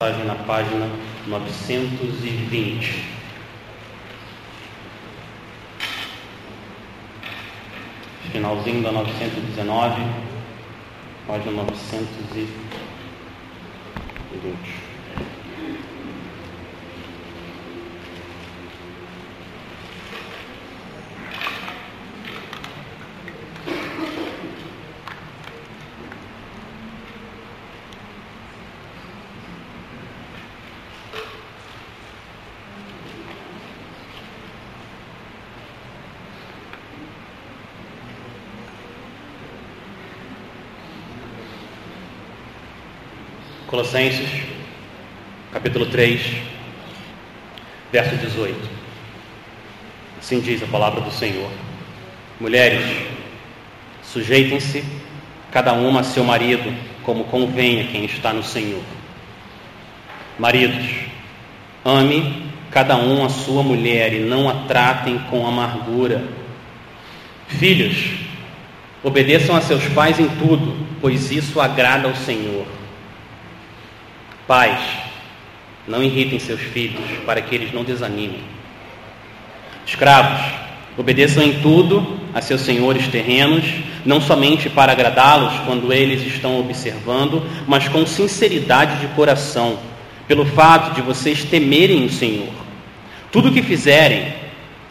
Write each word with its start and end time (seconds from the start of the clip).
Mensagem 0.00 0.26
na 0.26 0.36
página 0.36 0.88
920. 1.26 3.04
Finalzinho 8.30 8.84
da 8.84 8.92
919, 8.92 10.00
página 11.26 11.50
920. 11.50 12.48
Colossenses, 43.68 44.26
capítulo 45.52 45.84
3, 45.84 46.22
verso 47.92 48.16
18. 48.16 48.58
Assim 50.18 50.40
diz 50.40 50.62
a 50.62 50.66
palavra 50.66 51.02
do 51.02 51.10
Senhor: 51.10 51.50
Mulheres, 52.40 52.82
sujeitem-se 54.02 54.82
cada 55.52 55.74
uma 55.74 56.00
a 56.00 56.02
seu 56.02 56.24
marido, 56.24 56.74
como 57.02 57.24
convém 57.24 57.82
a 57.82 57.84
quem 57.88 58.06
está 58.06 58.32
no 58.32 58.42
Senhor. 58.42 58.82
Maridos, 60.38 60.86
ame 61.84 62.50
cada 62.70 62.96
um 62.96 63.22
a 63.22 63.28
sua 63.28 63.62
mulher 63.62 64.14
e 64.14 64.20
não 64.20 64.48
a 64.48 64.64
tratem 64.66 65.18
com 65.28 65.46
amargura. 65.46 66.24
Filhos, 67.48 68.12
obedeçam 69.04 69.54
a 69.54 69.60
seus 69.60 69.86
pais 69.88 70.18
em 70.18 70.28
tudo, 70.38 70.74
pois 71.02 71.30
isso 71.30 71.60
agrada 71.60 72.08
ao 72.08 72.16
Senhor. 72.16 72.77
Pais, 74.48 74.80
não 75.86 76.02
irritem 76.02 76.38
seus 76.38 76.58
filhos 76.58 77.04
para 77.26 77.42
que 77.42 77.54
eles 77.54 77.70
não 77.70 77.84
desanimem. 77.84 78.40
Escravos, 79.86 80.40
obedeçam 80.96 81.42
em 81.42 81.60
tudo 81.60 82.18
a 82.32 82.40
seus 82.40 82.62
senhores 82.62 83.06
terrenos, 83.08 83.62
não 84.06 84.22
somente 84.22 84.70
para 84.70 84.92
agradá-los 84.92 85.52
quando 85.66 85.92
eles 85.92 86.22
estão 86.26 86.58
observando, 86.58 87.42
mas 87.66 87.88
com 87.88 88.06
sinceridade 88.06 89.00
de 89.00 89.08
coração, 89.08 89.78
pelo 90.26 90.46
fato 90.46 90.94
de 90.94 91.02
vocês 91.02 91.44
temerem 91.44 92.06
o 92.06 92.10
Senhor. 92.10 92.48
Tudo 93.30 93.50
o 93.50 93.52
que 93.52 93.62
fizerem, 93.62 94.32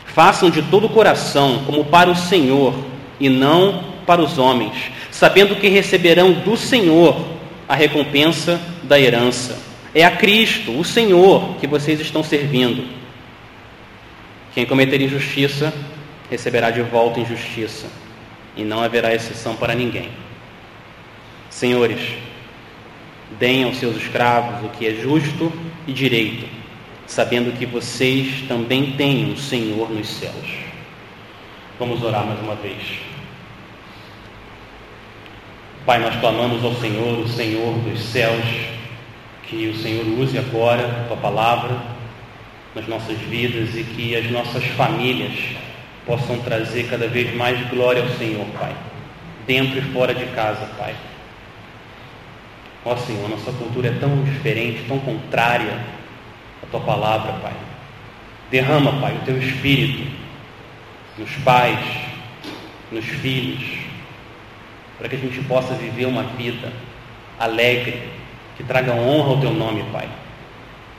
façam 0.05 0.51
de 0.51 0.61
todo 0.61 0.85
o 0.85 0.89
coração, 0.89 1.63
como 1.65 1.83
para 1.83 2.11
o 2.11 2.15
Senhor 2.15 2.75
e 3.19 3.27
não 3.27 3.83
para 4.05 4.21
os 4.21 4.37
homens, 4.37 4.73
sabendo 5.09 5.55
que 5.55 5.67
receberão 5.67 6.31
do 6.31 6.55
Senhor 6.55 7.37
a 7.67 7.73
recompensa 7.73 8.61
da 8.87 8.99
herança. 8.99 9.57
É 9.93 10.03
a 10.03 10.11
Cristo, 10.11 10.77
o 10.77 10.83
Senhor, 10.83 11.57
que 11.59 11.67
vocês 11.67 11.99
estão 11.99 12.23
servindo. 12.23 12.87
Quem 14.53 14.65
cometer 14.65 15.01
injustiça 15.01 15.73
receberá 16.29 16.71
de 16.71 16.81
volta 16.81 17.19
injustiça, 17.19 17.87
e 18.55 18.63
não 18.63 18.81
haverá 18.81 19.13
exceção 19.13 19.55
para 19.55 19.75
ninguém. 19.75 20.09
Senhores, 21.49 22.01
deem 23.39 23.63
aos 23.63 23.77
seus 23.77 23.95
escravos 23.95 24.65
o 24.65 24.69
que 24.69 24.87
é 24.87 24.93
justo 24.95 25.51
e 25.85 25.93
direito, 25.93 26.47
sabendo 27.05 27.57
que 27.57 27.65
vocês 27.65 28.43
também 28.47 28.93
têm 28.93 29.31
um 29.31 29.37
Senhor 29.37 29.89
nos 29.89 30.07
céus. 30.07 30.67
Vamos 31.79 32.03
orar 32.03 32.25
mais 32.25 32.39
uma 32.39 32.55
vez. 32.55 32.81
Pai, 35.85 35.99
nós 35.99 36.19
clamamos 36.19 36.63
ao 36.65 36.75
Senhor, 36.75 37.19
o 37.19 37.27
Senhor 37.29 37.73
dos 37.79 38.01
céus, 38.01 38.43
que 39.47 39.67
o 39.67 39.77
Senhor 39.77 40.05
use 40.19 40.37
agora 40.37 40.85
a 40.85 41.07
tua 41.07 41.17
palavra 41.17 41.77
nas 42.75 42.87
nossas 42.87 43.17
vidas 43.17 43.75
e 43.75 43.83
que 43.83 44.15
as 44.15 44.29
nossas 44.29 44.63
famílias 44.65 45.33
possam 46.05 46.39
trazer 46.39 46.89
cada 46.89 47.07
vez 47.07 47.33
mais 47.35 47.59
glória 47.69 48.03
ao 48.03 48.09
Senhor, 48.09 48.45
Pai, 48.59 48.75
dentro 49.45 49.77
e 49.79 49.81
fora 49.93 50.13
de 50.13 50.25
casa, 50.27 50.65
Pai. 50.77 50.95
Ó 52.85 52.95
Senhor, 52.95 53.29
nossa 53.29 53.51
cultura 53.51 53.89
é 53.89 53.99
tão 53.99 54.23
diferente, 54.23 54.85
tão 54.87 54.99
contrária 54.99 55.79
à 56.63 56.65
tua 56.69 56.79
palavra, 56.81 57.33
Pai. 57.33 57.53
Derrama, 58.51 59.01
Pai, 59.01 59.15
o 59.15 59.25
teu 59.25 59.37
espírito 59.37 60.09
nos 61.17 61.31
pais, 61.37 61.79
nos 62.91 63.05
filhos, 63.05 63.63
para 64.97 65.09
que 65.09 65.15
a 65.15 65.19
gente 65.19 65.39
possa 65.45 65.73
viver 65.73 66.05
uma 66.05 66.23
vida 66.23 66.71
alegre, 67.39 68.16
que 68.57 68.63
traga 68.63 68.93
honra 68.93 69.29
ao 69.29 69.37
teu 69.39 69.53
nome, 69.53 69.83
Pai. 69.91 70.09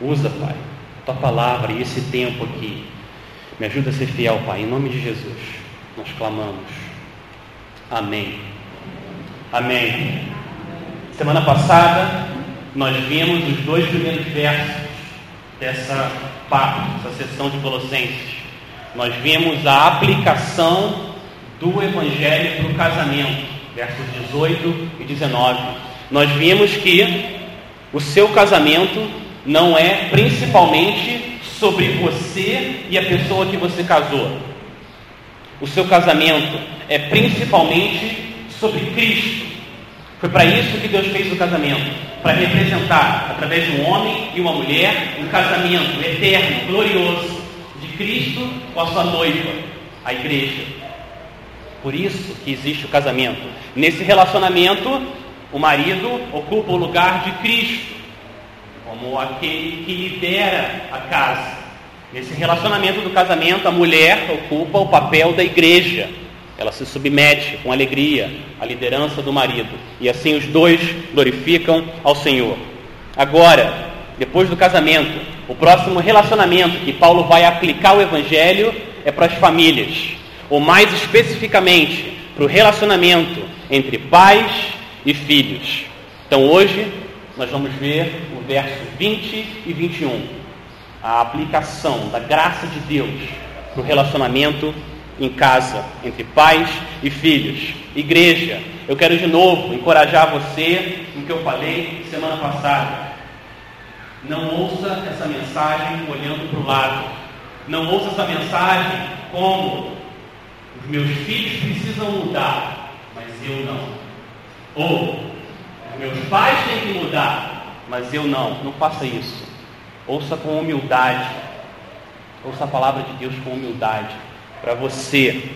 Usa, 0.00 0.30
Pai, 0.30 0.54
a 1.02 1.04
tua 1.04 1.14
palavra 1.14 1.72
e 1.72 1.82
esse 1.82 2.00
tempo 2.02 2.44
aqui. 2.44 2.84
Me 3.58 3.66
ajuda 3.66 3.90
a 3.90 3.92
ser 3.92 4.06
fiel, 4.06 4.40
Pai, 4.46 4.62
em 4.62 4.66
nome 4.66 4.88
de 4.88 5.02
Jesus. 5.02 5.36
Nós 5.96 6.08
clamamos. 6.16 6.64
Amém. 7.90 8.38
Amém. 9.52 10.28
Semana 11.16 11.42
passada, 11.42 12.28
nós 12.74 12.96
vimos 13.04 13.48
os 13.48 13.64
dois 13.64 13.86
primeiros 13.88 14.26
versos 14.26 14.88
dessa 15.58 16.10
parte, 16.48 17.02
dessa 17.02 17.24
sessão 17.24 17.50
de 17.50 17.58
Colossenses. 17.58 18.38
Nós 18.94 19.14
vimos 19.16 19.66
a 19.66 19.88
aplicação 19.88 21.14
do 21.60 21.82
Evangelho 21.82 22.62
para 22.62 22.70
o 22.70 22.74
casamento 22.74 23.58
versos 23.78 24.04
18 24.26 24.88
e 24.98 25.04
19, 25.04 25.62
nós 26.10 26.28
vimos 26.32 26.76
que 26.78 27.37
o 27.92 28.00
seu 28.00 28.28
casamento 28.28 29.08
não 29.46 29.76
é 29.76 30.08
principalmente 30.10 31.38
sobre 31.58 31.88
você 32.02 32.84
e 32.90 32.98
a 32.98 33.02
pessoa 33.02 33.46
que 33.46 33.56
você 33.56 33.82
casou. 33.82 34.38
O 35.60 35.66
seu 35.66 35.86
casamento 35.86 36.58
é 36.88 36.98
principalmente 36.98 38.34
sobre 38.60 38.80
Cristo. 38.92 39.46
Foi 40.20 40.28
para 40.28 40.44
isso 40.44 40.78
que 40.78 40.88
Deus 40.88 41.06
fez 41.08 41.32
o 41.32 41.36
casamento 41.36 42.08
para 42.22 42.32
representar, 42.32 43.28
através 43.30 43.64
de 43.64 43.80
um 43.80 43.88
homem 43.88 44.30
e 44.34 44.40
uma 44.40 44.52
mulher, 44.52 45.16
um 45.20 45.28
casamento 45.28 46.00
eterno, 46.00 46.66
glorioso 46.66 47.40
de 47.80 47.88
Cristo 47.96 48.48
com 48.74 48.80
a 48.80 48.86
sua 48.86 49.04
noiva, 49.04 49.50
a 50.04 50.12
igreja. 50.12 50.62
Por 51.82 51.94
isso 51.94 52.34
que 52.44 52.52
existe 52.52 52.84
o 52.84 52.88
casamento. 52.88 53.42
Nesse 53.74 54.02
relacionamento, 54.02 55.00
o 55.52 55.58
marido 55.58 56.20
ocupa 56.32 56.72
o 56.72 56.76
lugar 56.76 57.24
de 57.24 57.32
Cristo, 57.42 57.94
como 58.86 59.18
aquele 59.18 59.84
que 59.84 59.92
lidera 59.92 60.88
a 60.92 60.98
casa. 60.98 61.58
Nesse 62.12 62.34
relacionamento 62.34 63.00
do 63.00 63.10
casamento, 63.10 63.68
a 63.68 63.70
mulher 63.70 64.30
ocupa 64.30 64.78
o 64.78 64.88
papel 64.88 65.32
da 65.32 65.44
igreja. 65.44 66.08
Ela 66.56 66.72
se 66.72 66.84
submete 66.84 67.58
com 67.62 67.70
alegria 67.70 68.30
à 68.60 68.64
liderança 68.64 69.22
do 69.22 69.32
marido. 69.32 69.70
E 70.00 70.08
assim 70.08 70.36
os 70.36 70.46
dois 70.46 70.80
glorificam 71.12 71.84
ao 72.02 72.14
Senhor. 72.14 72.56
Agora, 73.16 73.90
depois 74.18 74.48
do 74.48 74.56
casamento, 74.56 75.20
o 75.46 75.54
próximo 75.54 76.00
relacionamento 76.00 76.84
que 76.84 76.92
Paulo 76.92 77.24
vai 77.24 77.44
aplicar 77.44 77.96
o 77.96 78.02
Evangelho 78.02 78.74
é 79.04 79.12
para 79.12 79.26
as 79.26 79.34
famílias 79.34 80.18
ou 80.50 80.60
mais 80.60 80.92
especificamente 80.92 82.12
para 82.34 82.44
o 82.44 82.48
relacionamento 82.48 83.42
entre 83.70 83.98
pais 83.98 84.50
e 85.04 85.14
filhos. 85.14 85.84
Então 86.26 86.44
hoje 86.44 86.92
nós 87.36 87.50
vamos 87.50 87.72
ver 87.74 88.28
o 88.36 88.46
verso 88.46 88.82
20 88.98 89.62
e 89.66 89.72
21, 89.72 90.26
a 91.02 91.20
aplicação 91.20 92.08
da 92.08 92.18
graça 92.18 92.66
de 92.66 92.80
Deus 92.80 93.28
para 93.72 93.80
o 93.80 93.84
relacionamento 93.84 94.74
em 95.20 95.28
casa, 95.28 95.84
entre 96.04 96.24
pais 96.24 96.68
e 97.02 97.10
filhos. 97.10 97.74
Igreja, 97.94 98.60
eu 98.88 98.96
quero 98.96 99.16
de 99.16 99.26
novo 99.26 99.74
encorajar 99.74 100.30
você 100.30 101.04
no 101.14 101.24
que 101.24 101.30
eu 101.30 101.42
falei 101.42 102.04
semana 102.10 102.36
passada. 102.36 103.08
Não 104.24 104.54
ouça 104.54 105.04
essa 105.08 105.26
mensagem 105.26 106.06
olhando 106.10 106.50
para 106.50 106.58
o 106.58 106.66
lado. 106.66 107.04
Não 107.68 107.86
ouça 107.92 108.08
essa 108.08 108.26
mensagem 108.26 109.08
como 109.30 109.92
os 110.80 110.88
meus 110.88 111.08
filhos 111.18 111.60
precisam 111.60 112.10
mudar, 112.10 112.94
mas 113.14 113.26
eu 113.44 113.64
não. 113.64 114.07
Ou 114.78 115.18
meus 115.98 116.16
pais 116.28 116.56
têm 116.68 116.92
que 116.92 116.98
mudar, 117.00 117.74
mas 117.88 118.14
eu 118.14 118.22
não. 118.22 118.62
Não 118.62 118.72
faça 118.74 119.04
isso. 119.04 119.44
Ouça 120.06 120.36
com 120.36 120.60
humildade. 120.60 121.28
Ouça 122.44 122.62
a 122.62 122.68
palavra 122.68 123.02
de 123.02 123.12
Deus 123.14 123.34
com 123.42 123.50
humildade. 123.50 124.14
Para 124.62 124.74
você. 124.74 125.50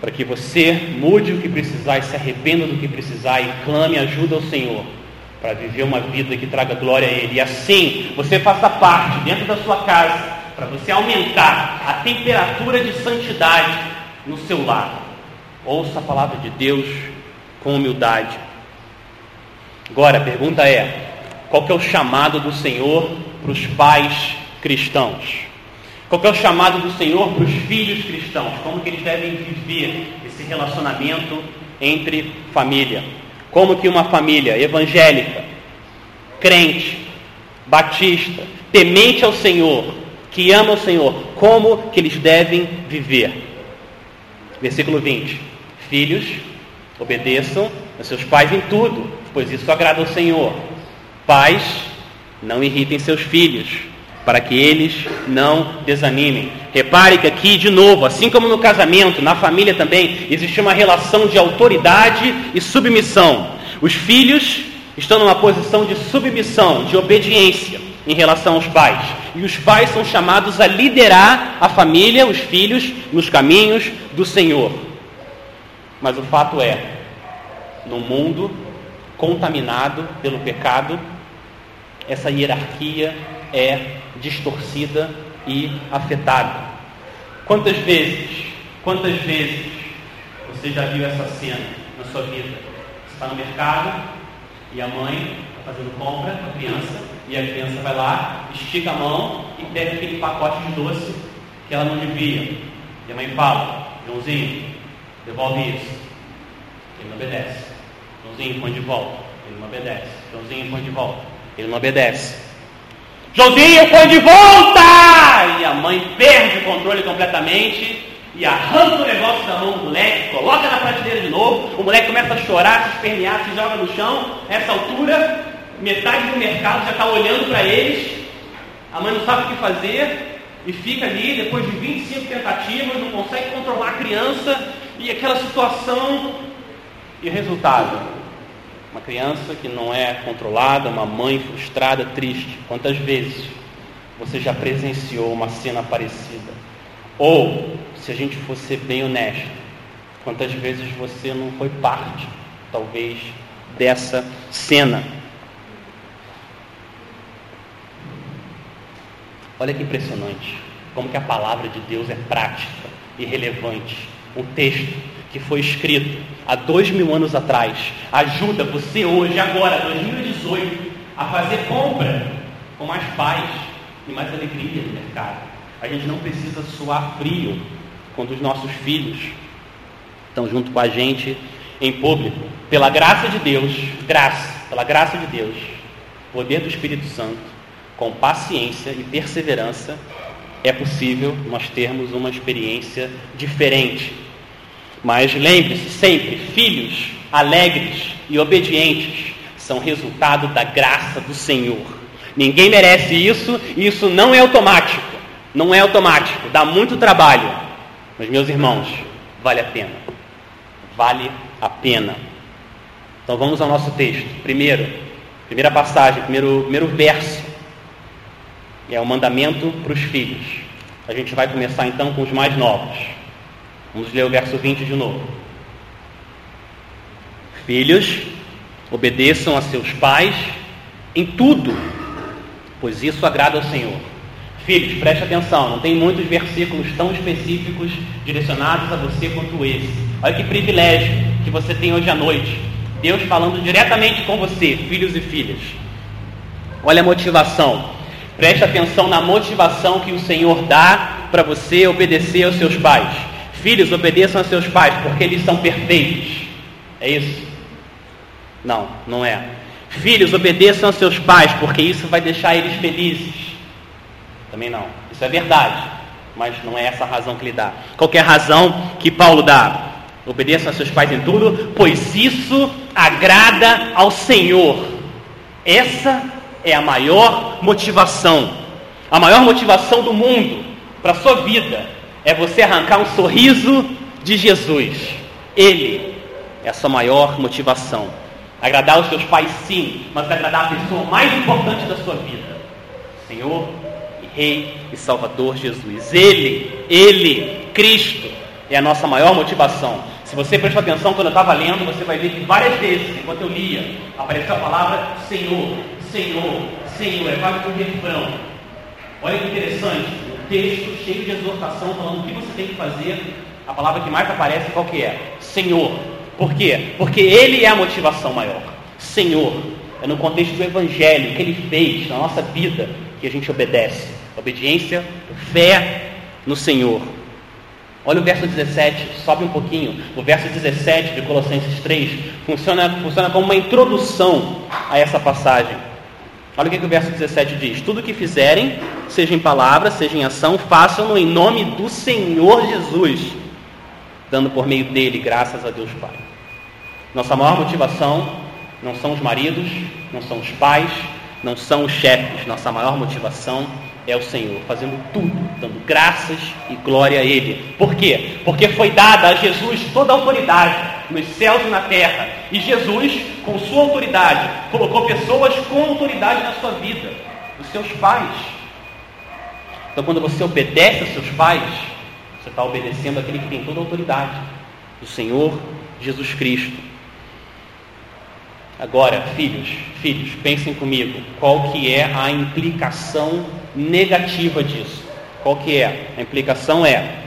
Para 0.00 0.12
que 0.12 0.22
você 0.22 0.72
mude 0.72 1.32
o 1.32 1.42
que 1.42 1.48
precisar 1.48 1.98
e 1.98 2.02
se 2.02 2.14
arrependa 2.14 2.66
do 2.66 2.78
que 2.78 2.86
precisar 2.86 3.40
e 3.40 3.52
clame 3.64 3.98
ajuda 3.98 4.36
ao 4.36 4.42
Senhor. 4.42 4.84
para 5.42 5.54
viver 5.54 5.82
uma 5.82 6.00
vida 6.00 6.36
que 6.36 6.46
traga 6.46 6.74
glória 6.74 7.08
a 7.08 7.10
Ele. 7.10 7.34
E 7.34 7.40
assim 7.40 8.12
você 8.14 8.38
faça 8.38 8.70
parte 8.70 9.20
dentro 9.24 9.46
da 9.46 9.56
sua 9.56 9.84
casa 9.84 10.38
para 10.54 10.66
você 10.66 10.92
aumentar 10.92 11.82
a 11.86 11.94
temperatura 12.04 12.84
de 12.84 12.92
santidade 13.02 13.78
no 14.26 14.36
seu 14.36 14.64
lar. 14.64 15.02
Ouça 15.64 15.98
a 15.98 16.02
palavra 16.02 16.36
de 16.38 16.50
Deus 16.50 16.86
com 17.62 17.74
humildade. 17.74 18.38
Agora 19.90 20.18
a 20.18 20.20
pergunta 20.22 20.68
é: 20.68 21.10
qual 21.48 21.64
que 21.64 21.72
é 21.72 21.74
o 21.74 21.80
chamado 21.80 22.40
do 22.40 22.52
Senhor 22.52 23.10
para 23.42 23.52
os 23.52 23.66
pais 23.66 24.36
cristãos? 24.62 25.50
Qual 26.08 26.20
que 26.20 26.26
é 26.26 26.30
o 26.30 26.34
chamado 26.34 26.80
do 26.80 26.90
Senhor 26.92 27.32
para 27.32 27.44
os 27.44 27.52
filhos 27.68 28.04
cristãos? 28.04 28.52
Como 28.64 28.80
que 28.80 28.88
eles 28.88 29.02
devem 29.02 29.36
viver 29.36 30.12
esse 30.26 30.42
relacionamento 30.42 31.42
entre 31.80 32.32
família? 32.52 33.04
Como 33.50 33.76
que 33.76 33.88
uma 33.88 34.04
família 34.04 34.58
evangélica, 34.60 35.44
crente, 36.40 36.98
batista, 37.66 38.42
temente 38.72 39.24
ao 39.24 39.32
Senhor, 39.32 39.94
que 40.30 40.52
ama 40.52 40.72
o 40.72 40.78
Senhor, 40.78 41.12
como 41.36 41.90
que 41.90 42.00
eles 42.00 42.16
devem 42.16 42.68
viver? 42.88 43.32
Versículo 44.60 45.00
20. 45.00 45.40
Filhos, 45.88 46.24
obedeçam 47.00 47.70
a 47.98 48.04
seus 48.04 48.22
pais 48.22 48.52
em 48.52 48.60
tudo, 48.60 49.10
pois 49.32 49.50
isso 49.50 49.70
agrada 49.72 50.00
ao 50.00 50.06
Senhor. 50.06 50.54
Pais, 51.26 51.62
não 52.42 52.62
irritem 52.62 52.98
seus 52.98 53.22
filhos, 53.22 53.66
para 54.24 54.40
que 54.40 54.54
eles 54.54 55.06
não 55.26 55.76
desanimem. 55.86 56.52
Repare 56.72 57.18
que 57.18 57.26
aqui, 57.26 57.56
de 57.56 57.70
novo, 57.70 58.04
assim 58.04 58.28
como 58.28 58.46
no 58.46 58.58
casamento, 58.58 59.22
na 59.22 59.34
família 59.34 59.74
também, 59.74 60.26
existe 60.30 60.60
uma 60.60 60.74
relação 60.74 61.26
de 61.26 61.38
autoridade 61.38 62.34
e 62.54 62.60
submissão. 62.60 63.52
Os 63.80 63.94
filhos 63.94 64.60
estão 64.96 65.18
numa 65.18 65.34
posição 65.34 65.86
de 65.86 65.96
submissão, 65.96 66.84
de 66.84 66.96
obediência 66.96 67.80
em 68.06 68.14
relação 68.14 68.54
aos 68.54 68.66
pais. 68.66 69.00
E 69.34 69.42
os 69.42 69.56
pais 69.56 69.90
são 69.90 70.04
chamados 70.04 70.60
a 70.60 70.66
liderar 70.66 71.56
a 71.60 71.68
família, 71.68 72.26
os 72.26 72.38
filhos, 72.38 72.92
nos 73.12 73.30
caminhos 73.30 73.90
do 74.14 74.24
Senhor. 74.24 74.89
Mas 76.00 76.16
o 76.18 76.22
fato 76.22 76.60
é, 76.60 76.98
no 77.86 78.00
mundo 78.00 78.50
contaminado 79.16 80.08
pelo 80.22 80.38
pecado, 80.38 80.98
essa 82.08 82.30
hierarquia 82.30 83.14
é 83.52 83.96
distorcida 84.20 85.10
e 85.46 85.78
afetada. 85.92 86.70
Quantas 87.44 87.76
vezes, 87.78 88.46
quantas 88.82 89.14
vezes 89.22 89.66
você 90.48 90.70
já 90.70 90.86
viu 90.86 91.04
essa 91.04 91.24
cena 91.24 91.66
na 91.98 92.04
sua 92.04 92.22
vida? 92.22 92.48
Você 92.48 93.14
está 93.14 93.26
no 93.26 93.34
mercado 93.34 94.02
e 94.72 94.80
a 94.80 94.88
mãe 94.88 95.36
está 95.58 95.72
fazendo 95.72 95.98
compra 95.98 96.32
com 96.32 96.46
a 96.46 96.52
criança 96.52 97.02
e 97.28 97.36
a 97.36 97.42
criança 97.42 97.80
vai 97.82 97.94
lá, 97.94 98.48
estica 98.54 98.90
a 98.90 98.94
mão 98.94 99.44
e 99.58 99.64
pega 99.66 99.92
aquele 99.92 100.18
pacote 100.18 100.62
de 100.66 100.72
doce 100.72 101.14
que 101.68 101.74
ela 101.74 101.84
não 101.84 101.98
devia. 101.98 102.56
E 103.08 103.12
a 103.12 103.14
mãe 103.14 103.28
fala, 103.34 103.98
Joãozinho, 104.06 104.64
devolve 105.26 105.60
isso. 105.60 106.00
Ele 107.00 107.08
não 107.08 107.16
obedece. 107.16 107.64
Joãozinho, 108.24 108.60
põe 108.60 108.72
de 108.72 108.80
volta. 108.80 109.22
Ele 109.46 109.60
não 109.60 109.68
obedece. 109.68 110.08
Joãozinho, 110.32 110.70
põe 110.70 110.82
de 110.82 110.90
volta. 110.90 111.20
Ele 111.58 111.68
não 111.68 111.76
obedece. 111.76 112.34
Joãozinho, 113.32 113.88
põe 113.90 114.08
de 114.08 114.18
volta! 114.18 114.80
E 115.60 115.64
a 115.64 115.74
mãe 115.74 116.14
perde 116.18 116.58
o 116.58 116.64
controle 116.64 117.02
completamente 117.02 118.10
e 118.34 118.44
arranca 118.44 119.02
o 119.02 119.06
negócio 119.06 119.46
da 119.46 119.58
mão 119.58 119.72
do 119.72 119.84
moleque, 119.84 120.34
coloca 120.34 120.68
na 120.68 120.78
prateleira 120.78 121.20
de 121.20 121.28
novo, 121.28 121.80
o 121.80 121.84
moleque 121.84 122.06
começa 122.06 122.34
a 122.34 122.38
chorar, 122.38 122.84
se 122.84 122.96
espernear, 122.96 123.44
se 123.44 123.54
joga 123.54 123.76
no 123.76 123.94
chão. 123.94 124.38
Essa 124.48 124.72
altura, 124.72 125.44
metade 125.80 126.28
do 126.28 126.38
mercado 126.38 126.84
já 126.86 126.92
está 126.92 127.06
olhando 127.06 127.48
para 127.48 127.62
eles, 127.62 128.10
a 128.92 129.00
mãe 129.00 129.12
não 129.12 129.24
sabe 129.24 129.44
o 129.44 129.48
que 129.48 129.60
fazer 129.60 130.40
e 130.66 130.72
fica 130.72 131.06
ali, 131.06 131.36
depois 131.36 131.64
de 131.64 131.72
25 131.72 132.26
tentativas, 132.26 132.98
não 132.98 133.10
consegue 133.10 133.50
controlar 133.50 133.88
a 133.88 133.92
criança 133.92 134.68
e 135.00 135.10
aquela 135.10 135.36
situação. 135.36 136.34
E 137.22 137.28
o 137.28 137.32
resultado? 137.32 137.98
Uma 138.92 139.00
criança 139.00 139.54
que 139.54 139.68
não 139.68 139.94
é 139.94 140.14
controlada, 140.24 140.88
uma 140.88 141.06
mãe 141.06 141.38
frustrada, 141.38 142.04
triste. 142.04 142.58
Quantas 142.68 142.96
vezes 142.98 143.46
você 144.18 144.38
já 144.38 144.52
presenciou 144.52 145.32
uma 145.32 145.48
cena 145.48 145.82
parecida? 145.82 146.52
Ou, 147.18 147.76
se 147.96 148.12
a 148.12 148.14
gente 148.14 148.36
fosse 148.36 148.76
bem 148.76 149.04
honesto, 149.04 149.48
quantas 150.24 150.52
vezes 150.52 150.90
você 150.96 151.32
não 151.32 151.52
foi 151.52 151.68
parte, 151.68 152.26
talvez, 152.72 153.18
dessa 153.78 154.24
cena? 154.50 155.02
Olha 159.58 159.74
que 159.74 159.82
impressionante, 159.82 160.56
como 160.94 161.10
que 161.10 161.16
a 161.16 161.20
palavra 161.20 161.68
de 161.68 161.80
Deus 161.80 162.08
é 162.08 162.16
prática 162.28 162.88
e 163.18 163.26
relevante. 163.26 164.08
Um 164.36 164.44
texto 164.54 164.96
que 165.32 165.38
foi 165.38 165.60
escrito 165.60 166.18
há 166.46 166.54
dois 166.54 166.90
mil 166.90 167.14
anos 167.14 167.34
atrás 167.34 167.92
ajuda 168.12 168.64
você 168.64 169.04
hoje, 169.04 169.38
agora, 169.38 169.78
2018, 169.80 170.90
a 171.16 171.24
fazer 171.26 171.66
compra 171.66 172.32
com 172.78 172.86
mais 172.86 173.02
paz 173.14 173.44
e 174.08 174.12
mais 174.12 174.32
alegria 174.32 174.82
no 174.82 174.92
mercado. 174.92 175.38
A 175.80 175.88
gente 175.88 176.06
não 176.06 176.18
precisa 176.18 176.62
suar 176.62 177.16
frio 177.18 177.60
quando 178.16 178.32
os 178.32 178.40
nossos 178.40 178.70
filhos 178.70 179.18
estão 180.28 180.48
junto 180.48 180.70
com 180.70 180.80
a 180.80 180.88
gente 180.88 181.36
em 181.80 181.92
público. 181.92 182.40
Pela 182.68 182.90
graça 182.90 183.28
de 183.28 183.38
Deus, 183.38 183.72
graça, 184.06 184.68
pela 184.68 184.84
graça 184.84 185.16
de 185.18 185.26
Deus, 185.26 185.56
poder 186.32 186.60
do 186.60 186.68
Espírito 186.68 187.06
Santo, 187.06 187.38
com 187.96 188.12
paciência 188.12 188.90
e 188.90 189.04
perseverança, 189.04 189.98
é 190.62 190.72
possível 190.72 191.36
nós 191.48 191.68
termos 191.70 192.12
uma 192.12 192.30
experiência 192.30 193.10
diferente 193.36 194.20
mas 195.02 195.34
lembre-se 195.34 195.90
sempre: 195.90 196.36
filhos 196.54 197.10
alegres 197.32 198.12
e 198.28 198.38
obedientes 198.38 199.34
são 199.56 199.78
resultado 199.78 200.48
da 200.48 200.64
graça 200.64 201.20
do 201.20 201.34
Senhor. 201.34 202.00
Ninguém 202.36 202.70
merece 202.70 203.14
isso 203.14 203.60
e 203.76 203.86
isso 203.86 204.08
não 204.08 204.34
é 204.34 204.40
automático. 204.40 205.10
Não 205.52 205.74
é 205.74 205.80
automático, 205.80 206.48
dá 206.50 206.64
muito 206.64 206.96
trabalho. 206.96 207.50
Mas, 208.16 208.28
meus 208.28 208.48
irmãos, 208.48 208.86
vale 209.42 209.60
a 209.60 209.64
pena. 209.64 209.90
Vale 210.96 211.30
a 211.60 211.68
pena. 211.68 212.14
Então 213.24 213.36
vamos 213.36 213.60
ao 213.60 213.68
nosso 213.68 213.90
texto. 213.92 214.28
Primeiro, 214.42 214.86
primeira 215.46 215.70
passagem, 215.70 216.22
primeiro, 216.22 216.62
primeiro 216.62 216.86
verso. 216.86 217.49
É 218.90 219.00
o 219.00 219.06
mandamento 219.06 219.70
para 219.84 219.92
os 219.92 220.00
filhos. 220.00 220.44
A 221.06 221.14
gente 221.14 221.34
vai 221.34 221.46
começar 221.46 221.86
então 221.86 222.12
com 222.12 222.22
os 222.22 222.32
mais 222.32 222.56
novos. 222.56 222.98
Vamos 223.94 224.12
ler 224.12 224.24
o 224.24 224.30
verso 224.30 224.56
20 224.56 224.84
de 224.84 224.94
novo. 224.94 225.22
Filhos, 227.66 228.22
obedeçam 228.90 229.56
a 229.56 229.62
seus 229.62 229.92
pais 229.92 230.34
em 231.14 231.24
tudo, 231.24 231.76
pois 232.80 233.02
isso 233.02 233.24
agrada 233.24 233.58
ao 233.58 233.64
Senhor. 233.64 233.96
Filhos, 234.64 234.98
preste 234.98 235.24
atenção, 235.24 235.70
não 235.70 235.80
tem 235.80 235.94
muitos 235.94 236.24
versículos 236.26 236.86
tão 236.96 237.12
específicos 237.12 237.90
direcionados 238.24 238.92
a 238.92 238.96
você 238.96 239.28
quanto 239.30 239.64
esse. 239.64 239.90
Olha 240.22 240.34
que 240.34 240.44
privilégio 240.44 241.12
que 241.44 241.50
você 241.50 241.74
tem 241.74 241.92
hoje 241.92 242.10
à 242.10 242.14
noite. 242.14 242.58
Deus 243.00 243.22
falando 243.22 243.62
diretamente 243.62 244.22
com 244.22 244.36
você, 244.36 244.76
filhos 244.76 245.16
e 245.16 245.20
filhas. 245.20 245.58
Olha 246.82 247.00
a 247.00 247.04
motivação. 247.04 247.99
Preste 248.40 248.64
atenção 248.64 249.06
na 249.06 249.20
motivação 249.20 250.00
que 250.00 250.12
o 250.12 250.18
Senhor 250.18 250.62
dá 250.62 251.28
para 251.30 251.42
você 251.42 251.86
obedecer 251.86 252.44
aos 252.44 252.56
seus 252.56 252.74
pais. 252.74 253.06
Filhos, 253.52 253.92
obedeçam 253.92 254.40
a 254.40 254.44
seus 254.44 254.66
pais, 254.66 254.94
porque 255.02 255.22
eles 255.22 255.44
são 255.44 255.58
perfeitos. 255.58 256.48
É 256.98 257.10
isso? 257.10 257.46
Não, 258.64 258.88
não 259.06 259.22
é. 259.22 259.44
Filhos, 259.90 260.32
obedeçam 260.32 260.88
a 260.88 260.92
seus 260.92 261.18
pais, 261.18 261.52
porque 261.60 261.82
isso 261.82 262.06
vai 262.06 262.22
deixar 262.22 262.56
eles 262.56 262.80
felizes. 262.80 263.34
Também 264.50 264.70
não. 264.70 264.86
Isso 265.12 265.22
é 265.22 265.28
verdade, 265.28 265.82
mas 266.34 266.54
não 266.64 266.78
é 266.78 266.86
essa 266.86 267.04
a 267.04 267.06
razão 267.06 267.36
que 267.36 267.44
ele 267.44 267.52
dá. 267.52 267.74
Qual 267.94 268.10
é 268.14 268.20
razão 268.20 268.90
que 268.98 269.10
Paulo 269.10 269.42
dá? 269.42 269.88
Obedeçam 270.24 270.70
a 270.70 270.72
seus 270.72 270.90
pais 270.90 271.12
em 271.12 271.20
tudo, 271.20 271.74
pois 271.76 272.14
isso 272.14 272.74
agrada 272.94 273.92
ao 273.94 274.10
Senhor. 274.10 274.82
Essa 275.62 276.39
é 276.64 276.74
a 276.74 276.80
maior 276.80 277.58
motivação, 277.62 278.50
a 279.10 279.18
maior 279.18 279.40
motivação 279.40 280.02
do 280.02 280.12
mundo 280.12 280.64
para 281.02 281.12
a 281.12 281.16
sua 281.16 281.42
vida 281.42 281.86
é 282.24 282.34
você 282.34 282.62
arrancar 282.62 283.00
um 283.00 283.06
sorriso 283.16 283.84
de 284.22 284.36
Jesus. 284.36 285.08
Ele 285.56 286.14
é 286.64 286.70
a 286.70 286.74
sua 286.74 286.90
maior 286.90 287.40
motivação. 287.40 288.08
Agradar 288.60 289.00
os 289.00 289.08
seus 289.08 289.22
pais, 289.24 289.50
sim, 289.66 290.06
mas 290.14 290.30
agradar 290.30 290.66
a 290.66 290.76
pessoa 290.76 291.04
mais 291.04 291.32
importante 291.32 291.86
da 291.86 291.96
sua 291.96 292.14
vida: 292.16 292.58
Senhor 293.26 293.68
e 294.22 294.38
Rei 294.38 294.76
e 294.92 294.96
Salvador 294.96 295.56
Jesus. 295.56 296.12
Ele, 296.12 296.84
Ele, 296.88 297.68
Cristo, 297.72 298.28
é 298.68 298.76
a 298.76 298.82
nossa 298.82 299.06
maior 299.06 299.34
motivação. 299.34 300.04
Se 300.24 300.36
você 300.36 300.58
prestou 300.58 300.80
atenção 300.80 301.14
quando 301.14 301.26
eu 301.26 301.30
estava 301.30 301.52
lendo, 301.54 301.84
você 301.84 302.04
vai 302.04 302.18
ver 302.18 302.30
que 302.30 302.40
várias 302.44 302.78
vezes, 302.78 303.18
enquanto 303.18 303.40
eu 303.40 303.48
lia, 303.48 303.96
apareceu 304.16 304.54
a 304.54 304.58
palavra 304.58 305.08
Senhor, 305.28 305.76
Senhor, 306.10 306.68
Senhor, 306.98 307.30
é 307.30 307.36
quase 307.36 307.68
um 307.68 307.76
refrão. 307.76 308.34
Olha 309.22 309.38
que 309.38 309.48
interessante, 309.48 310.08
um 310.32 310.48
texto 310.48 311.04
cheio 311.04 311.24
de 311.24 311.30
exortação, 311.30 311.94
falando 311.94 312.20
o 312.20 312.22
que 312.24 312.34
você 312.34 312.52
tem 312.56 312.66
que 312.68 312.74
fazer. 312.74 313.34
A 313.66 313.72
palavra 313.72 314.02
que 314.02 314.10
mais 314.10 314.28
aparece 314.28 314.70
qual 314.72 314.84
que 314.84 315.02
é? 315.02 315.34
Senhor. 315.38 315.92
Por 316.36 316.52
quê? 316.54 316.94
Porque 316.98 317.20
Ele 317.20 317.64
é 317.64 317.68
a 317.68 317.76
motivação 317.76 318.32
maior. 318.32 318.62
Senhor. 318.98 319.52
É 320.02 320.06
no 320.06 320.16
contexto 320.16 320.56
do 320.56 320.64
Evangelho 320.64 321.36
que 321.36 321.42
Ele 321.42 321.68
fez 321.68 322.08
na 322.08 322.16
nossa 322.16 322.42
vida 322.42 322.88
que 323.20 323.26
a 323.26 323.30
gente 323.30 323.50
obedece. 323.50 324.08
Obediência, 324.36 325.04
fé 325.52 326.12
no 326.46 326.56
Senhor. 326.56 327.02
Olha 328.04 328.20
o 328.20 328.24
verso 328.24 328.46
17, 328.46 329.20
sobe 329.24 329.44
um 329.44 329.48
pouquinho. 329.48 330.02
O 330.16 330.22
verso 330.22 330.48
17 330.48 331.14
de 331.14 331.22
Colossenses 331.22 331.80
3 331.80 332.10
funciona, 332.46 332.88
funciona 333.02 333.28
como 333.28 333.44
uma 333.44 333.54
introdução 333.54 334.62
a 334.88 334.98
essa 334.98 335.20
passagem. 335.20 335.89
Olha 336.60 336.68
o 336.68 336.70
que, 336.70 336.76
que 336.76 336.84
o 336.84 336.90
verso 336.90 337.10
17 337.10 337.56
diz: 337.56 337.80
Tudo 337.80 338.02
que 338.02 338.12
fizerem, 338.12 338.78
seja 339.08 339.34
em 339.34 339.38
palavra, 339.38 339.90
seja 339.90 340.14
em 340.14 340.26
ação, 340.26 340.58
façam-no 340.58 341.16
em 341.16 341.24
nome 341.24 341.64
do 341.64 341.88
Senhor 341.88 342.66
Jesus, 342.66 343.32
dando 344.30 344.50
por 344.50 344.66
meio 344.66 344.84
dele 344.84 345.20
graças 345.20 345.64
a 345.64 345.70
Deus 345.70 345.88
Pai. 345.98 346.10
Nossa 347.14 347.34
maior 347.34 347.60
motivação 347.60 348.40
não 348.82 348.94
são 348.94 349.14
os 349.14 349.20
maridos, 349.20 349.70
não 350.12 350.20
são 350.20 350.38
os 350.38 350.50
pais, 350.50 350.90
não 351.42 351.56
são 351.56 351.86
os 351.86 351.92
chefes. 351.92 352.46
Nossa 352.46 352.70
maior 352.70 352.94
motivação 352.94 353.66
é 354.06 354.14
o 354.14 354.22
Senhor, 354.22 354.60
fazendo 354.68 355.02
tudo, 355.14 355.32
dando 355.62 355.82
graças 355.86 356.38
e 356.68 356.74
glória 356.74 357.20
a 357.20 357.24
Ele. 357.24 357.74
Por 357.78 357.94
quê? 357.94 358.38
Porque 358.44 358.68
foi 358.68 358.90
dada 358.90 359.28
a 359.28 359.34
Jesus 359.34 359.80
toda 359.94 360.12
a 360.12 360.16
autoridade 360.16 360.99
nos 361.10 361.26
céus 361.36 361.62
e 361.62 361.68
na 361.68 361.82
terra. 361.82 362.28
E 362.50 362.60
Jesus, 362.60 363.20
com 363.44 363.58
sua 363.58 363.82
autoridade, 363.82 364.48
colocou 364.70 365.06
pessoas 365.06 365.54
com 365.66 365.82
autoridade 365.82 366.42
na 366.42 366.52
sua 366.54 366.72
vida, 366.72 367.12
os 367.58 367.66
seus 367.68 367.86
pais. 367.92 368.30
Então, 369.92 370.04
quando 370.04 370.20
você 370.20 370.42
obedece 370.42 371.00
aos 371.00 371.12
seus 371.12 371.28
pais, 371.30 371.62
você 372.42 372.48
está 372.50 372.64
obedecendo 372.64 373.18
aquele 373.18 373.38
que 373.38 373.48
tem 373.48 373.64
toda 373.64 373.80
a 373.80 373.82
autoridade, 373.82 374.38
o 375.02 375.06
Senhor 375.06 375.58
Jesus 376.00 376.32
Cristo. 376.34 376.78
Agora, 378.78 379.20
filhos, 379.36 379.68
filhos, 380.00 380.30
pensem 380.42 380.72
comigo, 380.72 381.20
qual 381.38 381.70
que 381.70 381.92
é 381.92 382.04
a 382.14 382.30
implicação 382.30 383.44
negativa 383.76 384.64
disso? 384.64 385.04
Qual 385.42 385.56
que 385.56 385.76
é? 385.76 386.12
A 386.16 386.22
implicação 386.22 386.86
é 386.86 387.20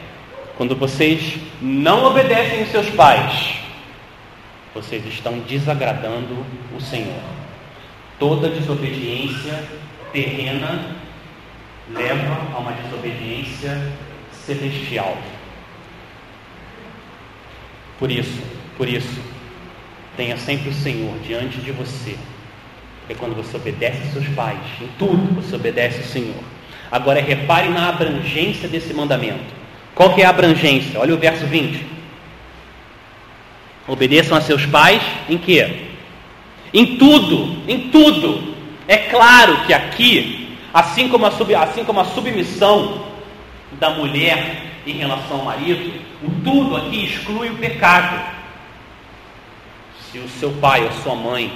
quando 0.58 0.76
vocês 0.76 1.36
não 1.62 2.06
obedecem 2.06 2.62
aos 2.62 2.70
seus 2.70 2.90
pais, 2.92 3.56
vocês 4.74 5.06
estão 5.06 5.40
desagradando 5.40 6.46
o 6.76 6.82
Senhor. 6.82 7.22
Toda 8.18 8.50
desobediência 8.50 9.64
terrena 10.12 10.96
leva 11.90 12.56
a 12.56 12.60
uma 12.60 12.72
desobediência 12.72 13.92
celestial. 14.32 15.18
Por 18.00 18.12
isso, 18.12 18.42
por 18.78 18.90
isso, 18.90 19.22
tenha 20.18 20.38
sempre 20.38 20.70
o 20.70 20.74
Senhor 20.74 21.18
diante 21.20 21.60
de 21.60 21.72
você. 21.72 22.18
É 23.10 23.14
quando 23.14 23.36
você 23.36 23.58
obedece 23.58 24.02
aos 24.04 24.14
seus 24.14 24.28
pais, 24.30 24.60
em 24.82 24.88
tudo 24.98 25.36
você 25.36 25.56
obedece 25.56 26.00
ao 26.00 26.06
Senhor. 26.06 26.44
Agora 26.92 27.22
repare 27.22 27.70
na 27.70 27.90
abrangência 27.90 28.68
desse 28.68 28.94
mandamento. 28.94 29.54
Qual 29.94 30.16
que 30.16 30.22
é 30.22 30.26
a 30.26 30.30
abrangência? 30.30 31.00
Olha 31.00 31.14
o 31.14 31.18
verso 31.18 31.46
20. 31.46 31.93
Obedeçam 33.88 34.38
a 34.38 34.42
seus 34.42 34.66
pais 34.66 35.02
em 35.30 35.38
quê? 35.38 35.88
Em 36.74 36.98
tudo, 36.98 37.62
em 37.68 37.90
tudo. 37.90 38.56
É 38.88 38.98
claro 38.98 39.66
que 39.66 39.74
aqui, 39.74 40.58
assim 40.74 41.08
como 41.10 41.26
a, 41.26 41.32
sub, 41.32 41.54
assim 41.54 41.84
como 41.84 42.00
a 42.00 42.06
submissão 42.06 43.06
da 43.80 43.90
mulher 43.90 44.64
em 44.86 44.94
relação 44.94 45.40
ao 45.40 45.46
marido, 45.46 45.94
o 46.24 46.32
tudo 46.44 46.76
aqui 46.76 47.06
exclui 47.06 47.50
o 47.50 47.58
pecado. 47.58 48.20
Se 50.12 50.20
o 50.20 50.28
seu 50.28 50.52
pai 50.54 50.84
ou 50.84 50.92
sua 51.04 51.16
mãe 51.16 51.52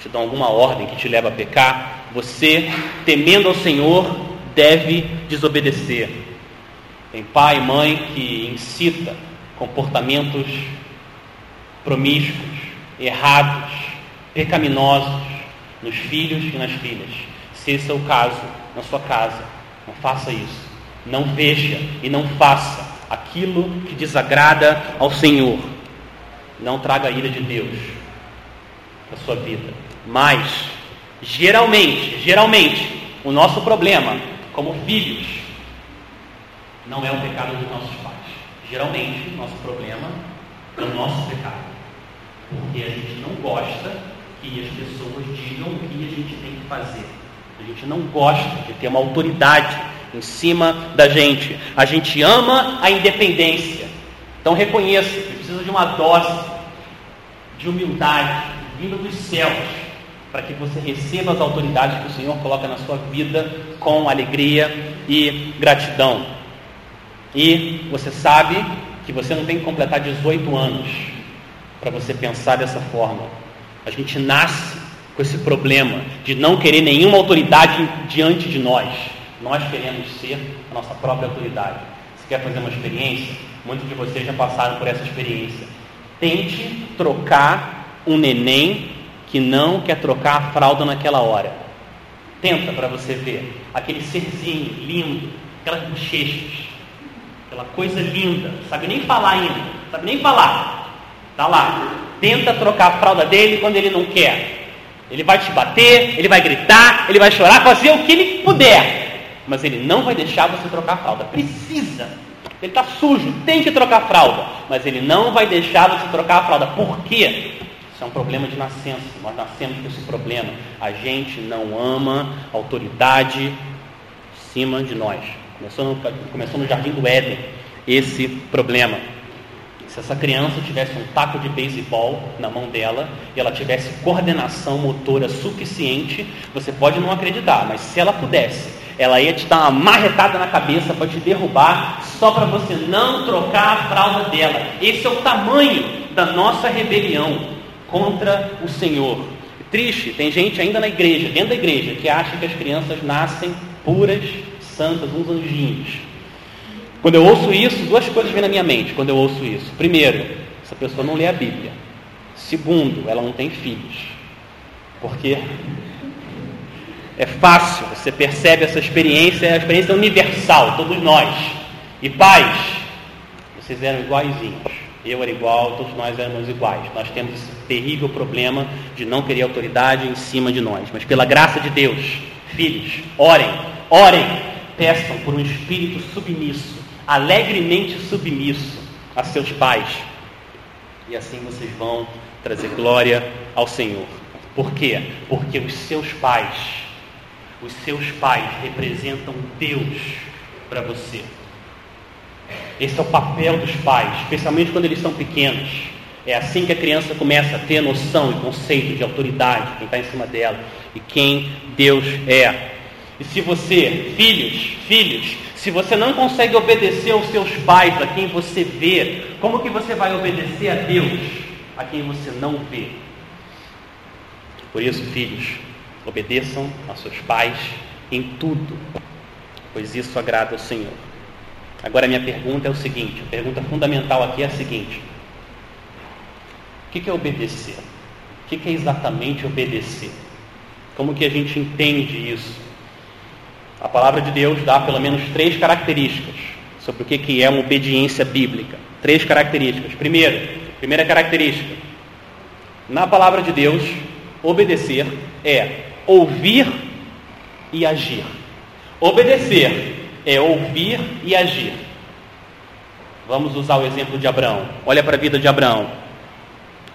te 0.00 0.08
dão 0.08 0.22
alguma 0.22 0.48
ordem 0.48 0.86
que 0.86 0.96
te 0.96 1.08
leva 1.08 1.28
a 1.28 1.32
pecar, 1.32 2.06
você, 2.12 2.70
temendo 3.04 3.48
ao 3.48 3.54
Senhor, 3.54 4.16
deve 4.54 5.02
desobedecer. 5.28 6.10
Tem 7.12 7.22
pai 7.22 7.58
e 7.58 7.60
mãe 7.60 7.96
que 8.14 8.50
incita 8.54 9.14
comportamentos 9.58 10.46
promíscuos, 11.86 12.50
errados, 12.98 13.70
pecaminosos 14.34 15.22
nos 15.80 15.94
filhos 15.94 16.42
e 16.52 16.58
nas 16.58 16.72
filhas. 16.72 17.10
Se 17.54 17.70
esse 17.70 17.90
é 17.90 17.94
o 17.94 18.00
caso 18.00 18.40
na 18.74 18.82
sua 18.82 18.98
casa, 19.00 19.42
não 19.86 19.94
faça 19.94 20.32
isso. 20.32 20.66
Não 21.06 21.22
veja 21.22 21.80
e 22.02 22.10
não 22.10 22.28
faça 22.30 22.84
aquilo 23.08 23.70
que 23.82 23.94
desagrada 23.94 24.82
ao 24.98 25.12
Senhor. 25.12 25.58
Não 26.58 26.80
traga 26.80 27.06
a 27.06 27.10
ira 27.10 27.28
de 27.28 27.40
Deus 27.40 27.78
para 29.08 29.18
sua 29.24 29.36
vida. 29.36 29.72
Mas, 30.06 30.68
geralmente, 31.22 32.20
geralmente, 32.20 33.00
o 33.24 33.30
nosso 33.30 33.60
problema 33.60 34.20
como 34.52 34.74
filhos 34.84 35.26
não 36.86 37.04
é 37.04 37.10
o 37.10 37.20
pecado 37.20 37.56
dos 37.56 37.70
nossos 37.70 37.94
pais. 37.96 38.16
Geralmente, 38.68 39.30
o 39.34 39.36
nosso 39.36 39.54
problema 39.56 40.08
é 40.76 40.82
o 40.82 40.94
nosso 40.94 41.28
pecado. 41.28 41.65
Porque 42.48 42.82
a 42.82 42.88
gente 42.90 43.20
não 43.20 43.34
gosta 43.42 43.92
que 44.42 44.60
as 44.60 44.68
pessoas 44.74 45.24
digam 45.36 45.68
o 45.68 45.78
que 45.78 46.04
a 46.04 46.08
gente 46.08 46.36
tem 46.36 46.52
que 46.52 46.68
fazer. 46.68 47.04
A 47.58 47.62
gente 47.62 47.86
não 47.86 48.00
gosta 48.02 48.62
de 48.66 48.74
ter 48.74 48.88
uma 48.88 48.98
autoridade 48.98 49.76
em 50.14 50.20
cima 50.20 50.72
da 50.94 51.08
gente. 51.08 51.58
A 51.76 51.84
gente 51.84 52.22
ama 52.22 52.78
a 52.80 52.90
independência. 52.90 53.86
Então 54.40 54.54
reconheça 54.54 55.08
que 55.08 55.34
precisa 55.34 55.64
de 55.64 55.70
uma 55.70 55.84
dose 55.84 56.56
de 57.58 57.68
humildade 57.68 58.56
vinda 58.78 58.96
dos 58.96 59.14
céus 59.14 59.56
para 60.30 60.42
que 60.42 60.52
você 60.54 60.78
receba 60.78 61.32
as 61.32 61.40
autoridades 61.40 61.98
que 61.98 62.08
o 62.08 62.10
Senhor 62.10 62.36
coloca 62.38 62.68
na 62.68 62.76
sua 62.78 62.96
vida 63.10 63.50
com 63.80 64.08
alegria 64.08 64.94
e 65.08 65.54
gratidão. 65.58 66.26
E 67.34 67.88
você 67.90 68.10
sabe 68.10 68.62
que 69.04 69.12
você 69.12 69.34
não 69.34 69.44
tem 69.44 69.58
que 69.58 69.64
completar 69.64 70.00
18 70.00 70.56
anos 70.56 71.15
para 71.86 72.00
você 72.00 72.12
pensar 72.12 72.56
dessa 72.56 72.80
forma. 72.80 73.22
A 73.84 73.90
gente 73.92 74.18
nasce 74.18 74.76
com 75.14 75.22
esse 75.22 75.38
problema 75.38 76.00
de 76.24 76.34
não 76.34 76.56
querer 76.56 76.80
nenhuma 76.80 77.16
autoridade 77.16 77.88
diante 78.08 78.48
de 78.48 78.58
nós. 78.58 78.88
Nós 79.40 79.62
queremos 79.70 80.10
ser 80.20 80.36
a 80.68 80.74
nossa 80.74 80.92
própria 80.94 81.28
autoridade. 81.28 81.78
Você 82.16 82.26
quer 82.28 82.42
fazer 82.42 82.58
uma 82.58 82.70
experiência? 82.70 83.36
Muitos 83.64 83.88
de 83.88 83.94
vocês 83.94 84.26
já 84.26 84.32
passaram 84.32 84.78
por 84.78 84.88
essa 84.88 85.04
experiência. 85.04 85.64
Tente 86.18 86.88
trocar 86.96 88.02
um 88.04 88.18
neném 88.18 88.90
que 89.28 89.38
não 89.38 89.80
quer 89.80 90.00
trocar 90.00 90.36
a 90.38 90.52
fralda 90.52 90.84
naquela 90.84 91.20
hora. 91.20 91.52
Tenta 92.42 92.72
para 92.72 92.88
você 92.88 93.14
ver 93.14 93.62
aquele 93.72 94.02
serzinho 94.02 94.72
lindo, 94.84 95.28
aquelas 95.60 95.88
bochechas, 95.88 96.66
aquela 97.46 97.64
coisa 97.64 98.00
linda, 98.00 98.52
sabe 98.68 98.88
nem 98.88 99.02
falar 99.02 99.34
ainda, 99.34 99.60
sabe 99.92 100.04
nem 100.04 100.18
falar. 100.18 100.85
Tá 101.36 101.46
lá. 101.46 101.92
Tenta 102.20 102.54
trocar 102.54 102.86
a 102.86 102.98
fralda 102.98 103.26
dele 103.26 103.58
quando 103.58 103.76
ele 103.76 103.90
não 103.90 104.04
quer. 104.06 104.68
Ele 105.10 105.22
vai 105.22 105.38
te 105.38 105.50
bater, 105.52 106.18
ele 106.18 106.28
vai 106.28 106.40
gritar, 106.40 107.06
ele 107.08 107.18
vai 107.18 107.30
chorar, 107.30 107.62
fazer 107.62 107.90
o 107.90 107.98
que 108.04 108.12
ele 108.12 108.42
puder. 108.42 109.42
Mas 109.46 109.62
ele 109.62 109.84
não 109.84 110.02
vai 110.02 110.14
deixar 110.14 110.48
você 110.48 110.68
trocar 110.68 110.94
a 110.94 110.96
fralda. 110.96 111.24
Precisa. 111.24 112.08
Ele 112.60 112.72
está 112.72 112.84
sujo, 112.84 113.32
tem 113.44 113.62
que 113.62 113.70
trocar 113.70 113.98
a 113.98 114.06
fralda. 114.06 114.46
Mas 114.68 114.84
ele 114.86 115.00
não 115.00 115.32
vai 115.32 115.46
deixar 115.46 115.88
você 115.88 116.08
trocar 116.08 116.38
a 116.38 116.44
fralda. 116.44 116.66
Por 116.68 116.98
quê? 117.04 117.52
Isso 117.94 118.02
é 118.02 118.06
um 118.06 118.10
problema 118.10 118.48
de 118.48 118.56
nascença. 118.56 119.00
Nós 119.22 119.36
nascemos 119.36 119.78
com 119.78 119.86
esse 119.86 120.00
problema. 120.00 120.48
A 120.80 120.90
gente 120.90 121.40
não 121.40 121.78
ama 121.78 122.34
autoridade 122.52 123.52
acima 124.36 124.82
de 124.82 124.94
nós. 124.94 125.20
Começou 125.58 125.84
no, 125.84 126.12
começou 126.32 126.58
no 126.58 126.66
jardim 126.66 126.90
do 126.90 127.06
Éden 127.06 127.38
esse 127.86 128.28
problema. 128.50 128.98
Se 129.96 130.00
essa 130.00 130.14
criança 130.14 130.60
tivesse 130.60 130.92
um 130.92 131.06
taco 131.14 131.38
de 131.38 131.48
beisebol 131.48 132.22
na 132.38 132.50
mão 132.50 132.68
dela 132.68 133.08
e 133.34 133.40
ela 133.40 133.50
tivesse 133.50 133.88
coordenação 134.04 134.76
motora 134.76 135.26
suficiente, 135.26 136.26
você 136.52 136.70
pode 136.70 137.00
não 137.00 137.10
acreditar, 137.10 137.64
mas 137.66 137.80
se 137.80 137.98
ela 137.98 138.12
pudesse, 138.12 138.68
ela 138.98 139.18
ia 139.22 139.32
te 139.32 139.46
dar 139.46 139.60
uma 139.60 139.70
marretada 139.70 140.38
na 140.38 140.48
cabeça 140.48 140.92
para 140.92 141.06
te 141.06 141.16
derrubar, 141.16 142.02
só 142.18 142.30
para 142.32 142.44
você 142.44 142.74
não 142.74 143.24
trocar 143.24 143.72
a 143.72 143.88
fralda 143.88 144.28
dela. 144.28 144.66
Esse 144.82 145.06
é 145.06 145.08
o 145.08 145.22
tamanho 145.22 145.82
da 146.14 146.26
nossa 146.26 146.68
rebelião 146.68 147.48
contra 147.88 148.50
o 148.62 148.68
Senhor. 148.68 149.18
Triste, 149.70 150.10
tem 150.10 150.30
gente 150.30 150.60
ainda 150.60 150.78
na 150.78 150.88
igreja, 150.88 151.30
dentro 151.30 151.48
da 151.48 151.54
igreja, 151.54 151.94
que 151.94 152.06
acha 152.06 152.36
que 152.36 152.44
as 152.44 152.52
crianças 152.52 153.02
nascem 153.02 153.54
puras, 153.82 154.22
santas, 154.60 155.08
uns 155.14 155.26
anjinhos. 155.26 155.88
Quando 157.06 157.14
eu 157.14 157.24
ouço 157.24 157.52
isso, 157.52 157.84
duas 157.84 158.04
coisas 158.08 158.32
vêm 158.32 158.42
na 158.42 158.48
minha 158.48 158.64
mente 158.64 158.92
quando 158.92 159.10
eu 159.10 159.16
ouço 159.16 159.44
isso. 159.44 159.70
Primeiro, 159.78 160.26
essa 160.64 160.74
pessoa 160.74 161.06
não 161.06 161.14
lê 161.14 161.28
a 161.28 161.32
Bíblia. 161.32 161.70
Segundo, 162.34 163.08
ela 163.08 163.22
não 163.22 163.30
tem 163.30 163.48
filhos. 163.48 164.08
Porque 165.00 165.38
é 167.16 167.24
fácil, 167.24 167.86
você 167.94 168.10
percebe 168.10 168.64
essa 168.64 168.80
experiência, 168.80 169.46
é 169.46 169.52
a 169.52 169.56
experiência 169.56 169.94
universal, 169.94 170.76
todos 170.76 171.00
nós. 171.00 171.32
E 172.02 172.10
pais, 172.10 172.58
vocês 173.60 173.80
eram 173.84 174.00
iguaizinhos. 174.00 174.72
Eu 175.04 175.22
era 175.22 175.30
igual, 175.30 175.76
todos 175.76 175.96
nós 175.96 176.18
éramos 176.18 176.48
iguais. 176.48 176.90
Nós 176.92 177.08
temos 177.10 177.34
esse 177.34 177.52
terrível 177.68 178.08
problema 178.08 178.66
de 178.96 179.04
não 179.04 179.22
querer 179.22 179.42
autoridade 179.42 180.08
em 180.08 180.16
cima 180.16 180.50
de 180.50 180.60
nós. 180.60 180.88
Mas 180.92 181.04
pela 181.04 181.24
graça 181.24 181.60
de 181.60 181.70
Deus, 181.70 182.04
filhos, 182.56 182.94
orem, 183.16 183.54
orem, 183.90 184.26
peçam 184.76 185.16
por 185.18 185.34
um 185.34 185.40
espírito 185.40 186.02
submisso, 186.12 186.75
alegremente 187.06 187.98
submisso 188.00 188.78
a 189.14 189.22
seus 189.22 189.50
pais. 189.52 189.88
E 191.08 191.16
assim 191.16 191.40
vocês 191.44 191.70
vão 191.78 192.06
trazer 192.42 192.68
glória 192.68 193.32
ao 193.54 193.66
Senhor. 193.66 194.06
Por 194.54 194.72
quê? 194.72 195.02
Porque 195.28 195.58
os 195.58 195.72
seus 195.72 196.12
pais, 196.14 196.54
os 197.62 197.72
seus 197.84 198.10
pais 198.12 198.44
representam 198.62 199.34
Deus 199.58 200.00
para 200.68 200.80
você. 200.80 201.22
Esse 202.80 202.98
é 202.98 203.02
o 203.02 203.06
papel 203.06 203.58
dos 203.58 203.72
pais, 203.76 204.22
especialmente 204.22 204.72
quando 204.72 204.84
eles 204.84 205.00
são 205.00 205.12
pequenos. 205.12 205.68
É 206.26 206.34
assim 206.34 206.66
que 206.66 206.72
a 206.72 206.76
criança 206.76 207.14
começa 207.14 207.56
a 207.56 207.58
ter 207.60 207.80
noção 207.80 208.32
e 208.32 208.40
conceito 208.40 208.96
de 208.96 209.02
autoridade, 209.02 209.76
quem 209.78 209.84
está 209.84 209.98
em 209.98 210.04
cima 210.04 210.26
dela 210.26 210.58
e 210.94 211.00
quem 211.00 211.52
Deus 211.76 212.04
é. 212.26 212.72
E 213.20 213.24
se 213.24 213.40
você, 213.40 214.12
filhos, 214.16 214.54
filhos, 214.88 215.36
se 215.66 215.72
você 215.72 215.96
não 215.96 216.12
consegue 216.12 216.54
obedecer 216.54 217.10
aos 217.10 217.26
seus 217.26 217.50
pais, 217.64 218.00
a 218.00 218.06
quem 218.06 218.28
você 218.28 218.62
vê, 218.62 219.24
como 219.40 219.58
que 219.58 219.68
você 219.68 219.96
vai 219.96 220.14
obedecer 220.14 220.68
a 220.68 220.76
Deus, 220.76 221.18
a 221.76 221.82
quem 221.82 222.02
você 222.02 222.30
não 222.30 222.58
vê? 222.70 222.90
Por 224.72 224.80
isso, 224.80 225.02
filhos, 225.06 225.56
obedeçam 226.06 226.70
a 226.88 226.94
seus 226.94 227.18
pais 227.18 227.58
em 228.12 228.22
tudo, 228.38 228.78
pois 229.72 229.96
isso 229.96 230.16
agrada 230.16 230.52
ao 230.52 230.58
Senhor. 230.60 230.92
Agora, 231.82 232.06
minha 232.06 232.22
pergunta 232.22 232.68
é 232.68 232.70
o 232.70 232.76
seguinte: 232.76 233.24
a 233.26 233.28
pergunta 233.28 233.60
fundamental 233.62 234.22
aqui 234.22 234.44
é 234.44 234.46
a 234.46 234.50
seguinte: 234.50 235.02
o 236.86 236.92
que 236.92 237.10
é 237.10 237.12
obedecer? 237.12 237.74
O 238.44 238.48
que 238.48 238.68
é 238.68 238.72
exatamente 238.72 239.44
obedecer? 239.44 240.12
Como 240.96 241.12
que 241.12 241.24
a 241.24 241.28
gente 241.28 241.58
entende 241.58 242.30
isso? 242.30 242.65
A 243.86 243.88
palavra 243.88 244.20
de 244.20 244.32
Deus 244.32 244.60
dá 244.64 244.80
pelo 244.80 244.98
menos 244.98 245.22
três 245.32 245.56
características 245.58 246.34
sobre 246.80 247.04
o 247.04 247.06
que 247.06 247.40
é 247.40 247.48
uma 247.48 247.60
obediência 247.60 248.24
bíblica. 248.24 248.76
Três 249.00 249.24
características. 249.24 249.94
Primeiro, 249.94 250.44
primeira 250.80 251.04
característica: 251.04 251.72
na 252.88 253.06
palavra 253.06 253.42
de 253.42 253.52
Deus, 253.52 253.80
obedecer 254.42 255.06
é 255.44 255.82
ouvir 256.04 256.66
e 257.72 257.86
agir. 257.86 258.24
Obedecer 258.98 259.94
é 260.26 260.40
ouvir 260.40 260.98
e 261.22 261.36
agir. 261.36 261.74
Vamos 263.28 263.54
usar 263.54 263.76
o 263.76 263.86
exemplo 263.86 264.18
de 264.18 264.26
Abraão. 264.26 264.68
Olha 264.84 265.04
para 265.04 265.14
a 265.16 265.20
vida 265.20 265.38
de 265.38 265.46
Abraão. 265.46 265.86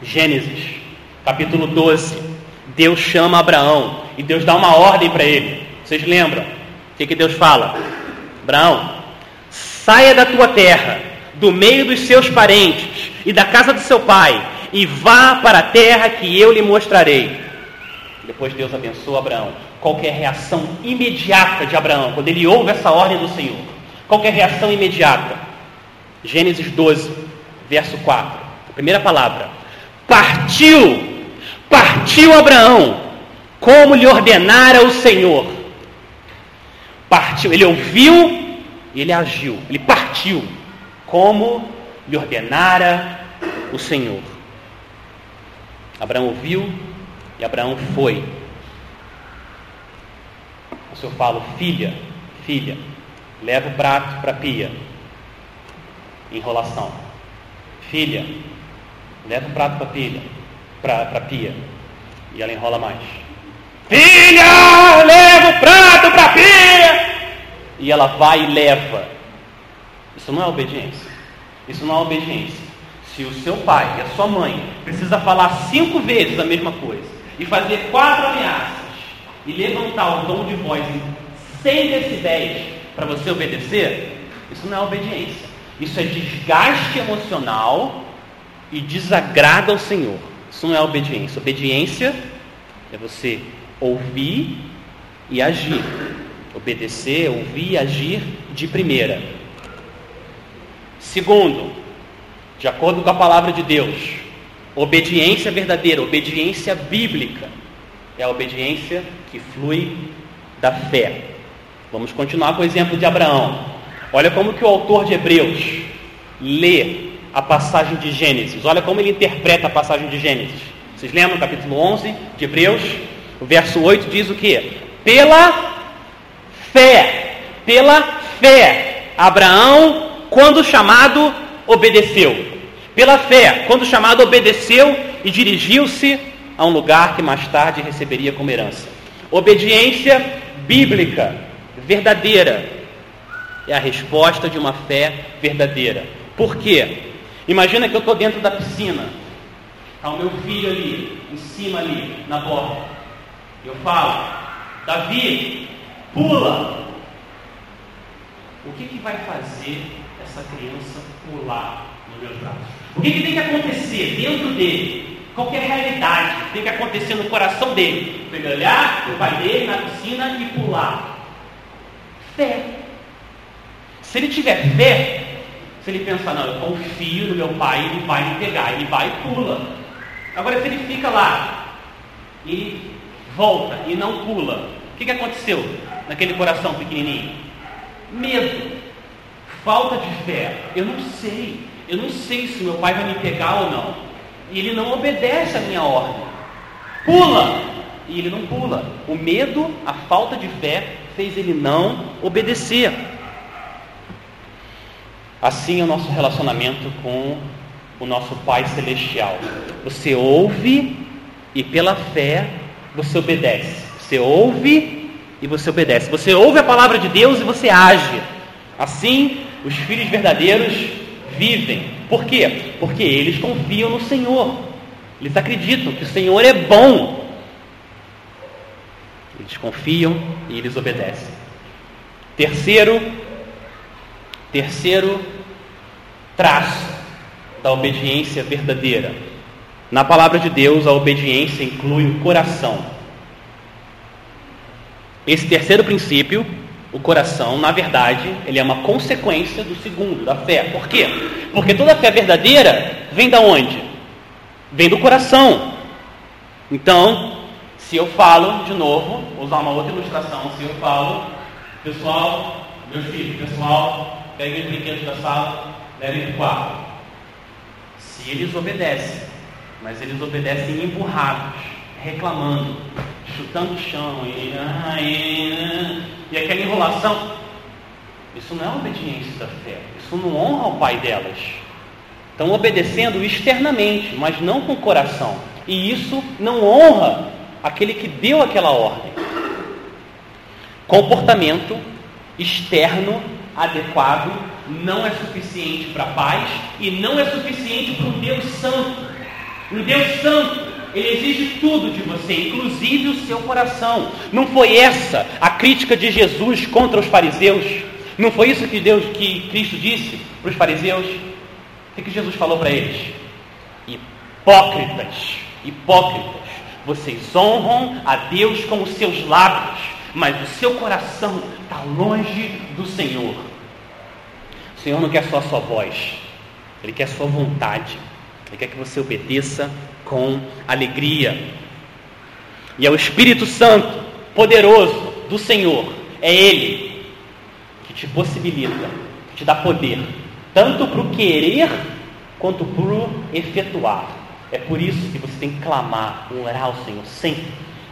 Gênesis, 0.04 0.76
capítulo 1.24 1.68
12. 1.68 2.22
Deus 2.76 3.00
chama 3.00 3.40
Abraão 3.40 4.04
e 4.18 4.24
Deus 4.24 4.44
dá 4.44 4.58
uma 4.58 4.76
ordem 4.76 5.10
para 5.10 5.24
ele. 5.24 5.66
Vocês 5.86 6.06
lembram? 6.06 6.60
Que, 7.02 7.08
que 7.08 7.16
Deus 7.16 7.34
fala? 7.34 7.76
Abraão, 8.44 8.98
saia 9.50 10.14
da 10.14 10.24
tua 10.24 10.50
terra, 10.50 11.00
do 11.34 11.52
meio 11.52 11.84
dos 11.84 12.02
seus 12.02 12.30
parentes 12.30 13.12
e 13.26 13.34
da 13.34 13.44
casa 13.44 13.74
do 13.74 13.80
seu 13.80 14.02
pai, 14.02 14.40
e 14.72 14.86
vá 14.86 15.38
para 15.38 15.58
a 15.58 15.64
terra 15.64 16.10
que 16.10 16.40
eu 16.40 16.52
lhe 16.54 16.62
mostrarei. 16.62 17.42
Depois 18.24 18.54
Deus 18.54 18.72
abençoa 18.72 19.18
Abraão 19.18 19.52
qual 19.80 20.00
é 20.04 20.12
reação 20.12 20.64
imediata 20.84 21.66
de 21.66 21.76
Abraão 21.76 22.12
quando 22.14 22.28
ele 22.28 22.46
ouve 22.46 22.70
essa 22.70 22.92
ordem 22.92 23.18
do 23.18 23.30
Senhor? 23.30 23.58
Qual 24.08 24.24
é 24.24 24.30
reação 24.30 24.72
imediata? 24.72 25.36
Gênesis 26.24 26.70
12, 26.70 27.12
verso 27.68 27.98
4. 27.98 28.32
A 28.70 28.74
primeira 28.74 29.00
palavra. 29.00 29.50
Partiu, 30.08 31.26
partiu 31.68 32.38
Abraão, 32.38 33.02
como 33.60 33.96
lhe 33.96 34.06
ordenara 34.06 34.86
o 34.86 34.92
Senhor. 34.92 35.61
Partiu, 37.12 37.52
ele 37.52 37.66
ouviu 37.66 38.64
e 38.96 39.02
ele 39.02 39.12
agiu. 39.12 39.60
Ele 39.68 39.80
partiu, 39.80 40.48
como 41.06 41.70
lhe 42.08 42.16
ordenara 42.16 43.20
o 43.74 43.78
Senhor. 43.78 44.24
Abraão 46.00 46.28
ouviu 46.28 46.74
e 47.38 47.44
Abraão 47.44 47.76
foi 47.94 48.24
se 50.96 51.04
eu 51.04 51.12
falo, 51.12 51.42
filha, 51.58 51.94
filha, 52.46 52.78
leva 53.42 53.68
o 53.70 53.74
prato 53.74 54.22
para 54.22 54.32
a 54.32 54.36
pia. 54.36 54.72
Enrolação. 56.32 56.94
Filha, 57.90 58.26
leva 59.28 59.50
o 59.50 59.52
prato 59.52 59.78
para 59.78 59.88
a 59.88 59.90
pia, 59.90 60.22
para 60.82 61.22
pia. 61.22 61.54
E 62.36 62.42
ela 62.42 62.54
enrola 62.54 62.80
mais. 62.80 63.02
Filha, 63.92 65.04
leva 65.04 65.50
o 65.50 65.60
prato 65.60 66.12
para 66.12 66.26
a 66.28 66.30
pia. 66.30 67.12
E 67.78 67.92
ela 67.92 68.08
vai 68.08 68.46
e 68.46 68.54
leva. 68.54 69.06
Isso 70.16 70.32
não 70.32 70.42
é 70.42 70.48
obediência. 70.48 71.12
Isso 71.68 71.86
não 71.86 71.98
é 71.98 72.00
obediência. 72.00 72.72
Se 73.14 73.26
o 73.26 73.34
seu 73.44 73.58
pai 73.58 73.98
e 73.98 74.02
a 74.02 74.16
sua 74.16 74.28
mãe 74.28 74.64
precisa 74.86 75.20
falar 75.20 75.68
cinco 75.70 76.00
vezes 76.00 76.40
a 76.40 76.46
mesma 76.46 76.72
coisa 76.72 77.04
e 77.38 77.46
fazer 77.46 77.90
quatro 77.92 78.28
ameaças 78.28 78.96
e 79.46 79.52
levantar 79.52 80.24
o 80.24 80.26
tom 80.26 80.46
de 80.46 80.56
voz 80.56 80.82
em 80.86 81.02
100 81.62 81.90
decibéis 81.90 82.68
para 82.96 83.06
você 83.06 83.30
obedecer, 83.30 84.30
isso 84.50 84.68
não 84.68 84.78
é 84.78 84.82
obediência. 84.82 85.52
Isso 85.82 86.00
é 86.00 86.04
desgaste 86.04 86.98
emocional 86.98 88.06
e 88.72 88.80
desagrada 88.80 89.74
ao 89.74 89.80
Senhor. 89.80 90.18
Isso 90.50 90.66
não 90.66 90.76
é 90.76 90.80
obediência. 90.80 91.42
Obediência 91.42 92.16
é 92.94 92.98
você 92.98 93.42
ouvir 93.82 94.58
e 95.30 95.42
agir. 95.42 95.84
Obedecer, 96.56 97.30
ouvir 97.30 97.72
e 97.72 97.78
agir 97.78 98.22
de 98.54 98.68
primeira. 98.68 99.22
Segundo, 101.00 101.74
de 102.60 102.68
acordo 102.68 103.02
com 103.02 103.10
a 103.10 103.14
palavra 103.14 103.52
de 103.52 103.64
Deus, 103.64 103.96
obediência 104.76 105.52
verdadeira, 105.52 106.02
obediência 106.02 106.76
bíblica 106.76 107.50
é 108.18 108.24
a 108.24 108.30
obediência 108.30 109.04
que 109.32 109.40
flui 109.40 109.98
da 110.62 110.72
fé. 110.72 111.22
Vamos 111.92 112.12
continuar 112.12 112.56
com 112.56 112.62
o 112.62 112.66
exemplo 112.66 112.96
de 112.96 113.06
Abraão. 113.06 113.66
Olha 114.14 114.30
como 114.30 114.54
que 114.54 114.64
o 114.64 114.68
autor 114.68 115.06
de 115.06 115.14
Hebreus 115.14 115.82
lê 116.40 117.12
a 117.34 117.42
passagem 117.42 117.96
de 117.96 118.12
Gênesis. 118.12 118.64
Olha 118.64 118.82
como 118.82 119.00
ele 119.00 119.10
interpreta 119.10 119.68
a 119.68 119.70
passagem 119.70 120.08
de 120.10 120.20
Gênesis. 120.20 120.62
Vocês 120.96 121.12
lembram 121.12 121.40
capítulo 121.40 121.76
11 121.76 122.14
de 122.38 122.46
Hebreus? 122.46 122.82
O 123.42 123.46
verso 123.46 123.82
8 123.82 124.08
diz 124.12 124.30
o 124.30 124.36
que? 124.36 124.78
Pela 125.04 125.74
fé, 126.72 127.38
pela 127.66 128.04
fé, 128.40 129.06
Abraão, 129.18 130.12
quando 130.30 130.64
chamado, 130.64 131.34
obedeceu. 131.66 132.52
Pela 132.94 133.18
fé, 133.18 133.66
quando 133.66 133.84
chamado, 133.84 134.22
obedeceu 134.22 134.96
e 135.24 135.32
dirigiu-se 135.32 136.20
a 136.56 136.66
um 136.66 136.70
lugar 136.70 137.16
que 137.16 137.24
mais 137.24 137.48
tarde 137.48 137.82
receberia 137.82 138.32
como 138.32 138.52
herança. 138.52 138.88
Obediência 139.32 140.24
bíblica, 140.68 141.36
verdadeira, 141.88 142.70
é 143.68 143.74
a 143.74 143.80
resposta 143.80 144.48
de 144.48 144.60
uma 144.60 144.74
fé 144.74 145.14
verdadeira. 145.42 146.06
Por 146.38 146.58
quê? 146.58 147.00
Imagina 147.48 147.90
que 147.90 147.96
eu 147.96 148.02
estou 148.02 148.14
dentro 148.14 148.40
da 148.40 148.52
piscina, 148.52 149.06
está 149.96 150.10
o 150.10 150.20
meu 150.20 150.30
filho 150.46 150.70
ali, 150.70 151.22
em 151.34 151.38
cima 151.38 151.80
ali, 151.80 152.24
na 152.28 152.38
borda. 152.38 152.91
Eu 153.66 153.76
falo, 153.84 154.34
Davi, 154.86 155.70
pula. 156.14 156.82
O 158.66 158.72
que, 158.74 158.86
que 158.86 159.00
vai 159.00 159.18
fazer 159.18 160.00
essa 160.24 160.44
criança 160.56 161.00
pular 161.26 161.88
nos 162.10 162.30
meus 162.30 162.38
braços? 162.40 162.62
O 162.96 163.02
que, 163.02 163.12
que 163.12 163.24
tem 163.24 163.34
que 163.34 163.40
acontecer 163.40 164.16
dentro 164.18 164.54
dele 164.54 165.12
qualquer 165.36 165.62
realidade 165.62 166.52
tem 166.54 166.64
que 166.64 166.70
acontecer 166.70 167.16
no 167.16 167.30
coração 167.30 167.74
dele. 167.74 168.28
Ele 168.32 168.54
olhar 168.54 169.10
o 169.10 169.18
pai 169.18 169.38
dele 169.38 169.68
na 169.68 169.78
piscina 169.78 170.38
e 170.40 170.46
pular. 170.60 171.18
Fé. 172.36 172.64
Se 174.02 174.18
ele 174.18 174.28
tiver 174.30 174.76
fé, 174.76 175.24
se 175.84 175.92
ele 175.92 176.06
pensar, 176.06 176.34
não, 176.34 176.46
eu 176.46 176.60
confio 176.60 177.28
no 177.28 177.36
meu 177.36 177.50
pai, 177.50 177.86
ele 177.86 178.06
vai 178.06 178.24
me 178.24 178.36
pegar, 178.46 178.74
ele 178.74 178.86
vai 178.86 179.08
e 179.08 179.12
pula. 179.22 179.62
Agora, 180.36 180.62
se 180.62 180.68
ele 180.68 180.86
fica 180.86 181.10
lá 181.10 181.78
e 182.46 182.92
volta 183.36 183.78
e 183.88 183.96
não 183.96 184.26
pula, 184.26 184.70
o 184.94 184.98
que, 184.98 185.06
que 185.06 185.12
aconteceu 185.12 185.64
naquele 186.08 186.34
coração 186.34 186.74
pequenininho? 186.74 187.32
Medo, 188.12 188.78
falta 189.64 189.98
de 189.98 190.10
fé. 190.26 190.58
Eu 190.76 190.86
não 190.86 191.00
sei, 191.00 191.60
eu 191.88 191.98
não 191.98 192.10
sei 192.10 192.48
se 192.48 192.64
meu 192.64 192.76
pai 192.76 192.94
vai 192.94 193.06
me 193.06 193.16
pegar 193.16 193.62
ou 193.62 193.72
não. 193.72 193.96
E 194.52 194.60
ele 194.60 194.74
não 194.74 194.92
obedece 194.94 195.58
a 195.58 195.62
minha 195.62 195.82
ordem. 195.82 196.24
Pula! 197.06 197.62
E 198.08 198.20
ele 198.20 198.30
não 198.30 198.46
pula. 198.46 198.86
O 199.08 199.16
medo, 199.16 199.74
a 199.86 199.94
falta 199.94 200.36
de 200.36 200.48
fé, 200.48 200.96
fez 201.16 201.38
ele 201.38 201.54
não 201.54 202.10
obedecer. 202.22 202.92
Assim 205.42 205.82
é 205.82 205.84
o 205.84 205.88
nosso 205.88 206.10
relacionamento 206.12 206.92
com 207.02 207.38
o 208.00 208.06
nosso 208.06 208.36
Pai 208.38 208.66
Celestial. 208.68 209.38
Você 209.84 210.14
ouve 210.14 210.98
e 211.56 211.64
pela 211.64 211.96
fé 211.96 212.50
você 212.96 213.18
obedece. 213.18 213.84
Você 214.00 214.20
ouve 214.20 215.12
e 215.42 215.48
você 215.48 215.70
obedece. 215.70 216.10
Você 216.10 216.34
ouve 216.34 216.60
a 216.60 216.64
palavra 216.64 217.00
de 217.00 217.10
Deus 217.10 217.40
e 217.40 217.44
você 217.44 217.70
age. 217.70 218.22
Assim, 218.78 219.46
os 219.64 219.76
filhos 219.76 220.10
verdadeiros 220.10 220.74
vivem. 221.38 221.92
Por 222.10 222.26
quê? 222.26 222.74
Porque 222.80 223.04
eles 223.04 223.40
confiam 223.40 223.90
no 223.90 224.02
Senhor. 224.02 224.60
Eles 225.20 225.36
acreditam 225.38 225.94
que 225.94 226.04
o 226.04 226.08
Senhor 226.08 226.44
é 226.44 226.54
bom. 226.54 227.30
Eles 229.40 229.58
confiam 229.58 230.20
e 230.50 230.58
eles 230.58 230.76
obedecem. 230.76 231.30
Terceiro, 232.36 233.02
terceiro 234.52 235.20
traço 236.36 236.88
da 237.62 237.72
obediência 237.72 238.44
verdadeira. 238.44 239.14
Na 239.92 240.06
palavra 240.06 240.40
de 240.40 240.50
Deus, 240.50 240.88
a 240.88 240.92
obediência 240.94 241.64
inclui 241.64 242.06
o 242.06 242.20
coração. 242.22 242.80
Esse 245.28 245.48
terceiro 245.48 245.84
princípio, 245.84 246.46
o 246.94 247.00
coração, 247.00 247.58
na 247.58 247.72
verdade, 247.72 248.34
ele 248.46 248.58
é 248.58 248.64
uma 248.64 248.84
consequência 248.84 249.64
do 249.64 249.76
segundo, 249.76 250.24
da 250.24 250.36
fé. 250.36 250.64
Por 250.72 250.88
quê? 250.88 251.08
Porque 251.54 251.74
toda 251.74 251.96
fé 251.96 252.10
verdadeira 252.10 253.08
vem 253.12 253.30
da 253.30 253.42
onde? 253.42 253.84
Vem 254.72 254.88
do 254.88 254.98
coração. 254.98 255.74
Então, 256.72 257.40
se 257.78 257.98
eu 257.98 258.08
falo, 258.08 258.64
de 258.64 258.74
novo, 258.74 259.26
vou 259.36 259.44
usar 259.44 259.58
uma 259.58 259.72
outra 259.72 259.92
ilustração, 259.92 260.50
se 260.58 260.64
eu 260.64 260.74
falo, 260.76 261.26
pessoal, 261.84 262.66
meus 262.94 263.06
filhos, 263.08 263.50
pessoal, 263.50 264.24
peguem 264.38 264.62
os 264.62 264.68
brinquedos 264.68 265.06
da 265.06 265.16
sala, 265.18 265.76
levem 266.00 266.22
para 266.22 266.32
o 266.32 266.38
quarto. 266.38 266.76
Se 268.00 268.32
eles 268.32 268.56
obedecem, 268.56 269.31
mas 269.82 270.02
eles 270.02 270.22
obedecem 270.22 270.84
emburrados, 270.84 271.60
reclamando, 272.04 272.78
chutando 273.36 273.74
o 273.74 273.80
chão 273.80 274.22
e, 274.26 274.54
e, 275.02 276.04
e 276.32 276.38
aquela 276.38 276.62
enrolação. 276.62 277.34
Isso 278.36 278.56
não 278.56 278.66
é 278.66 278.76
obediência 278.76 279.32
da 279.40 279.48
fé. 279.48 279.80
Isso 280.00 280.16
não 280.16 280.36
honra 280.36 280.68
o 280.68 280.78
pai 280.78 280.98
delas. 280.98 281.38
Estão 282.32 282.52
obedecendo 282.52 283.24
externamente, 283.24 284.16
mas 284.16 284.40
não 284.40 284.62
com 284.62 284.74
o 284.74 284.78
coração. 284.78 285.38
E 285.68 285.92
isso 285.92 286.24
não 286.40 286.64
honra 286.64 287.32
aquele 287.64 287.94
que 287.94 288.08
deu 288.08 288.42
aquela 288.42 288.72
ordem. 288.72 289.12
Comportamento 290.88 291.78
externo 292.38 293.22
adequado 293.56 294.32
não 294.68 295.06
é 295.06 295.12
suficiente 295.12 295.90
para 295.94 296.06
paz 296.06 296.50
e 296.80 296.92
não 296.92 297.20
é 297.20 297.26
suficiente 297.26 297.94
para 297.94 298.08
um 298.08 298.20
Deus 298.20 298.44
santo. 298.46 299.11
Um 299.72 299.84
Deus 299.84 300.22
santo 300.22 300.72
ele 300.94 301.10
exige 301.10 301.60
tudo 301.60 301.92
de 301.92 302.02
você, 302.02 302.50
inclusive 302.50 303.08
o 303.10 303.26
seu 303.26 303.40
coração. 303.40 304.12
Não 304.32 304.48
foi 304.48 304.78
essa 304.78 305.26
a 305.40 305.52
crítica 305.52 305.96
de 305.96 306.12
Jesus 306.12 306.66
contra 306.66 307.00
os 307.00 307.06
fariseus? 307.06 307.66
Não 308.18 308.32
foi 308.32 308.50
isso 308.50 308.68
que 308.68 308.80
Deus, 308.80 309.06
que 309.18 309.48
Cristo 309.50 309.78
disse 309.78 310.20
para 310.42 310.52
os 310.52 310.58
fariseus? 310.58 311.06
O 311.98 312.02
que, 312.02 312.12
Jesus 312.12 312.36
falou 312.36 312.58
para 312.58 312.70
eles? 312.70 313.14
Hipócritas, 313.88 315.36
hipócritas, 315.64 316.42
vocês 316.86 317.34
honram 317.36 318.02
a 318.06 318.16
Deus 318.16 318.66
com 318.66 318.82
os 318.82 318.90
seus 318.92 319.26
lábios, 319.28 319.80
mas 320.14 320.42
o 320.42 320.54
seu 320.56 320.76
coração 320.76 321.42
está 321.64 321.82
longe 321.84 322.60
do 322.76 322.86
Senhor. 322.86 323.36
O 324.78 324.82
Senhor 324.82 325.00
não 325.00 325.10
quer 325.10 325.24
só 325.30 325.38
a 325.38 325.42
sua 325.44 325.60
voz, 325.60 326.16
Ele 326.84 326.92
quer 326.92 327.04
a 327.04 327.08
sua 327.08 327.28
vontade, 327.28 327.98
Ele 328.52 328.58
quer 328.58 328.68
que 328.68 328.78
você 328.78 329.00
obedeça 329.00 329.72
com 330.04 330.42
alegria. 330.68 331.42
E 332.78 332.86
é 332.86 332.90
o 332.90 332.96
Espírito 332.96 333.46
Santo, 333.46 334.04
poderoso 334.36 335.14
do 335.30 335.40
Senhor, 335.40 335.86
é 336.22 336.36
Ele 336.36 337.06
que 337.88 337.94
te 337.94 338.08
possibilita, 338.08 338.90
que 339.30 339.38
te 339.38 339.46
dá 339.46 339.56
poder, 339.56 340.00
tanto 340.54 340.86
para 340.86 341.00
o 341.00 341.10
querer 341.12 341.70
quanto 342.38 342.66
para 342.66 342.84
o 342.84 343.10
efetuar. 343.34 344.10
É 344.52 344.58
por 344.58 344.82
isso 344.82 345.10
que 345.12 345.18
você 345.18 345.34
tem 345.40 345.52
que 345.52 345.62
clamar, 345.62 346.28
orar 346.34 346.64
ao 346.64 346.76
Senhor 346.84 347.06
sempre, 347.06 347.48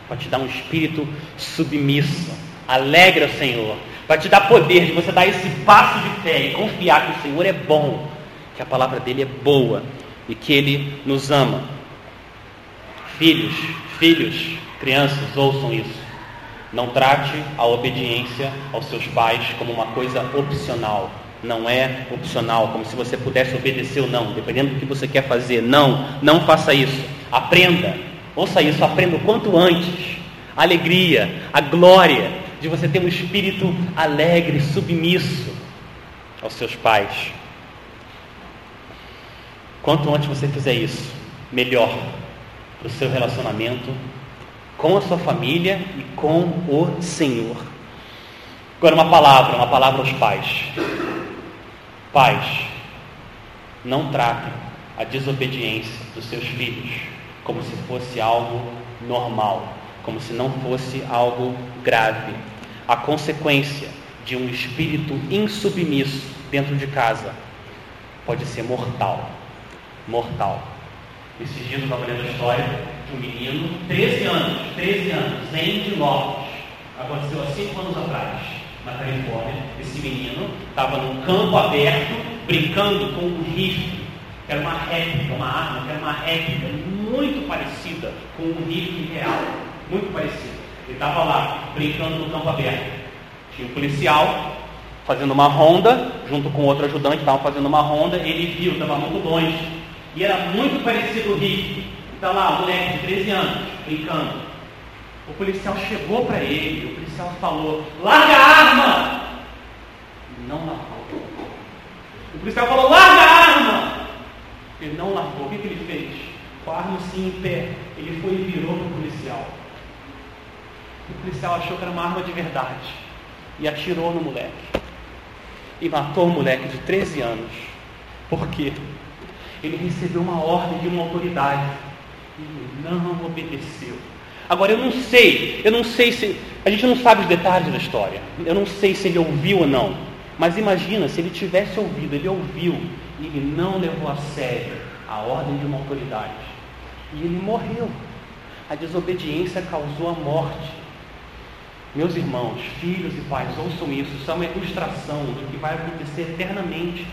para 0.09 0.17
te 0.17 0.27
dar 0.27 0.39
um 0.39 0.45
espírito 0.45 1.07
submisso. 1.37 2.33
Alegra 2.67 3.27
o 3.27 3.39
Senhor, 3.39 3.77
para 4.05 4.17
te 4.17 4.27
dar 4.27 4.41
poder 4.41 4.85
de 4.85 4.91
você 4.91 5.11
dar 5.11 5.25
esse 5.25 5.49
passo 5.65 5.99
de 5.99 6.09
fé 6.21 6.47
e 6.47 6.51
confiar 6.51 7.05
que 7.05 7.19
o 7.19 7.21
Senhor 7.21 7.45
é 7.45 7.53
bom, 7.53 8.09
que 8.57 8.61
a 8.61 8.65
palavra 8.65 8.99
dele 8.99 9.21
é 9.21 9.25
boa 9.25 9.81
e 10.29 10.35
que 10.35 10.53
ele 10.53 11.01
nos 11.05 11.31
ama. 11.31 11.63
Filhos, 13.17 13.53
filhos, 13.97 14.35
crianças, 14.79 15.35
ouçam 15.35 15.73
isso. 15.73 15.99
Não 16.71 16.87
trate 16.89 17.33
a 17.57 17.65
obediência 17.65 18.53
aos 18.71 18.85
seus 18.85 19.05
pais 19.07 19.43
como 19.57 19.73
uma 19.73 19.87
coisa 19.87 20.21
opcional. 20.37 21.11
Não 21.41 21.67
é 21.67 22.05
opcional, 22.11 22.67
como 22.69 22.85
se 22.85 22.95
você 22.95 23.17
pudesse 23.17 23.55
obedecer 23.55 24.01
ou 24.01 24.09
não, 24.09 24.33
dependendo 24.33 24.75
do 24.75 24.79
que 24.79 24.85
você 24.85 25.07
quer 25.07 25.27
fazer. 25.27 25.63
Não, 25.63 26.07
não 26.21 26.41
faça 26.41 26.73
isso. 26.73 27.03
Aprenda. 27.31 27.97
Ouça 28.35 28.61
isso, 28.61 28.83
aprenda 28.85 29.17
o 29.17 29.19
quanto 29.21 29.57
antes. 29.57 30.17
A 30.55 30.61
alegria, 30.61 31.41
a 31.51 31.59
glória 31.59 32.31
de 32.61 32.67
você 32.67 32.87
ter 32.87 32.99
um 32.99 33.07
espírito 33.07 33.73
alegre, 33.95 34.59
submisso 34.61 35.51
aos 36.41 36.53
seus 36.53 36.75
pais. 36.75 37.31
Quanto 39.81 40.13
antes 40.13 40.27
você 40.27 40.47
fizer 40.47 40.73
isso, 40.73 41.13
melhor 41.51 41.89
para 42.79 42.87
o 42.87 42.91
seu 42.91 43.09
relacionamento 43.09 43.93
com 44.77 44.95
a 44.95 45.01
sua 45.01 45.17
família 45.17 45.81
e 45.97 46.03
com 46.15 46.41
o 46.67 47.01
Senhor. 47.01 47.57
Agora, 48.77 48.95
uma 48.95 49.09
palavra, 49.09 49.57
uma 49.57 49.67
palavra 49.67 49.99
aos 49.99 50.11
pais. 50.13 50.63
Pais, 52.13 52.61
não 53.83 54.09
tratem 54.09 54.53
a 54.97 55.03
desobediência 55.03 55.99
dos 56.15 56.25
seus 56.25 56.45
filhos 56.45 56.91
como 57.43 57.61
se 57.63 57.75
fosse 57.87 58.21
algo 58.21 58.71
normal, 59.07 59.73
como 60.03 60.19
se 60.21 60.33
não 60.33 60.49
fosse 60.61 61.03
algo 61.09 61.55
grave. 61.83 62.33
A 62.87 62.95
consequência 62.95 63.89
de 64.25 64.35
um 64.35 64.47
espírito 64.47 65.13
insubmisso 65.29 66.25
dentro 66.51 66.75
de 66.75 66.87
casa 66.87 67.33
pode 68.25 68.45
ser 68.45 68.63
mortal. 68.63 69.29
Mortal. 70.09 70.61
Esses 71.39 71.67
dias 71.67 71.83
estava 71.83 72.05
lendo 72.05 72.21
a 72.21 72.31
história 72.31 72.65
de 73.07 73.15
um 73.15 73.19
menino, 73.19 73.69
13 73.87 74.25
anos, 74.25 74.57
13 74.75 75.11
anos, 75.11 75.49
Zen 75.51 75.83
de 75.83 75.95
Lopes. 75.95 76.49
Aconteceu 76.99 77.41
há 77.43 77.45
5 77.45 77.79
anos 77.79 77.97
atrás, 77.97 78.41
na 78.85 78.93
Califórnia. 78.93 79.63
Esse 79.79 79.99
menino 79.99 80.49
estava 80.69 80.97
num 80.97 81.21
campo 81.21 81.55
aberto, 81.55 82.13
brincando 82.45 83.13
com 83.13 83.25
um 83.25 83.43
rifle, 83.55 83.99
era 84.47 84.59
uma 84.61 84.73
réplica, 84.73 85.33
uma 85.35 85.45
arma, 85.45 85.85
que 85.85 85.91
era 85.91 85.99
uma 85.99 86.11
réplica 86.11 86.67
muito 87.11 87.47
parecida 87.47 88.11
com 88.35 88.43
um 88.43 88.65
rifle 88.67 89.11
real. 89.13 89.39
Muito 89.89 90.11
parecida. 90.11 90.59
Ele 90.87 90.93
estava 90.93 91.23
lá, 91.23 91.69
brincando 91.75 92.15
no 92.15 92.29
campo 92.31 92.49
aberto. 92.49 92.99
Tinha 93.55 93.67
um 93.67 93.73
policial 93.73 94.55
fazendo 95.05 95.31
uma 95.31 95.47
ronda, 95.47 96.11
junto 96.27 96.49
com 96.49 96.63
outro 96.63 96.85
ajudante, 96.85 97.17
estavam 97.17 97.41
fazendo 97.41 97.65
uma 97.67 97.81
ronda, 97.81 98.17
ele 98.17 98.55
viu, 98.59 98.73
estava 98.73 98.95
muito 98.95 99.27
longe 99.27 99.78
e 100.19 100.23
era 100.25 100.47
muito 100.47 100.83
parecido 100.83 101.31
o 101.31 101.37
Rick. 101.37 101.81
Está 102.15 102.31
lá, 102.31 102.57
o 102.57 102.61
moleque 102.61 102.97
de 102.97 103.07
13 103.07 103.29
anos, 103.31 103.69
brincando. 103.85 104.41
O 105.29 105.33
policial 105.33 105.77
chegou 105.77 106.25
para 106.25 106.43
ele, 106.43 106.91
o 106.91 106.95
policial 106.95 107.33
falou, 107.39 107.85
larga 108.01 108.35
a 108.35 108.45
arma! 108.45 109.21
Não 110.45 110.57
largou. 110.57 111.23
O 112.35 112.39
policial 112.39 112.67
falou, 112.67 112.89
larga 112.89 113.21
a 113.21 113.29
arma! 113.29 114.07
Ele 114.81 114.97
não 114.97 115.13
largou. 115.13 115.45
O 115.45 115.49
que, 115.49 115.57
que 115.57 115.67
ele 115.67 115.85
fez? 115.87 116.21
Com 116.65 116.71
a 116.71 116.79
arma 116.79 116.97
assim 116.97 117.27
em 117.27 117.41
pé, 117.41 117.69
ele 117.97 118.19
foi 118.21 118.31
e 118.31 118.51
virou 118.51 118.75
para 118.75 118.87
o 118.87 118.89
policial. 118.89 119.47
O 121.09 121.13
policial 121.21 121.55
achou 121.55 121.77
que 121.77 121.83
era 121.83 121.91
uma 121.91 122.03
arma 122.03 122.23
de 122.23 122.31
verdade 122.33 122.93
e 123.57 123.69
atirou 123.69 124.13
no 124.13 124.19
moleque. 124.19 124.81
E 125.79 125.87
matou 125.87 126.25
o 126.25 126.29
moleque 126.29 126.67
de 126.67 126.77
13 126.79 127.21
anos. 127.21 127.51
Por 128.29 128.45
quê? 128.49 128.73
Ele 129.63 129.77
recebeu 129.77 130.21
uma 130.21 130.41
ordem 130.41 130.79
de 130.79 130.87
uma 130.87 131.03
autoridade 131.03 131.69
e 132.37 132.83
não 132.83 133.25
obedeceu. 133.25 133.95
Agora 134.49 134.71
eu 134.71 134.77
não 134.77 134.91
sei, 134.91 135.61
eu 135.63 135.71
não 135.71 135.83
sei 135.83 136.11
se. 136.11 136.35
A 136.65 136.69
gente 136.69 136.85
não 136.85 136.95
sabe 136.95 137.21
os 137.21 137.27
detalhes 137.27 137.71
da 137.71 137.77
história. 137.77 138.21
Eu 138.45 138.55
não 138.55 138.65
sei 138.65 138.95
se 138.95 139.07
ele 139.07 139.19
ouviu 139.19 139.59
ou 139.59 139.67
não. 139.67 139.95
Mas 140.37 140.57
imagina 140.57 141.07
se 141.07 141.21
ele 141.21 141.29
tivesse 141.29 141.79
ouvido, 141.79 142.15
ele 142.15 142.27
ouviu 142.27 142.73
e 143.19 143.25
ele 143.25 143.53
não 143.55 143.77
levou 143.77 144.09
a 144.09 144.15
sério 144.15 144.73
a 145.07 145.17
ordem 145.17 145.57
de 145.57 145.65
uma 145.65 145.77
autoridade. 145.77 146.33
E 147.13 147.19
ele 147.19 147.39
morreu. 147.43 147.89
A 148.69 148.75
desobediência 148.75 149.61
causou 149.63 150.09
a 150.09 150.13
morte. 150.13 150.71
Meus 151.93 152.15
irmãos, 152.15 152.61
filhos 152.79 153.13
e 153.17 153.21
pais, 153.21 153.49
ouçam 153.57 153.91
isso. 153.91 154.11
Isso 154.15 154.29
é 154.29 154.33
uma 154.33 154.45
ilustração 154.45 155.25
do 155.25 155.51
que 155.51 155.57
vai 155.57 155.73
acontecer 155.73 156.21
eternamente 156.21 157.05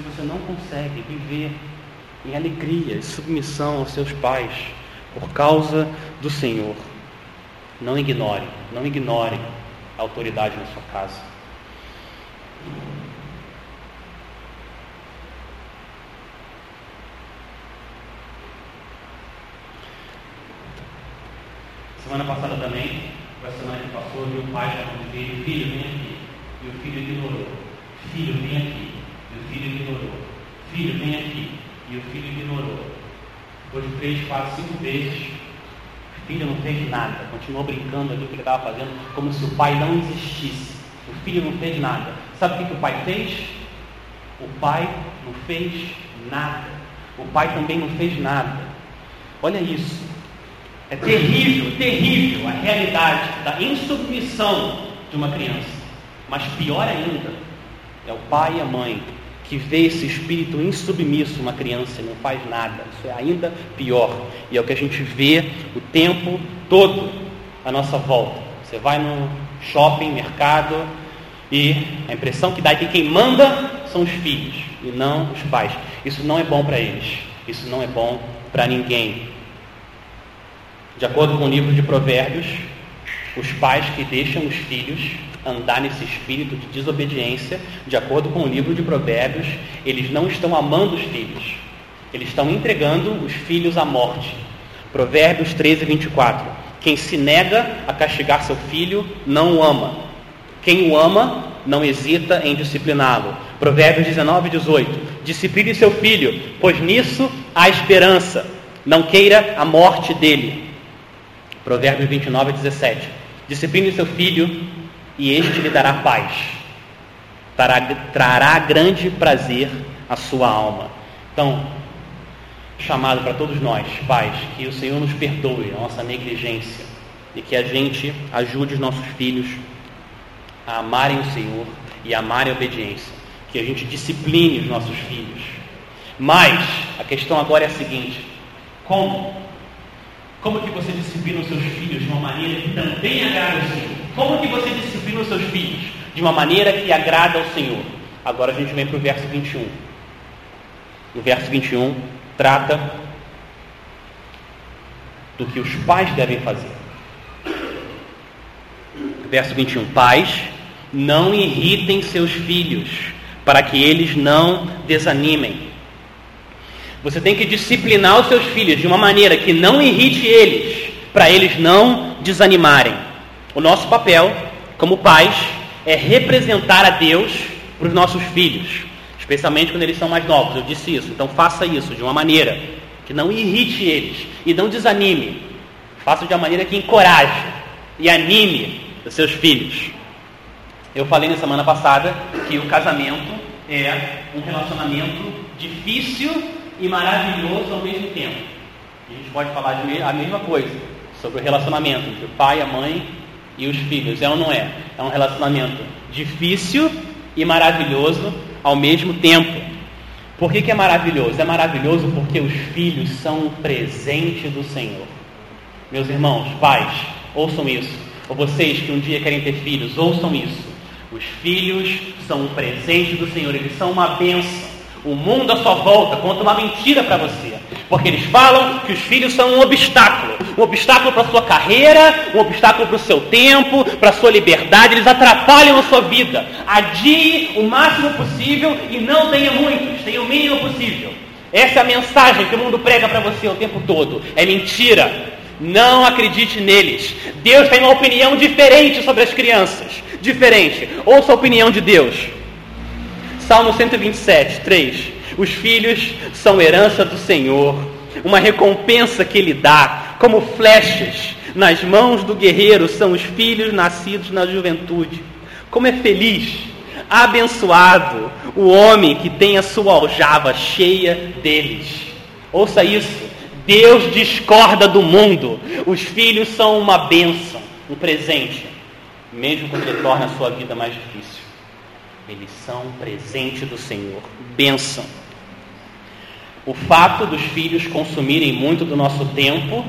se 0.00 0.08
você 0.08 0.22
não 0.22 0.38
consegue 0.38 1.02
viver 1.02 1.52
em 2.24 2.34
alegria 2.34 2.96
e 2.96 3.02
submissão 3.02 3.78
aos 3.78 3.90
seus 3.90 4.10
pais 4.14 4.50
por 5.12 5.28
causa 5.32 5.86
do 6.22 6.30
Senhor. 6.30 6.74
Não 7.80 7.98
ignore, 7.98 8.46
não 8.72 8.86
ignore 8.86 9.38
a 9.98 10.02
autoridade 10.02 10.56
na 10.56 10.64
sua 10.66 10.82
casa. 10.90 11.20
Semana 22.02 22.24
passada 22.24 22.56
também, 22.56 23.10
a 23.46 23.50
semana 23.50 23.78
que 23.80 23.90
passou, 23.90 24.26
meu 24.26 24.42
pai 24.52 24.70
chamou 24.70 25.06
o 25.06 25.10
filho, 25.10 25.44
filho, 25.44 25.70
vem 25.70 25.80
aqui. 25.80 26.18
E 26.62 26.68
o 26.68 26.72
filho 26.82 27.00
ignorou. 27.00 27.46
Filho, 28.12 28.34
vem 28.34 28.56
aqui. 28.56 28.89
Filho 29.52 29.66
ignorou. 29.66 30.10
Filho, 30.72 30.98
vem 30.98 31.16
aqui. 31.16 31.50
E 31.90 31.96
o 31.96 32.00
filho 32.12 32.28
ignorou. 32.28 32.86
Depois 33.64 33.84
de 33.84 33.96
três, 33.98 34.28
quatro, 34.28 34.56
cinco 34.56 34.82
vezes, 34.82 35.28
o 36.18 36.26
filho 36.26 36.46
não 36.46 36.56
fez 36.56 36.88
nada. 36.88 37.26
Continuou 37.30 37.64
brincando 37.64 38.12
ali 38.12 38.24
o 38.24 38.26
que 38.28 38.34
ele 38.34 38.42
estava 38.42 38.64
fazendo, 38.64 38.90
como 39.14 39.32
se 39.32 39.44
o 39.44 39.50
pai 39.50 39.74
não 39.78 39.98
existisse. 39.98 40.76
O 41.08 41.14
filho 41.24 41.44
não 41.44 41.52
fez 41.58 41.80
nada. 41.80 42.12
Sabe 42.38 42.54
o 42.54 42.58
que, 42.58 42.64
que 42.66 42.72
o 42.74 42.80
pai 42.80 43.02
fez? 43.04 43.40
O 44.40 44.48
pai 44.60 44.88
não 45.24 45.34
fez 45.46 45.90
nada. 46.30 46.68
O 47.18 47.24
pai 47.26 47.52
também 47.54 47.78
não 47.78 47.88
fez 47.90 48.18
nada. 48.20 48.58
Olha 49.42 49.58
isso. 49.60 50.08
É 50.90 50.96
terrível, 50.96 51.76
terrível 51.76 52.48
a 52.48 52.52
realidade 52.52 53.44
da 53.44 53.62
insubmissão 53.62 54.88
de 55.10 55.16
uma 55.16 55.30
criança. 55.30 55.80
Mas 56.28 56.42
pior 56.54 56.86
ainda, 56.86 57.32
é 58.06 58.12
o 58.12 58.18
pai 58.28 58.56
e 58.56 58.60
a 58.60 58.64
mãe 58.64 59.02
que 59.50 59.56
vê 59.56 59.86
esse 59.86 60.06
espírito 60.06 60.58
insubmisso 60.58 61.40
uma 61.40 61.52
criança 61.52 62.00
e 62.00 62.04
não 62.04 62.14
faz 62.22 62.40
nada. 62.48 62.84
Isso 62.92 63.08
é 63.08 63.12
ainda 63.12 63.52
pior. 63.76 64.28
E 64.48 64.56
é 64.56 64.60
o 64.60 64.64
que 64.64 64.72
a 64.72 64.76
gente 64.76 65.02
vê 65.02 65.44
o 65.74 65.80
tempo 65.80 66.38
todo 66.68 67.10
à 67.64 67.72
nossa 67.72 67.98
volta. 67.98 68.40
Você 68.62 68.78
vai 68.78 69.00
no 69.00 69.28
shopping, 69.60 70.12
mercado, 70.12 70.86
e 71.50 71.74
a 72.08 72.12
impressão 72.12 72.52
que 72.52 72.62
dá 72.62 72.70
é 72.70 72.74
que 72.76 72.86
quem 72.86 73.10
manda 73.10 73.88
são 73.92 74.02
os 74.02 74.10
filhos 74.10 74.54
e 74.84 74.92
não 74.92 75.32
os 75.32 75.42
pais. 75.50 75.72
Isso 76.04 76.22
não 76.22 76.38
é 76.38 76.44
bom 76.44 76.64
para 76.64 76.78
eles. 76.78 77.18
Isso 77.48 77.68
não 77.68 77.82
é 77.82 77.88
bom 77.88 78.22
para 78.52 78.68
ninguém. 78.68 79.30
De 80.96 81.04
acordo 81.04 81.36
com 81.36 81.46
o 81.46 81.48
livro 81.48 81.74
de 81.74 81.82
Provérbios, 81.82 82.46
os 83.36 83.50
pais 83.54 83.84
que 83.96 84.04
deixam 84.04 84.46
os 84.46 84.54
filhos 84.54 85.00
andar 85.44 85.80
nesse 85.80 86.04
espírito 86.04 86.56
de 86.56 86.66
desobediência, 86.66 87.60
de 87.86 87.96
acordo 87.96 88.28
com 88.30 88.40
o 88.40 88.48
livro 88.48 88.74
de 88.74 88.82
Provérbios, 88.82 89.46
eles 89.84 90.10
não 90.10 90.26
estão 90.26 90.54
amando 90.54 90.96
os 90.96 91.02
filhos, 91.02 91.54
eles 92.12 92.28
estão 92.28 92.50
entregando 92.50 93.12
os 93.24 93.32
filhos 93.32 93.76
à 93.76 93.84
morte. 93.84 94.34
Provérbios 94.92 95.54
13, 95.54 95.84
24. 95.84 96.46
Quem 96.80 96.96
se 96.96 97.16
nega 97.16 97.66
a 97.86 97.92
castigar 97.92 98.42
seu 98.42 98.56
filho 98.56 99.06
não 99.26 99.56
o 99.56 99.62
ama. 99.62 99.96
Quem 100.62 100.90
o 100.90 100.96
ama 100.96 101.50
não 101.66 101.84
hesita 101.84 102.42
em 102.44 102.54
discipliná-lo. 102.54 103.36
Provérbios 103.58 104.06
19, 104.06 104.50
18. 104.50 105.00
Discipline 105.24 105.74
seu 105.74 105.90
filho, 105.90 106.40
pois 106.60 106.80
nisso 106.80 107.30
há 107.54 107.68
esperança. 107.68 108.46
Não 108.84 109.02
queira 109.02 109.54
a 109.58 109.64
morte 109.64 110.14
dele. 110.14 110.70
Provérbios 111.64 112.08
29, 112.08 112.52
17. 112.52 113.08
Discipline 113.46 113.92
seu 113.92 114.06
filho 114.06 114.64
e 115.20 115.34
este 115.34 115.60
lhe 115.60 115.68
dará 115.68 115.92
paz. 115.92 116.32
Trará, 117.54 117.94
trará 118.10 118.58
grande 118.60 119.10
prazer 119.10 119.68
à 120.08 120.16
sua 120.16 120.48
alma. 120.48 120.90
Então, 121.34 121.66
chamado 122.78 123.22
para 123.22 123.34
todos 123.34 123.60
nós, 123.60 123.86
pais, 124.08 124.34
que 124.56 124.66
o 124.66 124.72
Senhor 124.72 124.98
nos 124.98 125.12
perdoe 125.12 125.74
a 125.76 125.80
nossa 125.80 126.02
negligência 126.02 126.86
e 127.36 127.42
que 127.42 127.54
a 127.54 127.62
gente 127.62 128.14
ajude 128.32 128.74
os 128.74 128.80
nossos 128.80 129.04
filhos 129.18 129.46
a 130.66 130.78
amarem 130.78 131.20
o 131.20 131.30
Senhor 131.32 131.66
e 132.02 132.14
a 132.14 132.20
amarem 132.20 132.54
a 132.54 132.56
obediência. 132.56 133.12
Que 133.52 133.58
a 133.58 133.62
gente 133.62 133.84
discipline 133.84 134.60
os 134.60 134.68
nossos 134.68 134.96
filhos. 135.00 135.42
Mas 136.18 136.58
a 136.98 137.04
questão 137.04 137.38
agora 137.38 137.64
é 137.64 137.66
a 137.66 137.70
seguinte: 137.70 138.24
como? 138.86 139.34
Como 140.40 140.60
que 140.60 140.70
você 140.70 140.92
disciplina 140.92 141.40
os 141.40 141.48
seus 141.48 141.62
filhos 141.62 142.02
de 142.02 142.08
uma 142.08 142.20
maneira 142.20 142.62
que 142.62 142.70
também 142.70 143.26
agrada 143.26 143.56
ao 143.56 143.68
Senhor? 143.68 143.99
Como 144.14 144.40
que 144.40 144.48
você 144.48 144.70
disciplina 144.70 145.20
os 145.20 145.28
seus 145.28 145.42
filhos 145.44 145.80
de 146.14 146.20
uma 146.20 146.32
maneira 146.32 146.72
que 146.72 146.92
agrada 146.92 147.38
ao 147.38 147.44
Senhor? 147.54 147.82
Agora 148.24 148.52
a 148.52 148.54
gente 148.54 148.72
vem 148.72 148.86
para 148.86 148.96
o 148.96 149.00
verso 149.00 149.26
21. 149.28 149.66
O 151.14 151.20
verso 151.20 151.50
21 151.50 151.94
trata 152.36 152.78
do 155.38 155.46
que 155.46 155.58
os 155.58 155.74
pais 155.86 156.12
devem 156.14 156.40
fazer. 156.40 156.70
Verso 159.30 159.54
21. 159.54 159.86
Pais, 159.86 160.28
não 160.92 161.34
irritem 161.34 162.02
seus 162.02 162.30
filhos, 162.30 162.88
para 163.44 163.62
que 163.62 163.82
eles 163.82 164.16
não 164.16 164.66
desanimem. 164.86 165.70
Você 167.02 167.20
tem 167.20 167.34
que 167.34 167.46
disciplinar 167.46 168.20
os 168.20 168.28
seus 168.28 168.44
filhos 168.46 168.78
de 168.78 168.86
uma 168.86 168.98
maneira 168.98 169.36
que 169.36 169.52
não 169.52 169.80
irrite 169.80 170.26
eles, 170.26 170.92
para 171.12 171.30
eles 171.30 171.58
não 171.58 172.16
desanimarem. 172.20 173.09
O 173.54 173.60
nosso 173.60 173.88
papel, 173.88 174.32
como 174.78 174.98
pais, 174.98 175.34
é 175.84 175.96
representar 175.96 176.84
a 176.84 176.90
Deus 176.90 177.32
para 177.78 177.88
os 177.88 177.94
nossos 177.94 178.22
filhos, 178.34 178.84
especialmente 179.18 179.72
quando 179.72 179.82
eles 179.82 179.98
são 179.98 180.08
mais 180.08 180.24
novos. 180.26 180.56
Eu 180.56 180.62
disse 180.62 180.94
isso. 180.94 181.08
Então 181.08 181.26
faça 181.26 181.66
isso 181.66 181.94
de 181.94 182.02
uma 182.02 182.12
maneira 182.12 182.58
que 183.06 183.12
não 183.12 183.32
irrite 183.32 183.84
eles 183.84 184.26
e 184.46 184.54
não 184.54 184.68
desanime. 184.68 185.42
Faça 186.04 186.26
de 186.26 186.32
uma 186.32 186.40
maneira 186.40 186.64
que 186.64 186.76
encoraje 186.76 187.44
e 187.98 188.08
anime 188.08 188.80
os 189.04 189.14
seus 189.14 189.32
filhos. 189.32 189.90
Eu 190.94 191.06
falei 191.06 191.28
na 191.28 191.36
semana 191.36 191.64
passada 191.64 192.14
que 192.48 192.58
o 192.58 192.66
casamento 192.66 193.34
é 193.68 194.22
um 194.34 194.40
relacionamento 194.40 195.32
difícil 195.58 196.30
e 196.80 196.88
maravilhoso 196.88 197.72
ao 197.72 197.80
mesmo 197.80 198.08
tempo. 198.08 198.36
A 199.08 199.12
gente 199.12 199.30
pode 199.30 199.52
falar 199.52 199.82
a 200.04 200.12
mesma 200.12 200.38
coisa 200.40 200.70
sobre 201.20 201.40
o 201.40 201.42
relacionamento 201.42 202.08
entre 202.08 202.24
o 202.24 202.28
pai, 202.30 202.60
a 202.62 202.66
mãe 202.66 203.19
e 203.60 203.68
os 203.68 203.76
filhos. 203.76 204.20
É 204.22 204.28
ou 204.28 204.36
não 204.36 204.50
é? 204.50 204.70
É 204.98 205.02
um 205.02 205.08
relacionamento 205.08 205.84
difícil 206.10 206.90
e 207.36 207.44
maravilhoso 207.44 208.34
ao 208.64 208.74
mesmo 208.74 209.14
tempo. 209.14 209.60
Por 210.38 210.50
que, 210.50 210.62
que 210.62 210.70
é 210.70 210.74
maravilhoso? 210.74 211.40
É 211.40 211.44
maravilhoso 211.44 212.10
porque 212.14 212.40
os 212.40 212.52
filhos 212.72 213.10
são 213.20 213.46
um 213.46 213.50
presente 213.50 214.48
do 214.48 214.64
Senhor. 214.64 215.06
Meus 215.92 216.08
irmãos, 216.08 216.48
pais, 216.58 216.90
ouçam 217.34 217.68
isso. 217.68 217.92
Ou 218.26 218.34
vocês 218.34 218.80
que 218.80 218.90
um 218.90 218.98
dia 218.98 219.20
querem 219.20 219.42
ter 219.42 219.52
filhos, 219.52 219.98
ouçam 219.98 220.34
isso. 220.34 220.70
Os 221.12 221.22
filhos 221.42 221.90
são 222.26 222.44
um 222.44 222.48
presente 222.48 223.16
do 223.16 223.30
Senhor, 223.30 223.54
eles 223.54 223.76
são 223.76 223.90
uma 223.90 224.16
bênção. 224.16 224.70
O 225.04 225.14
mundo 225.14 225.52
à 225.52 225.56
sua 225.56 225.74
volta 225.74 226.16
conta 226.16 226.42
uma 226.42 226.54
mentira 226.54 227.02
para 227.02 227.18
você. 227.18 227.59
Porque 227.90 228.06
eles 228.06 228.24
falam 228.26 228.78
que 228.86 228.92
os 228.92 229.00
filhos 229.00 229.34
são 229.34 229.56
um 229.56 229.60
obstáculo. 229.60 230.38
Um 230.56 230.62
obstáculo 230.62 231.10
para 231.10 231.22
a 231.22 231.28
sua 231.28 231.42
carreira, 231.42 232.30
um 232.32 232.38
obstáculo 232.38 232.86
para 232.86 232.94
o 232.94 233.00
seu 233.00 233.20
tempo, 233.22 233.84
para 233.96 234.10
a 234.10 234.12
sua 234.12 234.30
liberdade. 234.30 234.94
Eles 234.94 235.06
atrapalham 235.08 235.76
a 235.76 235.82
sua 235.82 236.00
vida. 236.02 236.46
Adie 236.64 237.50
o 237.56 237.64
máximo 237.64 238.10
possível 238.10 238.78
e 238.88 238.98
não 238.98 239.32
tenha 239.32 239.50
muitos. 239.50 240.04
Tenha 240.04 240.22
o 240.22 240.24
mínimo 240.24 240.60
possível. 240.60 241.12
Essa 241.52 241.80
é 241.80 241.82
a 241.82 241.84
mensagem 241.84 242.46
que 242.46 242.54
o 242.54 242.58
mundo 242.58 242.78
prega 242.78 243.08
para 243.08 243.18
você 243.18 243.48
o 243.48 243.56
tempo 243.56 243.82
todo. 243.84 244.22
É 244.36 244.46
mentira. 244.46 245.34
Não 245.58 246.06
acredite 246.06 246.60
neles. 246.60 247.12
Deus 247.42 247.68
tem 247.68 247.80
uma 247.80 247.90
opinião 247.90 248.36
diferente 248.36 249.02
sobre 249.02 249.24
as 249.24 249.34
crianças. 249.34 250.00
Diferente. 250.22 250.88
Ouça 251.04 251.32
a 251.32 251.34
opinião 251.34 251.72
de 251.72 251.80
Deus. 251.80 252.14
Salmo 253.40 253.72
127, 253.72 254.60
3. 254.60 255.19
Os 255.36 255.50
filhos 255.50 256.14
são 256.34 256.60
herança 256.60 257.04
do 257.04 257.16
Senhor, 257.16 257.76
uma 258.24 258.38
recompensa 258.38 259.24
que 259.24 259.38
Ele 259.38 259.54
dá, 259.54 260.16
como 260.18 260.40
flechas 260.40 261.34
nas 261.54 261.82
mãos 261.82 262.22
do 262.22 262.34
guerreiro 262.34 262.88
são 262.88 263.12
os 263.12 263.22
filhos 263.22 263.72
nascidos 263.72 264.30
na 264.30 264.46
juventude. 264.46 265.22
Como 265.70 265.86
é 265.86 265.92
feliz, 265.92 266.58
abençoado 267.08 268.30
o 268.56 268.68
homem 268.68 269.16
que 269.16 269.30
tem 269.30 269.58
a 269.58 269.62
sua 269.62 269.94
aljava 269.94 270.54
cheia 270.54 271.32
deles. 271.42 271.86
Ouça 272.52 272.82
isso. 272.84 273.30
Deus 273.66 274.12
discorda 274.12 274.88
do 274.88 275.02
mundo. 275.02 275.60
Os 275.86 276.00
filhos 276.00 276.48
são 276.48 276.78
uma 276.78 276.98
bênção, 277.06 277.60
um 277.88 277.94
presente, 277.94 278.66
mesmo 279.32 279.68
quando 279.68 280.02
torna 280.02 280.26
a 280.26 280.30
sua 280.30 280.50
vida 280.50 280.74
mais 280.74 280.92
difícil. 280.92 281.40
Eles 282.28 282.50
são 282.64 282.92
presente 282.98 283.64
do 283.64 283.76
Senhor, 283.76 284.22
bênção. 284.56 285.04
O 286.66 286.74
fato 286.74 287.26
dos 287.26 287.40
filhos 287.40 287.86
consumirem 287.86 288.52
muito 288.52 288.84
do 288.84 288.94
nosso 288.94 289.24
tempo 289.26 289.82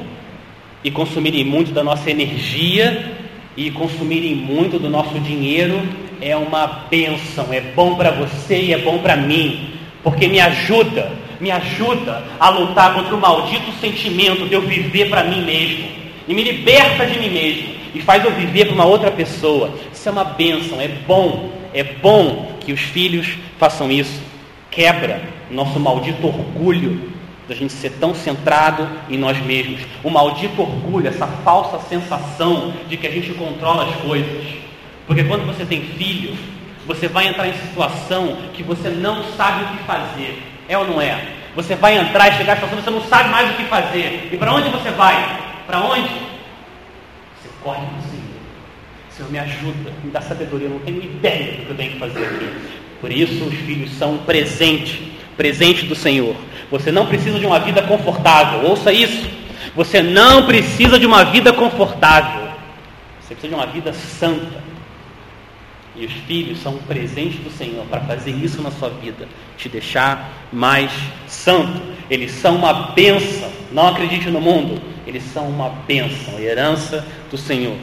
e 0.81 0.89
consumirem 0.89 1.43
muito 1.43 1.73
da 1.73 1.83
nossa 1.83 2.09
energia 2.09 3.13
e 3.57 3.69
consumirem 3.71 4.33
muito 4.33 4.79
do 4.79 4.89
nosso 4.89 5.19
dinheiro 5.19 5.81
é 6.21 6.35
uma 6.35 6.85
bênção, 6.89 7.51
é 7.51 7.59
bom 7.59 7.95
para 7.95 8.11
você 8.11 8.61
e 8.61 8.73
é 8.73 8.77
bom 8.77 8.99
para 8.99 9.17
mim, 9.17 9.71
porque 10.01 10.27
me 10.27 10.39
ajuda, 10.39 11.11
me 11.41 11.51
ajuda 11.51 12.23
a 12.39 12.47
lutar 12.47 12.93
contra 12.93 13.15
o 13.15 13.19
maldito 13.19 13.69
sentimento 13.81 14.47
de 14.47 14.53
eu 14.53 14.61
viver 14.61 15.09
para 15.09 15.25
mim 15.25 15.41
mesmo 15.41 15.89
e 16.25 16.33
me 16.33 16.41
liberta 16.41 17.05
de 17.05 17.19
mim 17.19 17.29
mesmo 17.29 17.67
e 17.93 17.99
faz 17.99 18.23
eu 18.23 18.31
viver 18.31 18.67
para 18.67 18.75
uma 18.75 18.85
outra 18.85 19.11
pessoa. 19.11 19.73
Isso 19.91 20.07
é 20.07 20.11
uma 20.11 20.23
bênção, 20.23 20.79
é 20.79 20.87
bom, 20.87 21.51
é 21.73 21.83
bom 21.83 22.55
que 22.61 22.71
os 22.71 22.79
filhos 22.79 23.27
façam 23.59 23.91
isso. 23.91 24.21
Quebra 24.69 25.40
nosso 25.51 25.79
maldito 25.79 26.25
orgulho 26.27 27.11
da 27.47 27.55
gente 27.55 27.73
ser 27.73 27.91
tão 27.99 28.15
centrado 28.15 28.87
em 29.09 29.17
nós 29.17 29.37
mesmos. 29.43 29.81
O 30.03 30.09
maldito 30.09 30.61
orgulho, 30.61 31.07
essa 31.07 31.27
falsa 31.27 31.79
sensação 31.87 32.73
de 32.87 32.95
que 32.95 33.05
a 33.05 33.11
gente 33.11 33.33
controla 33.33 33.89
as 33.89 33.95
coisas. 33.97 34.47
Porque 35.05 35.23
quando 35.23 35.45
você 35.45 35.65
tem 35.65 35.81
filho, 35.81 36.37
você 36.87 37.07
vai 37.07 37.27
entrar 37.27 37.47
em 37.47 37.53
situação 37.53 38.37
que 38.53 38.63
você 38.63 38.89
não 38.89 39.23
sabe 39.35 39.65
o 39.65 39.77
que 39.77 39.83
fazer. 39.83 40.41
É 40.69 40.77
ou 40.77 40.87
não 40.87 41.01
é? 41.01 41.27
Você 41.55 41.75
vai 41.75 41.97
entrar 41.97 42.29
e 42.29 42.37
chegar 42.37 42.53
em 42.53 42.55
situação 42.55 42.77
que 42.77 42.83
você 42.85 42.91
não 42.91 43.03
sabe 43.03 43.29
mais 43.29 43.49
o 43.51 43.53
que 43.55 43.65
fazer. 43.65 44.29
E 44.31 44.37
para 44.37 44.53
onde 44.53 44.69
você 44.69 44.89
vai? 44.91 45.41
Para 45.67 45.81
onde? 45.81 46.07
Você 46.07 47.49
corre 47.61 47.85
para 47.85 47.97
o 47.97 48.01
Senhor. 48.03 48.21
Senhor, 49.09 49.31
me 49.31 49.39
ajuda, 49.39 49.91
me 50.03 50.11
dá 50.11 50.21
sabedoria. 50.21 50.67
Eu 50.67 50.71
não 50.71 50.79
tenho 50.79 51.03
ideia 51.03 51.57
do 51.57 51.65
que 51.65 51.69
eu 51.71 51.75
tenho 51.75 51.91
que 51.91 51.99
fazer 51.99 52.25
aqui. 52.25 52.49
Por 53.01 53.11
isso, 53.11 53.43
os 53.43 53.55
filhos 53.55 53.91
são 53.97 54.13
um 54.13 54.17
presente 54.19 55.11
presente 55.41 55.87
do 55.87 55.95
Senhor. 55.95 56.35
Você 56.69 56.91
não 56.91 57.07
precisa 57.07 57.39
de 57.39 57.47
uma 57.47 57.59
vida 57.59 57.81
confortável, 57.81 58.69
ouça 58.69 58.93
isso. 58.93 59.27
Você 59.75 59.99
não 59.99 60.45
precisa 60.45 60.99
de 60.99 61.07
uma 61.07 61.23
vida 61.23 61.51
confortável. 61.51 62.47
Você 63.19 63.33
precisa 63.33 63.47
de 63.47 63.55
uma 63.55 63.65
vida 63.65 63.91
santa. 63.91 64.61
E 65.95 66.05
os 66.05 66.13
filhos 66.27 66.59
são 66.59 66.75
um 66.75 66.83
presente 66.83 67.37
do 67.37 67.49
Senhor 67.49 67.83
para 67.87 68.01
fazer 68.01 68.29
isso 68.29 68.61
na 68.61 68.69
sua 68.69 68.89
vida, 68.89 69.27
te 69.57 69.67
deixar 69.67 70.31
mais 70.53 70.91
santo. 71.27 71.81
Eles 72.07 72.29
são 72.33 72.57
uma 72.57 72.91
bênção. 72.91 73.49
Não 73.71 73.87
acredite 73.87 74.29
no 74.29 74.39
mundo. 74.39 74.79
Eles 75.07 75.23
são 75.23 75.49
uma 75.49 75.69
bênção, 75.87 76.39
herança 76.39 77.03
do 77.31 77.37
Senhor. 77.37 77.77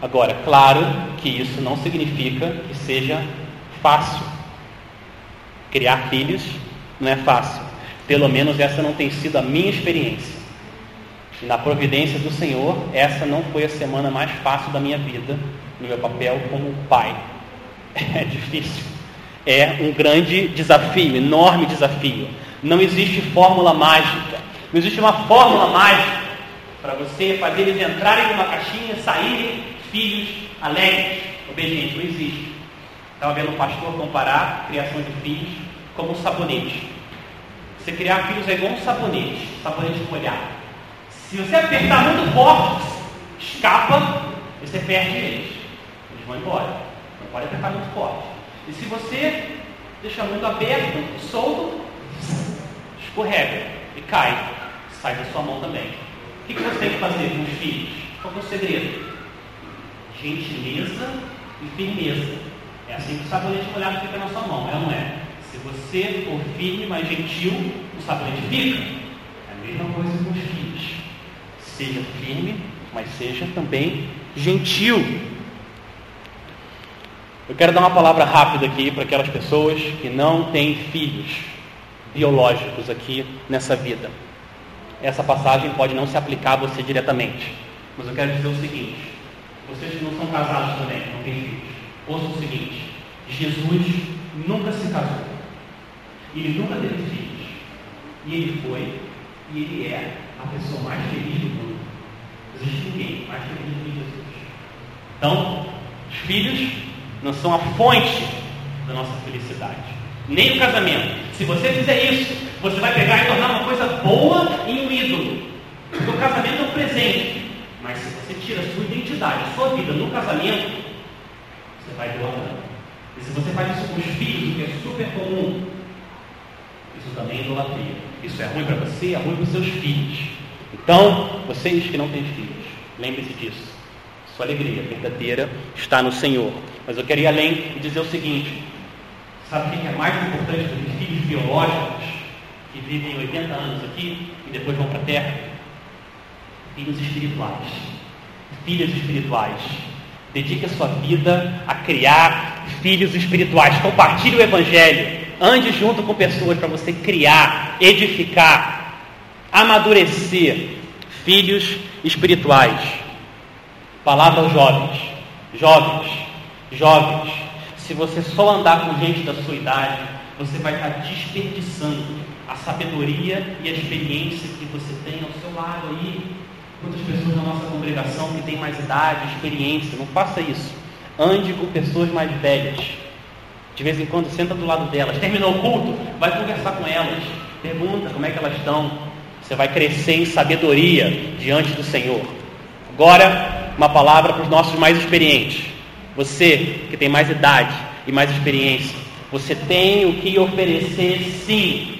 Agora, 0.00 0.36
claro 0.44 0.86
que 1.16 1.28
isso 1.28 1.60
não 1.60 1.76
significa 1.76 2.54
que 2.68 2.76
seja 2.76 3.20
fácil. 3.82 4.41
Criar 5.72 6.08
filhos 6.10 6.42
não 7.00 7.10
é 7.10 7.16
fácil. 7.16 7.62
Pelo 8.06 8.28
menos 8.28 8.60
essa 8.60 8.82
não 8.82 8.92
tem 8.92 9.10
sido 9.10 9.36
a 9.38 9.42
minha 9.42 9.70
experiência. 9.70 10.42
E 11.42 11.46
na 11.46 11.58
providência 11.58 12.18
do 12.18 12.30
Senhor, 12.30 12.76
essa 12.92 13.24
não 13.24 13.42
foi 13.44 13.64
a 13.64 13.68
semana 13.68 14.10
mais 14.10 14.30
fácil 14.42 14.70
da 14.70 14.78
minha 14.78 14.98
vida, 14.98 15.36
no 15.80 15.88
meu 15.88 15.98
papel 15.98 16.40
como 16.50 16.72
pai. 16.88 17.14
É 18.14 18.24
difícil. 18.24 18.84
É 19.44 19.76
um 19.80 19.92
grande 19.92 20.48
desafio, 20.48 21.16
enorme 21.16 21.66
desafio. 21.66 22.28
Não 22.62 22.80
existe 22.80 23.20
fórmula 23.32 23.74
mágica. 23.74 24.38
Não 24.72 24.78
existe 24.78 25.00
uma 25.00 25.12
fórmula 25.26 25.66
mágica 25.68 26.22
para 26.80 26.94
você 26.94 27.36
fazer 27.38 27.62
eles 27.62 27.82
entrarem 27.82 28.28
numa 28.28 28.44
caixinha, 28.44 28.96
saírem 29.04 29.64
filhos 29.90 30.28
alegres, 30.60 31.18
obedientes. 31.50 31.96
Não 31.96 32.04
existe. 32.04 32.51
Estava 33.22 33.34
vendo 33.34 33.52
um 33.52 33.56
pastor 33.56 33.92
comparar 33.92 34.66
criação 34.66 35.00
de 35.00 35.12
filhos 35.22 35.56
como 35.94 36.10
um 36.10 36.14
sabonete. 36.16 36.90
Você 37.78 37.92
criar 37.92 38.26
filhos 38.26 38.48
é 38.48 38.54
igual 38.54 38.72
um 38.72 38.80
sabonete, 38.80 39.46
sabonete 39.62 40.00
molhado. 40.10 40.42
Se 41.08 41.36
você 41.36 41.54
apertar 41.54 42.02
muito 42.02 42.32
forte, 42.32 42.82
escapa 43.38 44.24
você 44.60 44.80
perde 44.80 45.16
eles. 45.18 45.52
Eles 46.10 46.26
vão 46.26 46.36
embora. 46.36 46.66
Não 47.20 47.28
pode 47.30 47.44
apertar 47.44 47.70
muito 47.70 47.94
forte. 47.94 48.24
E 48.66 48.72
se 48.72 48.86
você 48.86 49.60
deixar 50.02 50.24
muito 50.24 50.44
aberto, 50.44 51.20
solto, 51.20 51.80
escorrega 53.04 53.68
e 53.96 54.00
cai. 54.00 54.36
Sai 55.00 55.14
da 55.14 55.24
sua 55.26 55.42
mão 55.42 55.60
também. 55.60 55.94
O 56.42 56.46
que 56.48 56.54
você 56.54 56.76
tem 56.76 56.90
que 56.90 56.98
fazer 56.98 57.30
com 57.30 57.42
os 57.44 57.58
filhos? 57.60 57.88
Qual 58.20 58.34
é 58.34 58.38
o 58.40 58.42
segredo? 58.42 59.14
Gentileza 60.20 61.08
e 61.62 61.66
firmeza. 61.76 62.51
É 62.92 62.96
assim 62.96 63.16
que 63.16 63.24
o 63.24 63.28
sabonete 63.28 63.70
molhado 63.72 64.00
fica 64.00 64.18
na 64.18 64.28
sua 64.28 64.42
mão, 64.42 64.68
é 64.70 64.74
ou 64.74 64.80
não 64.82 64.90
é? 64.90 65.14
Se 65.50 65.56
você 65.56 66.26
for 66.26 66.38
firme, 66.58 66.86
mas 66.86 67.08
gentil, 67.08 67.72
o 67.98 68.02
sabonete 68.02 68.42
fica. 68.50 68.82
É 68.82 69.52
a 69.52 69.66
mesma 69.66 69.94
coisa 69.94 70.10
com 70.22 70.30
os 70.30 70.36
filhos. 70.36 70.96
Seja 71.58 72.02
firme, 72.20 72.60
mas 72.92 73.08
seja 73.16 73.48
também 73.54 74.10
gentil. 74.36 75.22
Eu 77.48 77.54
quero 77.54 77.72
dar 77.72 77.80
uma 77.80 77.90
palavra 77.90 78.24
rápida 78.24 78.66
aqui 78.66 78.90
para 78.90 79.04
aquelas 79.04 79.28
pessoas 79.28 79.80
que 80.02 80.10
não 80.10 80.52
têm 80.52 80.74
filhos 80.74 81.30
biológicos 82.14 82.90
aqui 82.90 83.24
nessa 83.48 83.74
vida. 83.74 84.10
Essa 85.02 85.24
passagem 85.24 85.70
pode 85.70 85.94
não 85.94 86.06
se 86.06 86.16
aplicar 86.18 86.52
a 86.52 86.56
você 86.56 86.82
diretamente, 86.82 87.54
mas 87.96 88.06
eu 88.06 88.14
quero 88.14 88.32
dizer 88.34 88.48
o 88.48 88.60
seguinte: 88.60 88.98
vocês 89.66 89.94
que 89.94 90.04
não 90.04 90.12
são 90.18 90.26
casados 90.26 90.78
também, 90.78 91.02
não 91.14 91.22
têm 91.22 91.32
filhos, 91.32 91.81
Ouça 92.06 92.26
o 92.26 92.38
seguinte: 92.38 92.90
Jesus 93.28 93.86
nunca 94.46 94.72
se 94.72 94.92
casou, 94.92 95.24
ele 96.34 96.58
nunca 96.58 96.74
teve 96.76 96.96
filhos, 97.10 97.46
e 98.26 98.34
ele 98.34 98.62
foi, 98.66 99.00
e 99.54 99.58
ele 99.58 99.86
é 99.86 100.16
a 100.42 100.46
pessoa 100.48 100.82
mais 100.82 101.00
feliz 101.10 101.40
do 101.40 101.46
mundo. 101.46 101.76
Não 102.54 102.62
existe 102.62 102.90
ninguém 102.90 103.26
mais 103.28 103.42
feliz 103.44 103.74
do 103.74 103.84
que 103.84 103.90
Jesus. 103.90 104.26
Então, 105.18 105.66
os 106.10 106.16
filhos 106.18 106.72
não 107.22 107.32
são 107.32 107.54
a 107.54 107.58
fonte 107.58 108.26
da 108.86 108.94
nossa 108.94 109.12
felicidade, 109.24 109.94
nem 110.28 110.56
o 110.56 110.58
casamento. 110.58 111.22
Se 111.34 111.44
você 111.44 111.72
fizer 111.72 112.12
isso, 112.12 112.36
você 112.60 112.80
vai 112.80 112.92
pegar 112.94 113.22
e 113.22 113.26
tornar 113.26 113.50
uma 113.50 113.64
coisa 113.64 113.86
boa 114.04 114.64
em 114.66 114.86
um 114.86 114.90
ídolo. 114.90 115.52
Porque 115.90 116.10
o 116.10 116.18
casamento 116.18 116.62
é 116.62 116.64
um 116.64 116.70
presente. 116.70 117.50
Mas 117.82 117.98
se 117.98 118.10
você 118.10 118.34
tira 118.34 118.60
a 118.60 118.74
sua 118.74 118.84
identidade, 118.84 119.44
a 119.44 119.54
sua 119.54 119.76
vida 119.76 119.92
no 119.92 120.10
casamento, 120.10 120.91
você 121.84 121.96
vai 121.96 122.14
idolatrando. 122.14 122.62
E 123.18 123.24
se 123.24 123.30
você 123.32 123.50
faz 123.50 123.76
isso 123.76 123.88
com 123.88 124.00
os 124.00 124.04
filhos, 124.16 124.52
o 124.52 124.54
que 124.56 124.62
é 124.62 124.82
super 124.82 125.06
comum, 125.12 125.66
isso 126.98 127.14
também 127.14 127.38
é 127.38 127.40
idolatria. 127.42 127.96
Isso 128.22 128.40
é 128.40 128.46
ruim 128.46 128.64
para 128.64 128.76
você, 128.76 129.14
é 129.14 129.18
ruim 129.18 129.34
para 129.34 129.42
os 129.42 129.48
seus 129.50 129.66
filhos. 129.66 130.18
Então, 130.72 131.42
vocês 131.46 131.84
que 131.84 131.98
não 131.98 132.08
têm 132.08 132.24
filhos, 132.24 132.64
lembre-se 132.98 133.32
disso. 133.34 133.72
Sua 134.36 134.46
alegria 134.46 134.82
verdadeira 134.82 135.50
está 135.76 136.02
no 136.02 136.12
Senhor. 136.12 136.52
Mas 136.86 136.96
eu 136.96 137.04
queria 137.04 137.24
ir 137.24 137.26
além 137.26 137.52
e 137.76 137.80
dizer 137.80 138.00
o 138.00 138.04
seguinte: 138.04 138.62
sabe 139.50 139.76
o 139.76 139.80
que 139.80 139.86
é 139.86 139.92
mais 139.92 140.14
importante 140.26 140.62
do 140.62 140.84
que 140.84 141.04
filhos 141.04 141.24
biológicos 141.26 142.04
que 142.72 142.80
vivem 142.80 143.18
80 143.18 143.52
anos 143.52 143.84
aqui 143.84 144.32
e 144.46 144.50
depois 144.50 144.76
vão 144.76 144.86
para 144.86 145.00
a 145.00 145.04
terra? 145.04 145.34
Filhos 146.74 146.98
espirituais, 146.98 147.68
filhas 148.64 148.88
espirituais 148.88 149.60
Dedique 150.34 150.64
a 150.64 150.68
sua 150.68 150.86
vida 150.86 151.62
a 151.66 151.74
criar 151.74 152.66
filhos 152.80 153.14
espirituais. 153.14 153.78
Compartilhe 153.80 154.36
o 154.36 154.40
Evangelho. 154.40 155.20
Ande 155.40 155.72
junto 155.72 156.02
com 156.02 156.14
pessoas 156.14 156.58
para 156.58 156.68
você 156.68 156.92
criar, 156.92 157.76
edificar, 157.80 159.00
amadurecer 159.52 160.76
filhos 161.24 161.76
espirituais. 162.02 162.80
Palavra 164.04 164.42
aos 164.42 164.52
jovens. 164.52 165.00
Jovens, 165.54 166.10
jovens. 166.72 167.32
Se 167.76 167.92
você 167.92 168.22
só 168.22 168.56
andar 168.56 168.86
com 168.86 168.98
gente 169.04 169.20
da 169.22 169.34
sua 169.34 169.54
idade, 169.54 170.00
você 170.38 170.58
vai 170.58 170.74
estar 170.74 170.88
desperdiçando 170.88 172.22
a 172.48 172.56
sabedoria 172.56 173.56
e 173.62 173.68
a 173.68 173.72
experiência 173.72 174.48
que 174.58 174.64
você 174.66 174.94
tem 175.04 175.20
ao 175.22 175.40
seu 175.40 175.54
lado 175.54 175.88
aí 175.90 176.41
Quantas 176.82 177.00
pessoas 177.02 177.36
na 177.36 177.42
nossa 177.42 177.66
congregação 177.66 178.32
que 178.32 178.42
têm 178.42 178.56
mais 178.56 178.76
idade, 178.76 179.32
experiência, 179.34 179.96
não 179.96 180.06
faça 180.06 180.40
isso. 180.40 180.74
Ande 181.16 181.52
com 181.52 181.66
pessoas 181.66 182.10
mais 182.10 182.30
velhas. 182.40 182.76
De 183.76 183.84
vez 183.84 184.00
em 184.00 184.06
quando 184.06 184.28
senta 184.30 184.52
do 184.52 184.66
lado 184.66 184.90
delas. 184.90 185.16
Terminou 185.18 185.52
o 185.52 185.60
culto, 185.60 185.96
vai 186.18 186.36
conversar 186.36 186.72
com 186.72 186.86
elas. 186.86 187.22
Pergunta 187.62 188.10
como 188.10 188.26
é 188.26 188.30
que 188.30 188.38
elas 188.38 188.56
estão. 188.56 188.90
Você 189.40 189.54
vai 189.54 189.72
crescer 189.72 190.14
em 190.14 190.26
sabedoria 190.26 191.08
diante 191.38 191.72
do 191.72 191.84
Senhor. 191.84 192.20
Agora, 192.92 193.72
uma 193.78 193.88
palavra 193.88 194.32
para 194.32 194.42
os 194.42 194.48
nossos 194.48 194.76
mais 194.76 194.98
experientes. 194.98 195.64
Você 196.16 196.80
que 196.90 196.96
tem 196.96 197.08
mais 197.08 197.30
idade 197.30 197.74
e 198.06 198.12
mais 198.12 198.30
experiência, 198.30 198.96
você 199.30 199.54
tem 199.54 200.04
o 200.04 200.14
que 200.14 200.36
oferecer 200.38 201.20
sim. 201.46 201.98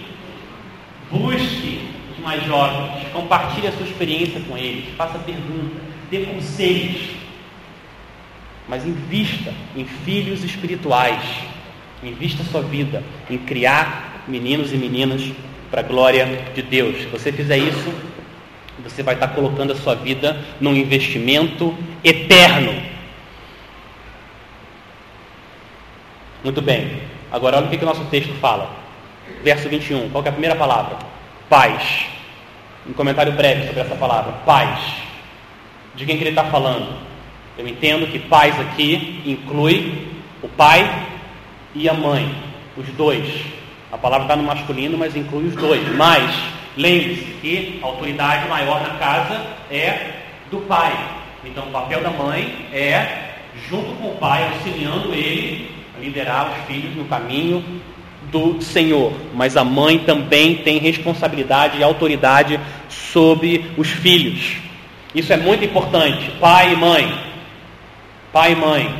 Busque 1.10 1.91
mais 2.22 2.44
jovens, 2.46 3.08
compartilhe 3.12 3.66
a 3.66 3.72
sua 3.72 3.86
experiência 3.86 4.40
com 4.40 4.56
eles, 4.56 4.94
faça 4.96 5.18
perguntas, 5.18 5.82
dê 6.10 6.24
conselhos, 6.26 7.10
mas 8.68 8.86
invista 8.86 9.52
em 9.76 9.84
filhos 9.84 10.44
espirituais, 10.44 11.22
invista 12.02 12.44
sua 12.44 12.62
vida 12.62 13.02
em 13.28 13.38
criar 13.38 14.24
meninos 14.26 14.72
e 14.72 14.76
meninas 14.76 15.22
para 15.70 15.80
a 15.80 15.84
glória 15.84 16.26
de 16.54 16.62
Deus. 16.62 16.98
Se 16.98 17.06
você 17.06 17.32
fizer 17.32 17.58
isso, 17.58 17.92
você 18.82 19.02
vai 19.02 19.14
estar 19.14 19.28
colocando 19.28 19.72
a 19.72 19.76
sua 19.76 19.94
vida 19.94 20.38
num 20.60 20.74
investimento 20.74 21.76
eterno. 22.04 22.72
Muito 26.44 26.60
bem. 26.60 27.00
Agora 27.30 27.56
olha 27.56 27.66
o 27.66 27.70
que, 27.70 27.78
que 27.78 27.84
o 27.84 27.86
nosso 27.86 28.04
texto 28.06 28.32
fala. 28.34 28.70
Verso 29.42 29.68
21. 29.68 30.10
Qual 30.10 30.24
é 30.24 30.28
a 30.28 30.32
primeira 30.32 30.56
palavra? 30.56 30.98
Paz. 31.52 32.06
Um 32.86 32.94
comentário 32.94 33.30
breve 33.32 33.66
sobre 33.66 33.82
essa 33.82 33.94
palavra. 33.94 34.32
Paz. 34.46 34.80
De 35.94 36.06
quem 36.06 36.16
que 36.16 36.22
ele 36.22 36.30
está 36.30 36.44
falando? 36.44 36.96
Eu 37.58 37.68
entendo 37.68 38.10
que 38.10 38.18
paz 38.18 38.58
aqui 38.58 39.20
inclui 39.26 40.08
o 40.42 40.48
pai 40.48 40.90
e 41.74 41.90
a 41.90 41.92
mãe, 41.92 42.34
os 42.74 42.88
dois. 42.94 43.28
A 43.92 43.98
palavra 43.98 44.24
está 44.24 44.34
no 44.34 44.44
masculino, 44.44 44.96
mas 44.96 45.14
inclui 45.14 45.48
os 45.48 45.54
dois. 45.54 45.86
Mas 45.94 46.34
lembre-se 46.74 47.30
que 47.42 47.80
a 47.82 47.86
autoridade 47.86 48.48
maior 48.48 48.80
na 48.80 48.94
casa 48.96 49.44
é 49.70 50.22
do 50.50 50.56
pai. 50.60 50.98
Então 51.44 51.64
o 51.64 51.70
papel 51.70 52.02
da 52.02 52.12
mãe 52.12 52.66
é, 52.72 53.34
junto 53.68 53.94
com 53.96 54.08
o 54.08 54.16
pai, 54.16 54.42
auxiliando 54.54 55.12
ele 55.12 55.70
a 55.94 56.00
liderar 56.00 56.50
os 56.50 56.64
filhos 56.64 56.96
no 56.96 57.04
caminho 57.04 57.62
do 58.32 58.62
Senhor. 58.62 59.12
Mas 59.34 59.56
a 59.56 59.62
mãe 59.62 59.98
também 59.98 60.56
tem 60.56 60.78
responsabilidade 60.78 61.78
e 61.78 61.82
autoridade 61.84 62.58
sobre 62.88 63.70
os 63.76 63.88
filhos. 63.88 64.56
Isso 65.14 65.32
é 65.32 65.36
muito 65.36 65.62
importante. 65.64 66.30
Pai 66.40 66.72
e 66.72 66.76
mãe. 66.76 67.14
Pai 68.32 68.52
e 68.52 68.56
mãe. 68.56 68.94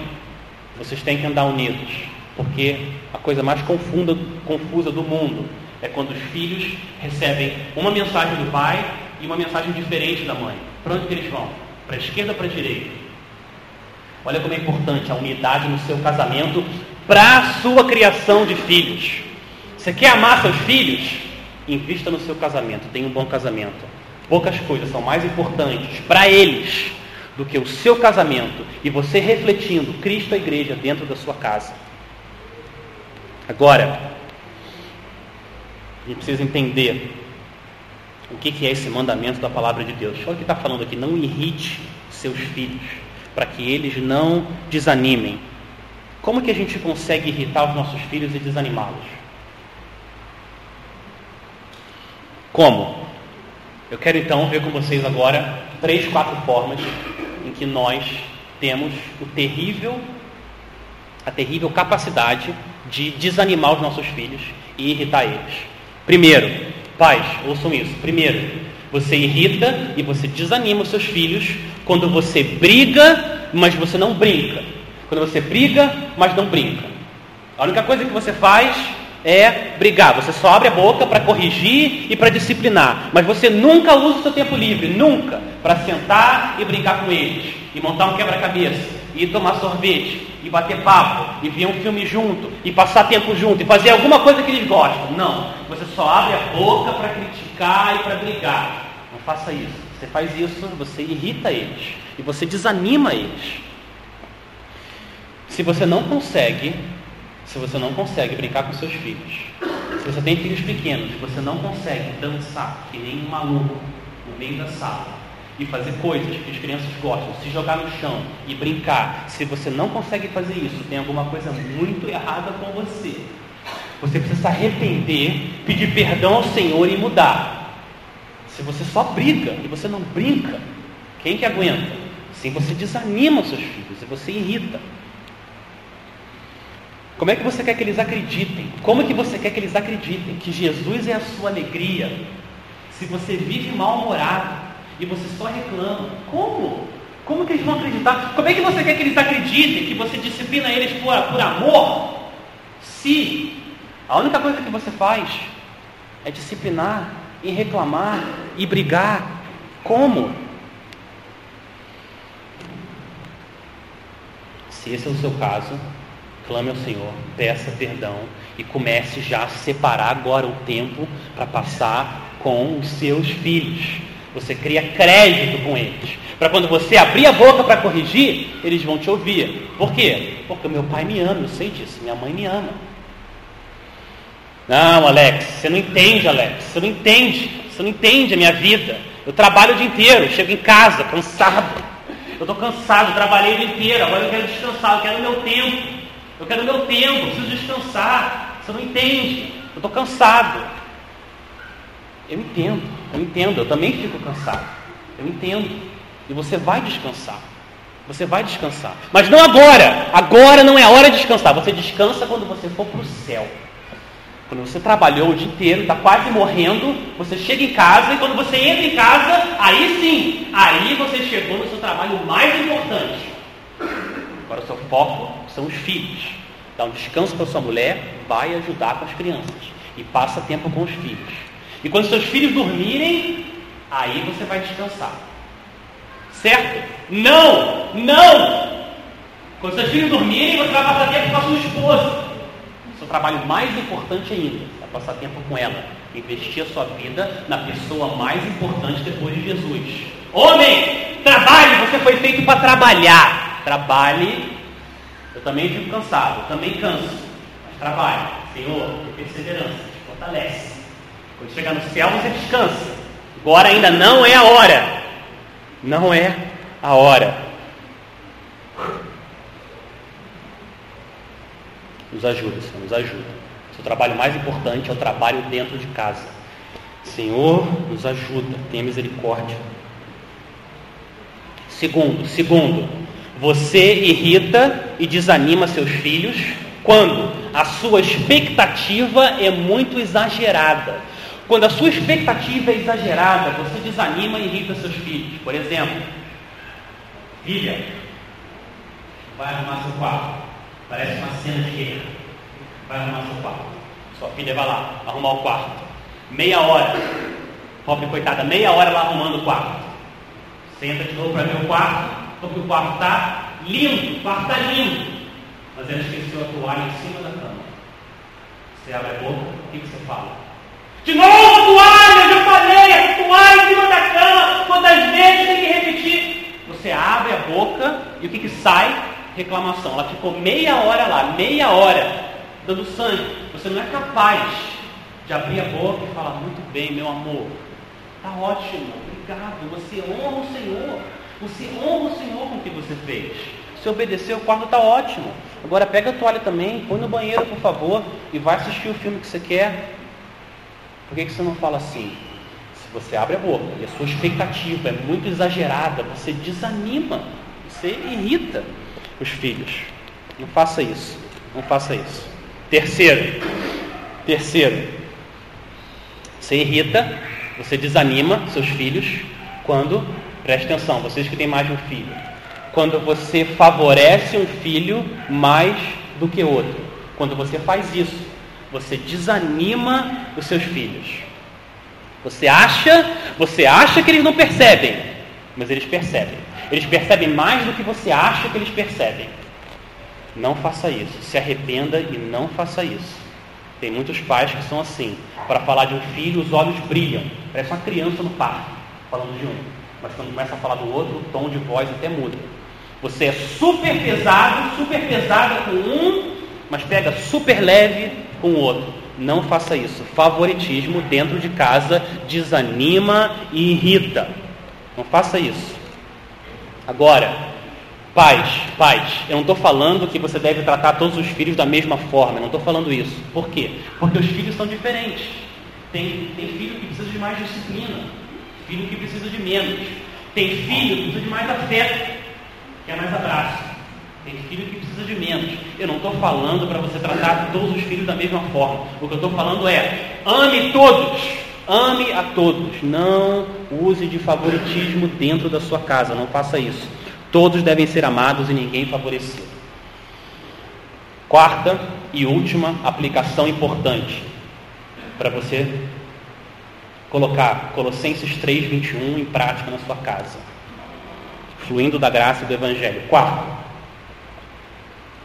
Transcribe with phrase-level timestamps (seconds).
[0.79, 1.89] Vocês têm que andar unidos.
[2.37, 2.77] Porque
[3.13, 5.49] a coisa mais confunda, confusa do mundo
[5.81, 8.85] é quando os filhos recebem uma mensagem do pai
[9.21, 10.57] e uma mensagem diferente da mãe.
[10.85, 11.49] Para onde eles vão?
[11.87, 12.91] Para a esquerda ou para a direita?
[14.25, 16.65] Olha como é importante a unidade no seu casamento
[17.13, 19.17] para a sua criação de filhos.
[19.77, 21.11] Você quer amar seus filhos?
[21.69, 23.85] Invista no seu casamento, tenha um bom casamento.
[24.31, 26.91] Poucas coisas são mais importantes para eles
[27.37, 31.35] do que o seu casamento e você refletindo Cristo e a igreja dentro da sua
[31.35, 31.75] casa.
[33.47, 34.01] Agora,
[36.07, 37.15] a gente precisa entender
[38.31, 40.17] o que é esse mandamento da palavra de Deus.
[40.23, 41.79] Olha o que está falando aqui: não irrite
[42.11, 42.81] seus filhos,
[43.35, 45.52] para que eles não desanimem.
[46.23, 49.05] Como que a gente consegue irritar os nossos filhos e desanimá-los?
[52.53, 53.03] Como?
[53.91, 56.79] Eu quero então ver com vocês agora três, quatro formas
[57.45, 58.05] em que nós
[58.61, 60.01] temos o terrível,
[61.27, 62.55] a terrível capacidade
[62.89, 64.41] de desanimar os nossos filhos
[64.79, 65.55] e irritar eles.
[66.07, 67.95] Primeiro, pais, ouçam isso.
[68.01, 68.49] Primeiro,
[68.93, 74.63] você irrita e você desanima os seus filhos quando você briga, mas você não brinca.
[75.13, 76.87] Quando você briga, mas não brinca.
[77.59, 78.75] A única coisa que você faz
[79.23, 80.15] é brigar.
[80.15, 83.11] Você só abre a boca para corrigir e para disciplinar.
[83.13, 87.45] Mas você nunca usa o seu tempo livre, nunca, para sentar e brincar com eles,
[87.75, 92.51] e montar um quebra-cabeça, e tomar sorvete, e bater papo, e ver um filme junto,
[92.65, 95.13] e passar tempo junto, e fazer alguma coisa que eles gostam.
[95.15, 95.53] Não.
[95.69, 98.87] Você só abre a boca para criticar e para brigar.
[99.13, 99.79] Não faça isso.
[100.01, 101.97] Você faz isso, você irrita eles.
[102.19, 103.72] E você desanima eles.
[105.53, 106.75] Se você não consegue
[107.45, 109.41] se você não consegue brincar com seus filhos,
[110.01, 113.77] se você tem filhos pequenos, você não consegue dançar que nem um maluco
[114.27, 115.19] no meio da sala
[115.59, 119.69] e fazer coisas que as crianças gostam, se jogar no chão e brincar, se você
[119.69, 123.15] não consegue fazer isso, tem alguma coisa muito errada com você.
[124.01, 127.77] Você precisa se arrepender, pedir perdão ao Senhor e mudar.
[128.49, 130.59] Se você só briga e você não brinca,
[131.23, 131.93] quem que aguenta?
[132.33, 134.81] Sim, você desanima os seus filhos e você irrita.
[137.19, 138.73] Como é que você quer que eles acreditem?
[138.83, 142.27] Como é que você quer que eles acreditem que Jesus é a sua alegria?
[142.91, 144.55] Se você vive mal-humorado
[144.99, 146.89] e você só reclama, como?
[147.25, 148.35] Como que eles vão acreditar?
[148.35, 152.31] Como é que você quer que eles acreditem que você disciplina eles por, por amor?
[152.83, 153.57] Se
[154.09, 155.29] a única coisa que você faz
[156.25, 158.23] é disciplinar e reclamar
[158.57, 159.43] e brigar,
[159.85, 160.33] como?
[164.71, 165.79] Se esse é o seu caso,
[166.47, 168.17] clame ao Senhor, peça perdão
[168.59, 174.01] e comece já a separar agora o tempo para passar com os seus filhos.
[174.35, 176.19] Você cria crédito com eles.
[176.39, 179.71] Para quando você abrir a boca para corrigir, eles vão te ouvir.
[179.79, 180.39] Por quê?
[180.49, 182.71] Porque meu pai me ama, eu sei disso, minha mãe me ama.
[184.67, 188.99] Não, Alex, você não entende, Alex, você não entende, você não entende a minha vida.
[189.27, 191.83] Eu trabalho o dia inteiro, chego em casa cansado.
[192.39, 195.43] Eu estou cansado, trabalhei o dia inteiro, agora eu quero descansar, eu quero o meu
[195.43, 196.02] tempo.
[196.43, 198.59] Eu quero meu tempo, preciso descansar.
[198.61, 199.53] Você não entende.
[199.75, 200.61] Eu estou cansado.
[202.29, 202.83] Eu entendo,
[203.15, 204.67] eu entendo, eu também fico cansado.
[205.17, 205.71] Eu entendo.
[206.29, 207.39] E você vai descansar.
[208.09, 208.97] Você vai descansar.
[209.13, 210.09] Mas não agora.
[210.13, 211.55] Agora não é a hora de descansar.
[211.55, 213.47] Você descansa quando você for para o céu.
[214.49, 218.35] Quando você trabalhou o dia inteiro, está quase morrendo, você chega em casa e quando
[218.35, 223.33] você entra em casa, aí sim, aí você chegou no seu trabalho mais importante.
[224.53, 226.25] Agora o seu foco são os filhos.
[226.77, 229.55] Dá um descanso para sua mulher, vai ajudar com as crianças
[229.97, 231.33] e passa tempo com os filhos.
[231.83, 233.47] E quando seus filhos dormirem,
[233.91, 235.15] aí você vai descansar.
[236.33, 236.87] Certo?
[237.09, 237.95] Não!
[237.95, 238.83] Não!
[239.59, 242.25] Quando seus filhos dormirem, você vai passar tempo com a sua esposa.
[242.99, 245.83] seu trabalho mais importante ainda é passar tempo com ela.
[246.15, 250.13] Investir a sua vida na pessoa mais importante depois de Jesus.
[250.31, 253.42] Homem, trabalhe, você foi feito para trabalhar.
[253.65, 254.59] Trabalhe.
[255.35, 257.09] Eu também fico cansado, eu também canso.
[257.67, 258.29] Mas trabalhe.
[258.55, 260.83] Senhor, perseverança, te fortalece.
[261.39, 262.95] Quando chegar no céu, você descansa.
[263.41, 265.03] Agora ainda não é a hora.
[265.83, 266.37] Não é
[266.83, 267.35] a hora.
[272.13, 273.25] Nos ajuda, Senhor, nos ajuda.
[273.75, 276.27] Seu trabalho mais importante é o trabalho dentro de casa.
[277.05, 279.57] Senhor, nos ajuda, tenha misericórdia.
[281.69, 282.89] Segundo, segundo,
[283.43, 286.37] você irrita e desanima seus filhos
[286.85, 291.01] quando a sua expectativa é muito exagerada.
[291.49, 295.41] Quando a sua expectativa é exagerada, você desanima e irrita seus filhos.
[295.43, 296.01] Por exemplo,
[297.45, 297.85] filha,
[299.37, 300.35] vai arrumar seu quarto.
[300.89, 302.03] Parece uma cena de guerra.
[302.89, 303.65] Vai arrumar seu quarto.
[304.21, 305.83] Sua filha vai lá, arrumar o quarto.
[306.31, 306.95] Meia hora.
[307.85, 309.83] Pobre coitada, meia hora lá arrumando o quarto.
[310.79, 314.59] Senta de novo para ver o quarto, porque o quarto está lindo, o quarto está
[314.59, 315.13] lindo.
[315.77, 317.63] Mas ela esqueceu a toalha em cima da cama.
[318.77, 320.37] Você abre a boca, o que você fala?
[321.05, 325.57] De novo a toalha, já falei, a toalha em cima da cama, quantas vezes tem
[325.57, 326.65] que repetir?
[326.69, 329.03] Você abre a boca e o que, que sai?
[329.37, 329.93] Reclamação.
[329.93, 332.35] Ela ficou meia hora lá, meia hora,
[332.67, 333.51] dando sangue.
[333.53, 334.43] Você não é capaz
[335.27, 337.47] de abrir a boca e falar, muito bem, meu amor,
[338.17, 341.01] está ótimo, obrigado, você honra o Senhor,
[341.43, 343.33] você honra o Senhor com o que você fez.
[343.83, 345.33] Se obedecer, o quarto está ótimo.
[345.65, 349.19] Agora pega a toalha também, põe no banheiro, por favor, e vai assistir o filme
[349.19, 349.95] que você quer.
[351.09, 352.17] Por que, que você não fala assim?
[352.75, 357.25] Se você abre a boca e a sua expectativa é muito exagerada, você desanima,
[357.69, 358.63] você irrita
[359.21, 359.83] os filhos.
[360.39, 361.19] Não faça isso.
[361.55, 362.27] Não faça isso.
[362.71, 363.43] Terceiro,
[364.25, 364.89] terceiro,
[366.41, 367.19] você irrita,
[367.59, 369.21] você desanima seus filhos
[369.65, 370.07] quando,
[370.43, 372.15] preste atenção, vocês que têm mais de um filho,
[372.73, 375.77] quando você favorece um filho mais
[376.19, 376.81] do que outro.
[377.17, 378.17] Quando você faz isso,
[378.71, 381.07] você desanima os seus filhos.
[382.25, 384.97] Você acha, você acha que eles não percebem,
[385.57, 386.39] mas eles percebem.
[386.71, 389.29] Eles percebem mais do que você acha que eles percebem.
[390.35, 391.21] Não faça isso.
[391.21, 393.21] Se arrependa e não faça isso.
[393.81, 395.19] Tem muitos pais que são assim.
[395.47, 397.23] Para falar de um filho, os olhos brilham.
[397.53, 398.71] Parece uma criança no parque,
[399.11, 399.82] falando de um.
[400.03, 402.37] Mas quando começa a falar do outro, o tom de voz até muda.
[403.01, 406.37] Você é super pesado, super pesada com um,
[406.71, 408.93] mas pega super leve com o outro.
[409.19, 410.03] Não faça isso.
[410.15, 414.29] Favoritismo dentro de casa desanima e irrita.
[414.97, 415.77] Não faça isso.
[416.87, 417.35] Agora,
[418.15, 421.97] pais, pais, eu não estou falando que você deve tratar todos os filhos da mesma
[421.97, 422.35] forma.
[422.35, 423.17] Eu não estou falando isso.
[423.33, 423.71] Por quê?
[423.99, 425.27] Porque os filhos são diferentes.
[425.93, 428.05] Tem, tem filho que precisa de mais disciplina,
[428.73, 429.79] filho que precisa de menos.
[430.35, 432.11] Tem filho que precisa de mais afeto,
[432.87, 433.63] quer mais abraço.
[434.25, 435.59] Tem filho que precisa de menos.
[435.79, 438.87] Eu não estou falando para você tratar todos os filhos da mesma forma.
[439.01, 441.21] O que eu estou falando é: ame todos.
[441.69, 442.83] Ame a todos.
[442.83, 446.15] Não use de favoritismo dentro da sua casa.
[446.15, 446.89] Não faça isso.
[447.31, 449.53] Todos devem ser amados e ninguém favorecido.
[451.29, 451.79] Quarta
[452.13, 454.23] e última aplicação importante
[455.19, 455.67] para você
[457.13, 460.39] colocar Colossenses 3, 21 em prática na sua casa.
[461.59, 463.03] Fluindo da graça do Evangelho.
[463.03, 463.45] Quarto,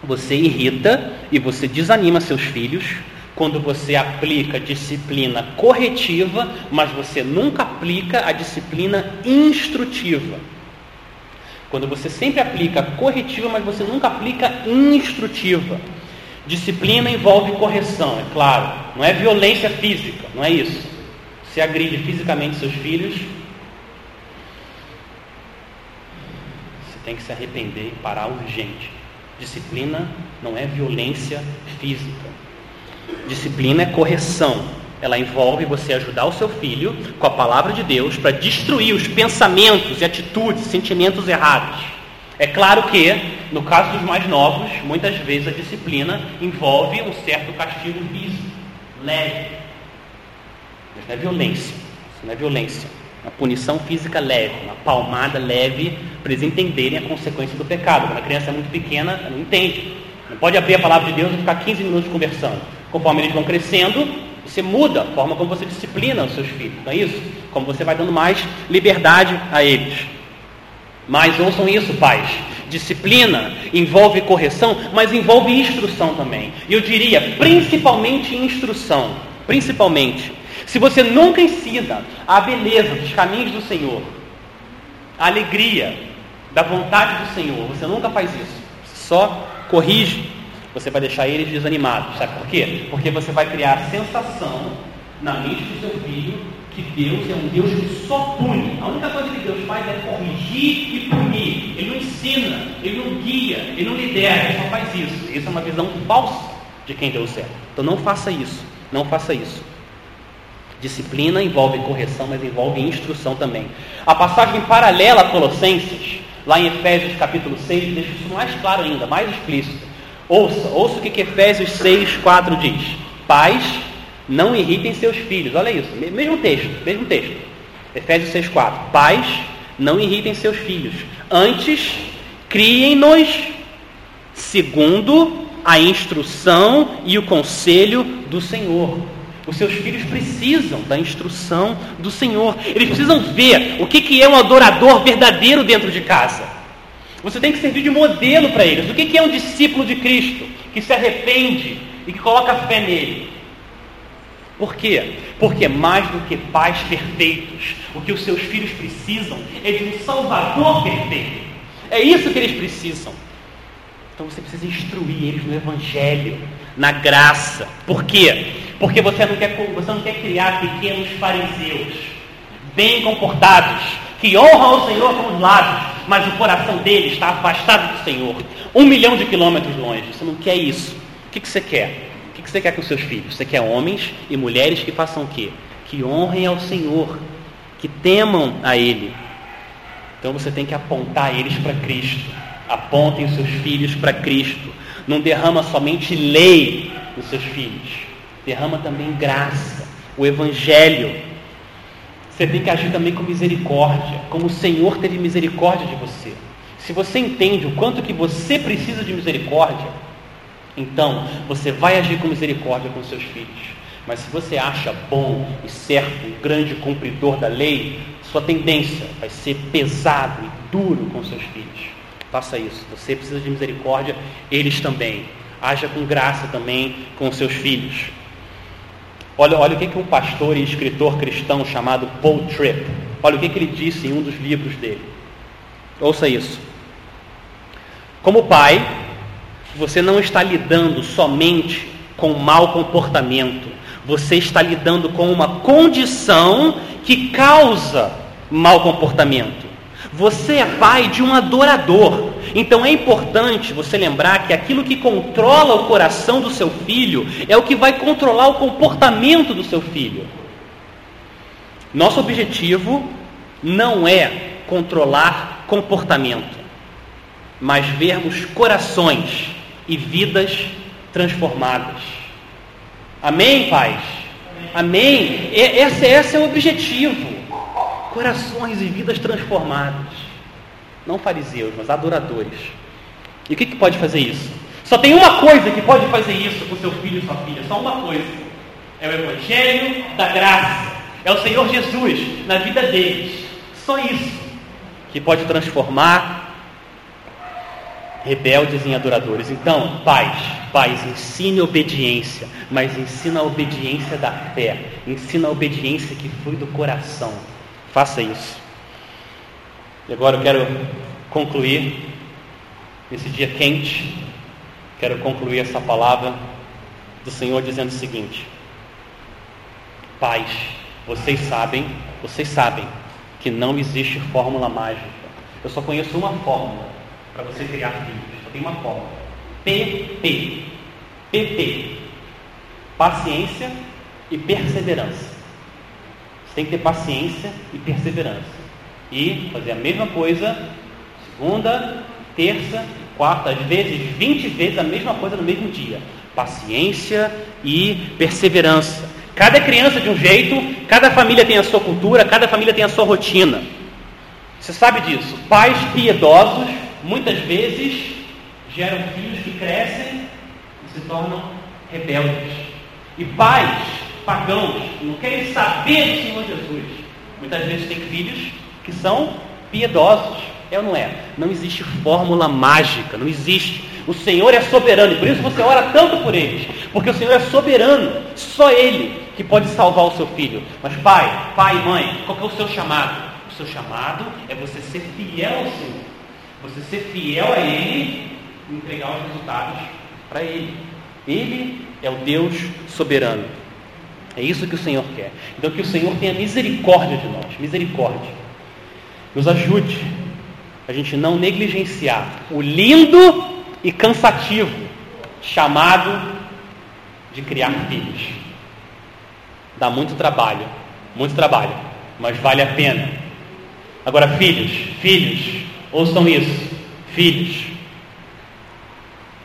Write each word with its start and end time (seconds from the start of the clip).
você 0.04 0.36
irrita 0.36 1.14
e 1.32 1.40
você 1.40 1.66
desanima 1.66 2.20
seus 2.20 2.42
filhos 2.42 2.84
quando 3.34 3.62
você 3.62 3.96
aplica 3.96 4.60
disciplina 4.60 5.48
corretiva, 5.56 6.52
mas 6.70 6.92
você 6.92 7.24
nunca 7.24 7.64
aplica 7.64 8.28
a 8.28 8.34
disciplina 8.34 9.14
instrutiva. 9.24 10.38
Quando 11.70 11.88
você 11.88 12.10
sempre 12.10 12.42
aplica 12.42 12.84
corretiva, 12.84 13.48
mas 13.48 13.64
você 13.64 13.86
nunca 13.86 14.08
aplica 14.08 14.52
instrutiva. 14.68 15.80
Disciplina 16.46 17.10
envolve 17.10 17.54
correção, 17.54 18.20
é 18.20 18.26
claro. 18.34 18.78
Não 18.96 19.06
é 19.06 19.14
violência 19.14 19.70
física, 19.70 20.28
não 20.36 20.44
é 20.44 20.50
isso. 20.50 20.97
Você 21.58 21.62
agride 21.62 21.98
fisicamente 21.98 22.58
seus 22.58 22.72
filhos, 22.72 23.16
você 26.86 27.00
tem 27.04 27.16
que 27.16 27.24
se 27.24 27.32
arrepender 27.32 27.88
e 27.88 28.00
parar 28.04 28.28
urgente. 28.28 28.92
Disciplina 29.40 30.08
não 30.44 30.56
é 30.56 30.68
violência 30.68 31.44
física. 31.80 32.30
Disciplina 33.28 33.82
é 33.82 33.86
correção. 33.88 34.66
Ela 35.02 35.18
envolve 35.18 35.66
você 35.66 35.94
ajudar 35.94 36.26
o 36.26 36.32
seu 36.32 36.48
filho 36.48 36.96
com 37.18 37.26
a 37.26 37.32
palavra 37.32 37.74
de 37.74 37.82
Deus 37.82 38.16
para 38.18 38.30
destruir 38.30 38.94
os 38.94 39.08
pensamentos 39.08 40.00
e 40.00 40.06
atitudes, 40.06 40.66
sentimentos 40.66 41.28
errados. 41.28 41.84
É 42.38 42.46
claro 42.46 42.84
que, 42.84 43.20
no 43.52 43.64
caso 43.64 43.94
dos 43.94 44.04
mais 44.04 44.28
novos, 44.28 44.70
muitas 44.84 45.16
vezes 45.16 45.48
a 45.48 45.52
disciplina 45.52 46.22
envolve 46.40 47.02
um 47.02 47.14
certo 47.26 47.52
castigo 47.54 48.00
físico, 48.14 48.46
leve. 49.04 49.57
Mas 50.98 51.08
não 51.08 51.14
é 51.14 51.18
violência. 51.18 51.74
Isso 51.74 52.26
não 52.26 52.34
é 52.34 52.36
violência. 52.36 52.90
Uma 53.24 53.32
punição 53.32 53.80
física 53.80 54.20
leve, 54.20 54.54
uma 54.64 54.76
palmada 54.76 55.38
leve, 55.40 55.98
para 56.24 56.32
eles 56.32 56.44
entenderem 56.44 56.98
a 56.98 57.02
consequência 57.02 57.58
do 57.58 57.66
pecado. 57.66 58.08
Quando 58.08 58.20
a 58.20 58.22
criança 58.22 58.50
é 58.50 58.54
muito 58.54 58.70
pequena, 58.70 59.14
ela 59.14 59.30
não 59.30 59.40
entende. 59.40 59.94
Não 60.30 60.38
pode 60.38 60.58
abrir 60.58 60.76
a 60.76 60.80
palavra 60.80 61.12
de 61.12 61.22
Deus 61.22 61.34
e 61.34 61.38
ficar 61.38 61.56
15 61.56 61.84
minutos 61.84 62.12
conversando. 62.12 62.62
Conforme 62.92 63.22
eles 63.22 63.34
vão 63.34 63.44
crescendo, 63.44 64.08
você 64.46 64.62
muda 64.62 65.02
a 65.02 65.06
forma 65.06 65.36
como 65.36 65.50
você 65.50 65.66
disciplina 65.66 66.24
os 66.24 66.34
seus 66.34 66.48
filhos, 66.48 66.78
não 66.86 66.92
é 66.92 66.96
isso? 66.96 67.22
Como 67.52 67.66
você 67.66 67.84
vai 67.84 67.96
dando 67.96 68.12
mais 68.12 68.38
liberdade 68.70 69.40
a 69.52 69.64
eles. 69.64 70.06
Mas 71.08 71.40
ouçam 71.40 71.68
isso, 71.68 71.94
pais. 71.94 72.30
disciplina, 72.70 73.54
envolve 73.74 74.20
correção, 74.22 74.78
mas 74.94 75.14
envolve 75.14 75.52
instrução 75.52 76.16
também. 76.16 76.52
E 76.68 76.74
eu 76.74 76.82
diria, 76.82 77.36
principalmente 77.38 78.36
instrução. 78.36 79.16
Principalmente. 79.46 80.34
Se 80.68 80.78
você 80.80 81.02
nunca 81.02 81.42
ensina 81.42 82.04
a 82.28 82.42
beleza 82.42 82.94
dos 82.94 83.14
caminhos 83.14 83.52
do 83.54 83.62
Senhor, 83.62 84.04
a 85.18 85.28
alegria 85.28 85.98
da 86.52 86.62
vontade 86.62 87.24
do 87.24 87.34
Senhor, 87.34 87.68
você 87.68 87.88
nunca 87.88 88.10
faz 88.10 88.30
isso. 88.36 88.62
Só 88.94 89.48
corrige, 89.70 90.30
você 90.74 90.92
vai 90.92 91.00
deixar 91.00 91.26
eles 91.26 91.48
desanimados. 91.48 92.18
Sabe 92.18 92.38
por 92.38 92.48
quê? 92.48 92.86
Porque 92.92 93.10
você 93.10 93.32
vai 93.32 93.50
criar 93.50 93.76
a 93.76 93.90
sensação 93.90 94.74
na 95.22 95.36
mente 95.36 95.64
do 95.64 95.80
seu 95.80 96.02
filho 96.02 96.38
que 96.76 96.82
Deus 96.82 97.30
é 97.30 97.34
um 97.34 97.48
Deus 97.48 97.74
que 97.74 98.06
só 98.06 98.36
pune. 98.38 98.78
A 98.82 98.88
única 98.88 99.10
coisa 99.10 99.30
que 99.30 99.40
Deus 99.40 99.66
faz 99.66 99.88
é 99.88 99.94
corrigir 100.06 100.96
e 100.96 101.10
punir. 101.10 101.76
Ele 101.78 101.90
não 101.92 101.96
ensina, 101.96 102.68
ele 102.84 102.98
não 102.98 103.22
guia, 103.22 103.58
ele 103.78 103.90
não 103.90 103.96
lidera, 103.96 104.50
ele 104.50 104.60
só 104.60 104.70
faz 104.70 104.94
isso. 104.94 105.32
Isso 105.32 105.48
é 105.48 105.50
uma 105.50 105.62
visão 105.62 105.90
falsa 106.06 106.52
de 106.86 106.94
quem 106.94 107.10
Deus 107.10 107.38
é. 107.38 107.46
Então 107.72 107.86
não 107.86 107.98
faça 107.98 108.30
isso. 108.30 108.66
Não 108.92 109.06
faça 109.06 109.34
isso. 109.34 109.64
Disciplina 110.82 111.42
envolve 111.42 111.80
correção, 111.80 112.28
mas 112.28 112.44
envolve 112.44 112.80
instrução 112.80 113.36
também. 113.36 113.68
A 114.06 114.14
passagem 114.14 114.62
paralela 114.62 115.22
a 115.22 115.30
Colossenses, 115.30 116.20
lá 116.46 116.60
em 116.60 116.68
Efésios 116.68 117.16
capítulo 117.18 117.58
6, 117.58 117.94
deixa 117.96 118.12
isso 118.12 118.34
mais 118.34 118.54
claro 118.62 118.84
ainda, 118.84 119.08
mais 119.08 119.30
explícito. 119.30 119.88
Ouça, 120.30 120.68
ouça 120.70 120.98
o 120.98 121.02
que, 121.02 121.10
que 121.10 121.22
Efésios 121.22 121.72
6, 121.72 122.18
4 122.18 122.56
diz. 122.58 122.96
Pais, 123.28 123.64
não 124.30 124.56
irritem 124.56 124.94
seus 124.94 125.16
filhos. 125.16 125.56
Olha 125.56 125.72
isso, 125.72 125.90
mesmo 125.96 126.38
texto, 126.38 126.70
mesmo 126.86 127.06
texto. 127.06 127.36
Efésios 127.96 128.32
6, 128.32 128.50
4. 128.50 128.92
Pais, 128.92 129.26
não 129.80 130.00
irritem 130.00 130.34
seus 130.34 130.58
filhos. 130.58 130.94
Antes, 131.32 131.94
criem-nos 132.50 133.28
segundo 134.34 135.48
a 135.66 135.80
instrução 135.80 137.02
e 137.06 137.18
o 137.18 137.24
conselho 137.24 138.04
do 138.30 138.40
Senhor. 138.40 139.00
Os 139.48 139.56
seus 139.56 139.74
filhos 139.74 140.04
precisam 140.04 140.82
da 140.82 141.00
instrução 141.00 141.78
do 142.00 142.12
Senhor. 142.12 142.56
Eles 142.66 142.90
precisam 142.90 143.22
ver 143.22 143.78
o 143.80 143.88
que, 143.88 144.02
que 144.02 144.22
é 144.22 144.28
um 144.28 144.36
adorador 144.36 145.02
verdadeiro 145.04 145.64
dentro 145.64 145.90
de 145.90 146.02
casa. 146.02 146.44
Você 147.24 147.40
tem 147.40 147.54
que 147.54 147.60
servir 147.60 147.82
de 147.82 147.90
modelo 147.90 148.50
para 148.50 148.66
eles. 148.66 148.90
O 148.90 148.94
que, 148.94 149.06
que 149.06 149.18
é 149.18 149.22
um 149.22 149.30
discípulo 149.30 149.86
de 149.86 149.96
Cristo 149.96 150.46
que 150.74 150.82
se 150.82 150.92
arrepende 150.92 151.80
e 152.06 152.12
que 152.12 152.20
coloca 152.20 152.54
fé 152.56 152.82
nele? 152.82 153.30
Por 154.58 154.76
quê? 154.76 155.14
Porque 155.40 155.68
mais 155.68 156.10
do 156.10 156.20
que 156.28 156.36
pais 156.36 156.80
perfeitos, 156.90 157.76
o 157.96 158.02
que 158.02 158.12
os 158.12 158.24
seus 158.24 158.42
filhos 158.42 158.72
precisam 158.72 159.40
é 159.64 159.72
de 159.72 159.84
um 159.86 160.00
Salvador 160.00 160.84
perfeito. 160.84 161.48
É 161.90 162.02
isso 162.02 162.32
que 162.32 162.40
eles 162.40 162.58
precisam. 162.58 163.14
Então 164.18 164.28
você 164.28 164.42
precisa 164.42 164.66
instruir 164.66 165.26
eles 165.26 165.46
no 165.46 165.54
Evangelho, 165.54 166.40
na 166.76 166.92
graça. 166.92 167.68
Por 167.86 168.04
quê? 168.04 168.48
Porque 168.80 169.00
você 169.00 169.24
não 169.28 169.36
quer, 169.36 169.56
você 169.76 169.92
não 169.92 170.02
quer 170.02 170.20
criar 170.20 170.60
pequenos 170.60 171.08
fariseus, 171.20 171.94
bem 172.76 173.04
comportados, 173.04 173.80
que 174.20 174.36
honram 174.36 174.82
o 174.82 174.88
Senhor 174.88 175.14
com 175.14 175.36
os 175.36 175.40
lábios, 175.40 175.86
mas 176.08 176.28
o 176.28 176.32
coração 176.32 176.78
deles 176.78 177.14
está 177.14 177.30
afastado 177.30 177.96
do 177.96 178.04
Senhor, 178.04 178.36
um 178.74 178.86
milhão 178.86 179.16
de 179.16 179.26
quilômetros 179.26 179.78
longe. 179.78 180.12
Você 180.12 180.26
não 180.26 180.34
quer 180.34 180.56
isso. 180.56 180.96
O 181.28 181.30
que, 181.30 181.40
que 181.40 181.48
você 181.48 181.62
quer? 181.62 182.10
O 182.32 182.34
que, 182.34 182.42
que 182.42 182.50
você 182.50 182.60
quer 182.60 182.72
com 182.72 182.82
seus 182.82 183.02
filhos? 183.02 183.36
Você 183.36 183.46
quer 183.46 183.62
homens 183.62 184.12
e 184.32 184.36
mulheres 184.36 184.80
que 184.80 184.92
façam 184.92 185.26
o 185.26 185.28
quê? 185.28 185.52
Que 185.86 186.04
honrem 186.04 186.48
ao 186.48 186.60
Senhor, 186.60 187.20
que 187.78 187.88
temam 187.88 188.56
a 188.64 188.76
Ele. 188.76 189.14
Então 190.20 190.34
você 190.34 190.50
tem 190.50 190.66
que 190.66 190.74
apontar 190.74 191.38
eles 191.38 191.54
para 191.60 191.76
Cristo. 191.76 192.47
Apontem 192.68 193.28
seus 193.30 193.48
filhos 193.48 193.96
para 193.96 194.14
Cristo. 194.14 194.70
Não 195.08 195.22
derrama 195.22 195.64
somente 195.64 196.16
lei 196.16 196.92
nos 197.16 197.28
seus 197.28 197.44
filhos, 197.44 197.90
derrama 198.46 198.78
também 198.78 199.14
graça, 199.14 199.88
o 200.18 200.26
Evangelho. 200.26 201.16
Você 202.30 202.46
tem 202.46 202.62
que 202.62 202.70
agir 202.70 202.92
também 202.92 203.14
com 203.14 203.24
misericórdia, 203.24 204.22
como 204.30 204.46
o 204.46 204.50
Senhor 204.50 204.98
teve 204.98 205.18
misericórdia 205.18 205.88
de 205.88 205.96
você. 205.96 206.34
Se 206.78 206.94
você 206.94 207.20
entende 207.20 207.66
o 207.66 207.72
quanto 207.72 208.02
que 208.02 208.14
você 208.14 208.60
precisa 208.60 209.04
de 209.04 209.14
misericórdia, 209.14 209.88
então 210.76 211.28
você 211.48 211.72
vai 211.72 211.98
agir 211.98 212.20
com 212.20 212.28
misericórdia 212.28 212.92
com 212.92 213.04
seus 213.04 213.24
filhos. 213.24 213.78
Mas 214.06 214.20
se 214.20 214.30
você 214.30 214.58
acha 214.58 214.94
bom 215.10 215.50
e 215.66 215.70
certo, 215.70 216.28
um 216.28 216.42
grande 216.42 216.76
cumpridor 216.76 217.38
da 217.38 217.48
lei, 217.48 218.00
sua 218.32 218.42
tendência 218.42 219.06
vai 219.20 219.30
ser 219.30 219.56
pesado 219.72 220.46
e 220.46 220.72
duro 220.72 221.10
com 221.12 221.24
seus 221.24 221.42
filhos. 221.42 221.97
Faça 222.32 222.58
isso. 222.58 222.86
Você 222.92 223.16
precisa 223.16 223.40
de 223.40 223.50
misericórdia, 223.50 224.16
eles 224.52 224.80
também. 224.80 225.26
Haja 225.62 225.88
com 225.88 226.06
graça 226.06 226.48
também 226.48 227.08
com 227.18 227.32
seus 227.32 227.54
filhos. 227.54 228.12
Olha, 229.38 229.58
olha 229.58 229.76
o 229.76 229.80
que, 229.80 229.88
que 229.88 229.98
um 229.98 230.06
pastor 230.06 230.58
e 230.58 230.64
escritor 230.64 231.18
cristão 231.18 231.64
chamado 231.64 232.08
Paul 232.22 232.46
Tripp, 232.48 232.88
olha 233.22 233.36
o 233.36 233.40
que, 233.40 233.50
que 233.50 233.60
ele 233.60 233.68
disse 233.68 234.08
em 234.08 234.14
um 234.14 234.22
dos 234.22 234.36
livros 234.40 234.76
dele. 234.78 235.02
Ouça 236.00 236.28
isso. 236.28 236.60
Como 238.24 238.44
pai, 238.44 238.84
você 239.76 240.02
não 240.02 240.20
está 240.20 240.42
lidando 240.42 241.04
somente 241.04 241.88
com 242.18 242.34
mau 242.34 242.74
comportamento, 242.74 243.68
você 244.06 244.38
está 244.38 244.62
lidando 244.62 245.10
com 245.10 245.32
uma 245.32 245.60
condição 245.60 246.80
que 247.04 247.30
causa 247.30 248.12
mau 248.50 248.82
comportamento. 248.82 249.67
Você 250.18 250.56
é 250.56 250.66
pai 250.66 251.10
de 251.10 251.22
um 251.22 251.32
adorador. 251.32 252.34
Então 252.56 252.84
é 252.84 252.90
importante 252.90 253.72
você 253.72 254.00
lembrar 254.00 254.48
que 254.48 254.54
aquilo 254.54 254.84
que 254.84 254.96
controla 254.96 255.76
o 255.76 255.86
coração 255.88 256.42
do 256.42 256.50
seu 256.50 256.72
filho 256.72 257.28
é 257.48 257.56
o 257.56 257.62
que 257.62 257.76
vai 257.76 258.00
controlar 258.00 258.48
o 258.48 258.56
comportamento 258.56 259.54
do 259.54 259.64
seu 259.64 259.80
filho. 259.80 260.28
Nosso 261.94 262.20
objetivo 262.20 263.08
não 263.62 264.08
é 264.08 264.56
controlar 264.66 265.66
comportamento, 265.68 266.58
mas 267.62 267.86
vermos 267.86 268.44
corações 268.46 269.52
e 269.88 269.96
vidas 269.96 270.66
transformadas. 271.14 272.02
Amém, 273.22 273.70
pais? 273.70 274.02
Amém? 274.74 275.52
Esse, 275.54 276.08
esse 276.08 276.36
é 276.36 276.40
o 276.40 276.46
objetivo 276.46 277.37
corações 278.18 278.82
e 278.82 278.86
vidas 278.86 279.20
transformadas. 279.20 280.12
Não 281.06 281.20
fariseus, 281.20 281.72
mas 281.78 281.88
adoradores. 281.88 282.60
E 283.48 283.54
o 283.54 283.56
que, 283.56 283.64
que 283.64 283.76
pode 283.76 284.00
fazer 284.00 284.20
isso? 284.20 284.50
Só 284.84 284.98
tem 284.98 285.14
uma 285.14 285.40
coisa 285.40 285.70
que 285.70 285.84
pode 285.84 286.08
fazer 286.08 286.34
isso 286.34 286.66
com 286.66 286.76
seu 286.78 286.92
filho 286.94 287.20
e 287.20 287.26
sua 287.28 287.36
filha, 287.46 287.62
só 287.68 287.80
uma 287.80 288.02
coisa. 288.02 288.26
É 289.00 289.08
o 289.08 289.12
Evangelho 289.12 290.04
da 290.18 290.30
Graça. 290.30 290.94
É 291.24 291.32
o 291.32 291.44
Senhor 291.44 291.70
Jesus 291.70 292.48
na 292.48 292.58
vida 292.58 292.82
deles. 292.88 293.46
Só 293.86 294.00
isso 294.00 294.40
que 295.14 295.22
pode 295.22 295.46
transformar 295.46 296.56
rebeldes 298.26 298.84
em 298.84 298.96
adoradores. 298.96 299.52
Então, 299.52 300.02
pais, 300.04 300.40
pais, 300.74 301.06
ensine 301.06 301.62
obediência, 301.62 302.48
mas 302.72 302.98
ensina 302.98 303.42
a 303.42 303.44
obediência 303.44 304.18
da 304.18 304.32
fé, 304.32 304.86
ensina 305.06 305.48
a 305.48 305.52
obediência 305.52 306.16
que 306.16 306.28
flui 306.44 306.56
do 306.56 306.66
coração. 306.68 307.32
Faça 307.92 308.22
isso. 308.22 308.58
E 310.08 310.14
agora 310.14 310.38
eu 310.38 310.42
quero 310.42 310.68
concluir, 311.30 312.10
nesse 313.10 313.30
dia 313.30 313.48
quente, 313.48 314.18
quero 315.00 315.20
concluir 315.20 315.60
essa 315.60 315.80
palavra 315.82 316.34
do 317.24 317.32
Senhor 317.32 317.62
dizendo 317.62 317.90
o 317.90 317.92
seguinte: 317.92 318.48
Pais, 320.20 320.50
vocês 321.06 321.40
sabem, 321.42 321.86
vocês 322.22 322.48
sabem 322.48 322.88
que 323.40 323.50
não 323.50 323.78
existe 323.78 324.20
fórmula 324.32 324.70
mágica. 324.70 325.08
Eu 325.64 325.70
só 325.70 325.82
conheço 325.82 326.18
uma 326.18 326.32
fórmula 326.40 326.90
para 327.34 327.44
você 327.44 327.66
criar 327.66 327.92
filhos. 327.92 328.22
Só 328.44 328.50
tem 328.50 328.62
uma 328.62 328.74
fórmula. 328.76 329.10
PP. 329.64 330.64
PP. 331.32 331.98
Paciência 332.98 333.72
e 334.32 334.38
perseverança 334.38 335.37
tem 336.58 336.66
que 336.66 336.72
ter 336.72 336.80
paciência 336.80 337.52
e 337.72 337.78
perseverança. 337.78 338.42
E 339.12 339.48
fazer 339.54 339.74
a 339.74 339.76
mesma 339.76 340.08
coisa 340.08 340.58
segunda, 341.30 342.04
terça, 342.36 342.84
quarta, 343.16 343.52
às 343.52 343.60
vezes 343.68 344.02
20 344.18 344.48
vezes 344.48 344.80
a 344.80 344.84
mesma 344.84 345.14
coisa 345.14 345.38
no 345.38 345.44
mesmo 345.44 345.70
dia. 345.70 346.00
Paciência 346.36 347.32
e 347.64 348.12
perseverança. 348.18 349.08
Cada 349.36 349.62
criança 349.62 350.02
de 350.02 350.10
um 350.10 350.18
jeito, 350.18 350.56
cada 350.88 351.12
família 351.12 351.46
tem 351.46 351.60
a 351.60 351.64
sua 351.64 351.80
cultura, 351.80 352.26
cada 352.26 352.48
família 352.48 352.74
tem 352.74 352.84
a 352.84 352.90
sua 352.90 353.06
rotina. 353.06 353.62
Você 354.60 354.74
sabe 354.74 355.02
disso. 355.02 355.38
Pais 355.48 355.78
piedosos 355.94 356.68
muitas 357.04 357.38
vezes 357.38 358.16
geram 358.76 358.98
filhos 359.14 359.44
que 359.44 359.52
crescem 359.60 360.28
e 360.88 360.94
se 360.96 361.02
tornam 361.02 361.52
rebeldes. 361.92 362.52
E 363.16 363.26
pais 363.26 364.07
pagãos, 364.28 364.84
não 365.02 365.14
querem 365.14 365.54
saber 365.54 366.04
do 366.04 366.22
Senhor 366.22 366.44
Jesus. 366.46 366.84
Muitas 367.40 367.66
vezes 367.66 367.88
tem 367.88 367.98
filhos 368.02 368.52
que 368.84 368.92
são 368.92 369.38
piedosos, 369.72 370.44
É 370.70 370.78
ou 370.78 370.84
não 370.84 370.96
é? 370.98 371.10
Não 371.38 371.50
existe 371.50 371.82
fórmula 372.04 372.50
mágica, 372.50 373.18
não 373.18 373.26
existe. 373.26 373.86
O 374.06 374.14
Senhor 374.14 374.54
é 374.54 374.60
soberano 374.60 375.14
e 375.14 375.16
por 375.16 375.28
isso 375.30 375.42
você 375.42 375.62
ora 375.62 375.92
tanto 375.94 376.18
por 376.18 376.36
eles, 376.36 376.68
porque 376.92 377.10
o 377.10 377.14
Senhor 377.14 377.32
é 377.32 377.40
soberano, 377.40 378.22
só 378.36 378.70
Ele 378.70 379.18
que 379.38 379.46
pode 379.46 379.68
salvar 379.70 380.06
o 380.06 380.18
seu 380.18 380.28
filho. 380.28 380.62
Mas 380.84 380.94
pai, 380.98 381.54
pai 381.56 381.76
mãe, 381.86 382.24
qual 382.26 382.38
é 382.38 382.44
o 382.44 382.50
seu 382.50 382.68
chamado? 382.68 383.16
O 383.50 383.54
seu 383.54 383.66
chamado 383.66 384.26
é 384.50 384.56
você 384.56 384.82
ser 384.82 385.00
fiel 385.16 385.60
ao 385.60 385.64
Senhor, 385.64 386.04
você 386.64 386.82
ser 386.82 387.12
fiel 387.14 387.54
a 387.54 387.60
Ele 387.60 388.32
e 388.70 388.74
entregar 388.76 389.16
os 389.16 389.24
resultados 389.28 389.80
para 390.28 390.42
Ele. 390.42 390.76
Ele 391.26 391.88
é 392.04 392.10
o 392.10 392.16
Deus 392.16 392.54
soberano. 392.90 393.44
É 394.38 394.42
isso 394.42 394.68
que 394.68 394.76
o 394.76 394.78
Senhor 394.78 395.04
quer. 395.16 395.32
Então 395.58 395.72
que 395.72 395.82
o 395.82 395.86
Senhor 395.86 396.16
tenha 396.18 396.34
misericórdia 396.36 397.18
de 397.18 397.28
nós, 397.28 397.46
misericórdia. 397.60 398.32
Nos 399.34 399.48
ajude 399.48 400.00
a 400.88 400.94
gente 400.94 401.18
não 401.18 401.38
negligenciar 401.38 402.44
o 402.52 402.62
lindo 402.62 403.44
e 403.84 403.92
cansativo 403.92 404.72
chamado 405.42 406.38
de 407.34 407.42
criar 407.42 407.72
filhos. 407.90 408.30
Dá 409.78 409.90
muito 409.90 410.16
trabalho, 410.16 410.66
muito 411.16 411.34
trabalho, 411.34 411.74
mas 412.20 412.38
vale 412.38 412.62
a 412.62 412.68
pena. 412.68 413.10
Agora, 414.06 414.28
filhos, 414.38 414.72
filhos, 415.02 415.64
ouçam 415.92 416.28
isso, 416.28 416.76
filhos, 417.14 417.58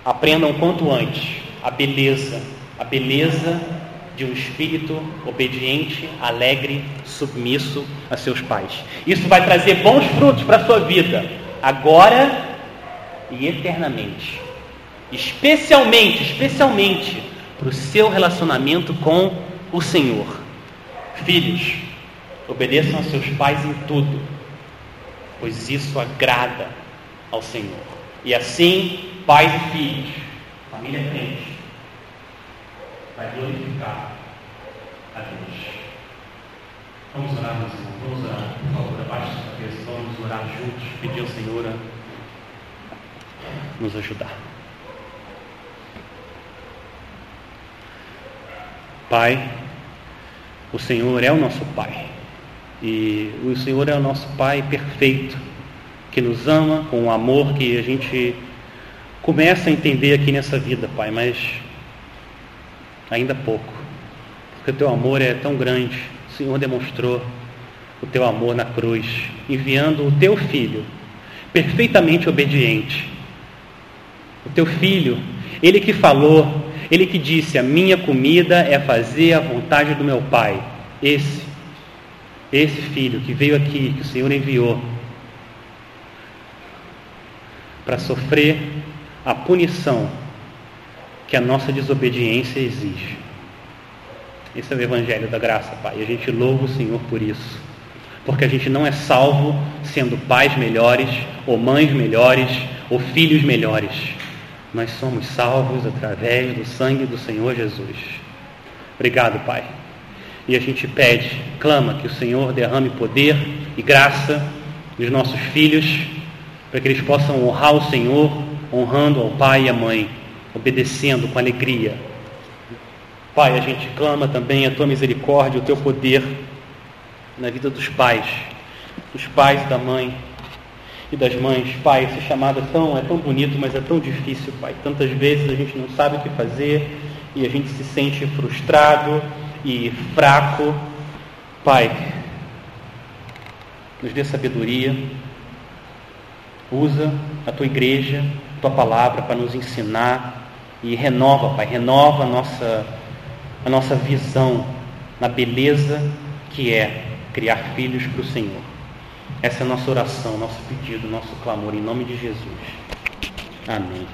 aprendam 0.05 0.53
quanto 0.55 0.90
antes 0.90 1.43
a 1.62 1.70
beleza, 1.70 2.43
a 2.78 2.84
beleza 2.84 3.82
de 4.17 4.25
um 4.25 4.33
espírito 4.33 5.03
obediente, 5.27 6.09
alegre, 6.21 6.85
submisso 7.05 7.87
a 8.11 8.17
seus 8.17 8.41
pais. 8.41 8.73
Isso 9.07 9.27
vai 9.29 9.45
trazer 9.45 9.77
bons 9.77 10.05
frutos 10.19 10.43
para 10.45 10.59
a 10.59 10.67
sua 10.67 10.81
vida, 10.81 11.25
agora 11.63 12.59
e 13.31 13.47
eternamente. 13.47 14.41
Especialmente, 15.11 16.23
especialmente 16.23 17.23
para 17.59 17.69
o 17.69 17.73
seu 17.73 18.09
relacionamento 18.09 18.95
com 18.95 19.35
o 19.71 19.81
Senhor. 19.81 20.27
Filhos, 21.25 21.75
obedeçam 22.49 22.99
a 22.99 23.03
seus 23.05 23.27
pais 23.31 23.65
em 23.65 23.75
tudo, 23.87 24.21
pois 25.41 25.71
isso 25.71 25.99
agrada 25.99 26.69
ao 27.31 27.43
Senhor. 27.43 27.81
E 28.25 28.35
assim, 28.35 29.09
pais 29.27 29.53
e 29.55 29.71
filhos, 29.71 30.11
família 30.71 31.01
crente, 31.11 31.51
vai 33.17 33.31
glorificar 33.37 34.13
a 35.15 35.21
Deus. 35.21 35.83
Vamos 37.15 37.39
orar, 37.39 37.57
meus 37.59 37.73
vamos 38.03 38.25
orar, 38.25 38.55
por 38.59 38.73
favor, 38.73 39.01
abaixe 39.01 39.33
sua 39.33 39.53
cabeça, 39.53 39.83
vamos 39.87 40.19
orar 40.25 40.47
juntos, 40.49 40.89
pedir 41.01 41.21
ao 41.21 41.27
Senhor 41.27 41.67
a 41.67 41.73
nos 43.81 43.97
ajudar. 43.97 44.33
Pai, 49.11 49.51
o 50.73 50.79
Senhor 50.79 51.23
é 51.23 51.31
o 51.31 51.37
nosso 51.37 51.63
Pai. 51.77 52.07
E 52.83 53.31
o 53.45 53.55
Senhor 53.55 53.89
é 53.89 53.95
o 53.95 54.01
nosso 54.01 54.27
Pai 54.39 54.63
perfeito, 54.63 55.37
que 56.11 56.21
nos 56.21 56.49
ama 56.49 56.87
com 56.91 57.03
um 57.03 57.11
amor 57.11 57.53
que 57.53 57.77
a 57.77 57.83
gente 57.83 58.35
começa 59.21 59.69
a 59.69 59.73
entender 59.73 60.15
aqui 60.15 60.33
nessa 60.33 60.59
vida, 60.59 60.89
Pai, 60.97 61.11
mas 61.11 61.37
ainda 63.13 63.35
pouco. 63.35 63.73
Porque 64.57 64.71
o 64.71 64.75
teu 64.75 64.89
amor 64.89 65.21
é 65.21 65.35
tão 65.35 65.55
grande. 65.55 65.99
O 66.31 66.33
Senhor 66.33 66.59
demonstrou 66.59 67.25
o 68.03 68.07
teu 68.07 68.25
amor 68.25 68.55
na 68.55 68.65
cruz, 68.65 69.07
enviando 69.49 70.07
o 70.07 70.13
teu 70.13 70.37
filho, 70.37 70.85
perfeitamente 71.53 72.29
obediente. 72.29 73.09
O 74.45 74.51
teu 74.51 74.67
filho, 74.67 75.19
ele 75.63 75.79
que 75.79 75.93
falou, 75.93 76.71
ele 76.91 77.07
que 77.07 77.19
disse: 77.19 77.59
A 77.59 77.63
minha 77.63 77.97
comida 77.97 78.57
é 78.57 78.79
fazer 78.81 79.35
a 79.35 79.41
vontade 79.41 79.95
do 79.95 80.03
meu 80.03 80.23
Pai. 80.23 80.61
Esse, 81.03 81.43
esse 82.53 82.81
filho 82.81 83.21
que 83.21 83.35
veio 83.35 83.57
aqui, 83.57 83.95
que 83.95 84.01
o 84.01 84.05
Senhor 84.05 84.33
enviou, 84.33 84.83
para 87.85 87.99
sofrer 87.99 88.59
a 89.25 89.35
punição 89.35 90.22
que 91.33 91.37
a 91.39 91.41
nossa 91.41 91.72
desobediência 91.72 92.61
exige. 92.61 93.16
Esse 94.55 94.74
é 94.74 94.76
o 94.76 94.83
Evangelho 94.83 95.28
da 95.28 95.39
graça, 95.39 95.74
Pai. 95.83 95.95
E 95.97 96.03
a 96.03 96.05
gente 96.05 96.30
louva 96.30 96.66
o 96.66 96.68
Senhor 96.68 97.01
por 97.09 97.22
isso. 97.22 97.59
Porque 98.26 98.45
a 98.45 98.49
gente 98.49 98.68
não 98.68 98.87
é 98.87 98.93
salvo 98.93 99.59
sendo 99.83 100.18
pais 100.28 100.55
melhores, 100.59 101.09
ou 101.47 101.57
mães 101.57 101.91
melhores, 101.91 102.51
ou 102.91 103.01
filhos 103.01 103.43
melhores. 103.43 103.91
Nós 104.74 104.91
somos 105.01 105.24
salvos 105.24 105.87
através 105.87 106.55
do 106.55 106.66
sangue 106.66 107.07
do 107.07 107.16
Senhor 107.16 107.57
Jesus. 107.57 107.97
Obrigado, 108.97 109.43
Pai. 109.47 109.64
E 110.47 110.55
a 110.55 110.61
gente 110.61 110.87
pede, 110.87 111.41
clama 111.59 111.95
que 111.95 112.09
o 112.09 112.12
Senhor 112.12 112.53
derrame 112.53 112.91
poder 112.91 113.37
e 113.74 113.80
graça 113.80 114.47
nos 114.99 115.11
nossos 115.11 115.41
filhos, 115.55 115.87
para 116.70 116.78
que 116.78 116.89
eles 116.89 117.01
possam 117.01 117.43
honrar 117.49 117.72
o 117.72 117.89
Senhor, 117.89 118.30
honrando 118.70 119.18
ao 119.18 119.30
pai 119.30 119.62
e 119.62 119.68
à 119.70 119.72
mãe 119.72 120.20
obedecendo 120.55 121.28
com 121.28 121.38
alegria. 121.38 121.96
Pai, 123.34 123.59
a 123.59 123.62
gente 123.62 123.88
clama 123.96 124.28
também 124.28 124.66
a 124.66 124.70
tua 124.70 124.86
misericórdia, 124.86 125.59
o 125.59 125.64
teu 125.64 125.76
poder 125.76 126.22
na 127.38 127.48
vida 127.48 127.70
dos 127.70 127.88
pais, 127.88 128.26
dos 129.12 129.26
pais 129.28 129.66
da 129.68 129.78
mãe 129.78 130.14
e 131.11 131.16
das 131.16 131.34
mães. 131.34 131.74
Pai, 131.82 132.05
esse 132.05 132.20
chamado 132.26 132.61
é 132.61 132.64
tão, 132.70 132.98
é 132.98 133.00
tão 133.00 133.16
bonito, 133.16 133.59
mas 133.59 133.74
é 133.74 133.80
tão 133.80 133.98
difícil, 133.98 134.53
Pai. 134.61 134.74
Tantas 134.84 135.11
vezes 135.11 135.50
a 135.50 135.55
gente 135.55 135.76
não 135.78 135.88
sabe 135.90 136.16
o 136.16 136.20
que 136.20 136.28
fazer 136.30 136.98
e 137.34 137.46
a 137.46 137.48
gente 137.48 137.68
se 137.70 137.84
sente 137.84 138.26
frustrado 138.26 139.22
e 139.64 139.90
fraco. 140.14 140.74
Pai, 141.64 141.90
nos 144.03 144.12
dê 144.12 144.24
sabedoria, 144.24 144.94
usa 146.70 147.14
a 147.46 147.53
tua 147.53 147.64
igreja, 147.64 148.22
a 148.59 148.61
tua 148.61 148.70
palavra 148.70 149.22
para 149.22 149.36
nos 149.36 149.55
ensinar 149.55 150.41
e 150.83 150.95
renova, 150.95 151.55
Pai, 151.55 151.66
renova 151.66 152.24
a 152.24 152.26
nossa, 152.26 152.87
a 153.64 153.70
nossa 153.70 153.95
visão 153.95 154.66
na 155.20 155.28
beleza 155.28 156.03
que 156.51 156.72
é 156.72 157.05
criar 157.33 157.57
filhos 157.74 158.07
para 158.07 158.20
o 158.20 158.24
Senhor. 158.24 158.61
Essa 159.41 159.62
é 159.62 159.66
a 159.66 159.68
nossa 159.68 159.91
oração, 159.91 160.37
nosso 160.39 160.61
pedido, 160.68 161.09
nosso 161.09 161.35
clamor, 161.43 161.74
em 161.74 161.80
nome 161.80 162.05
de 162.05 162.16
Jesus. 162.16 162.59
Amém. 163.68 164.07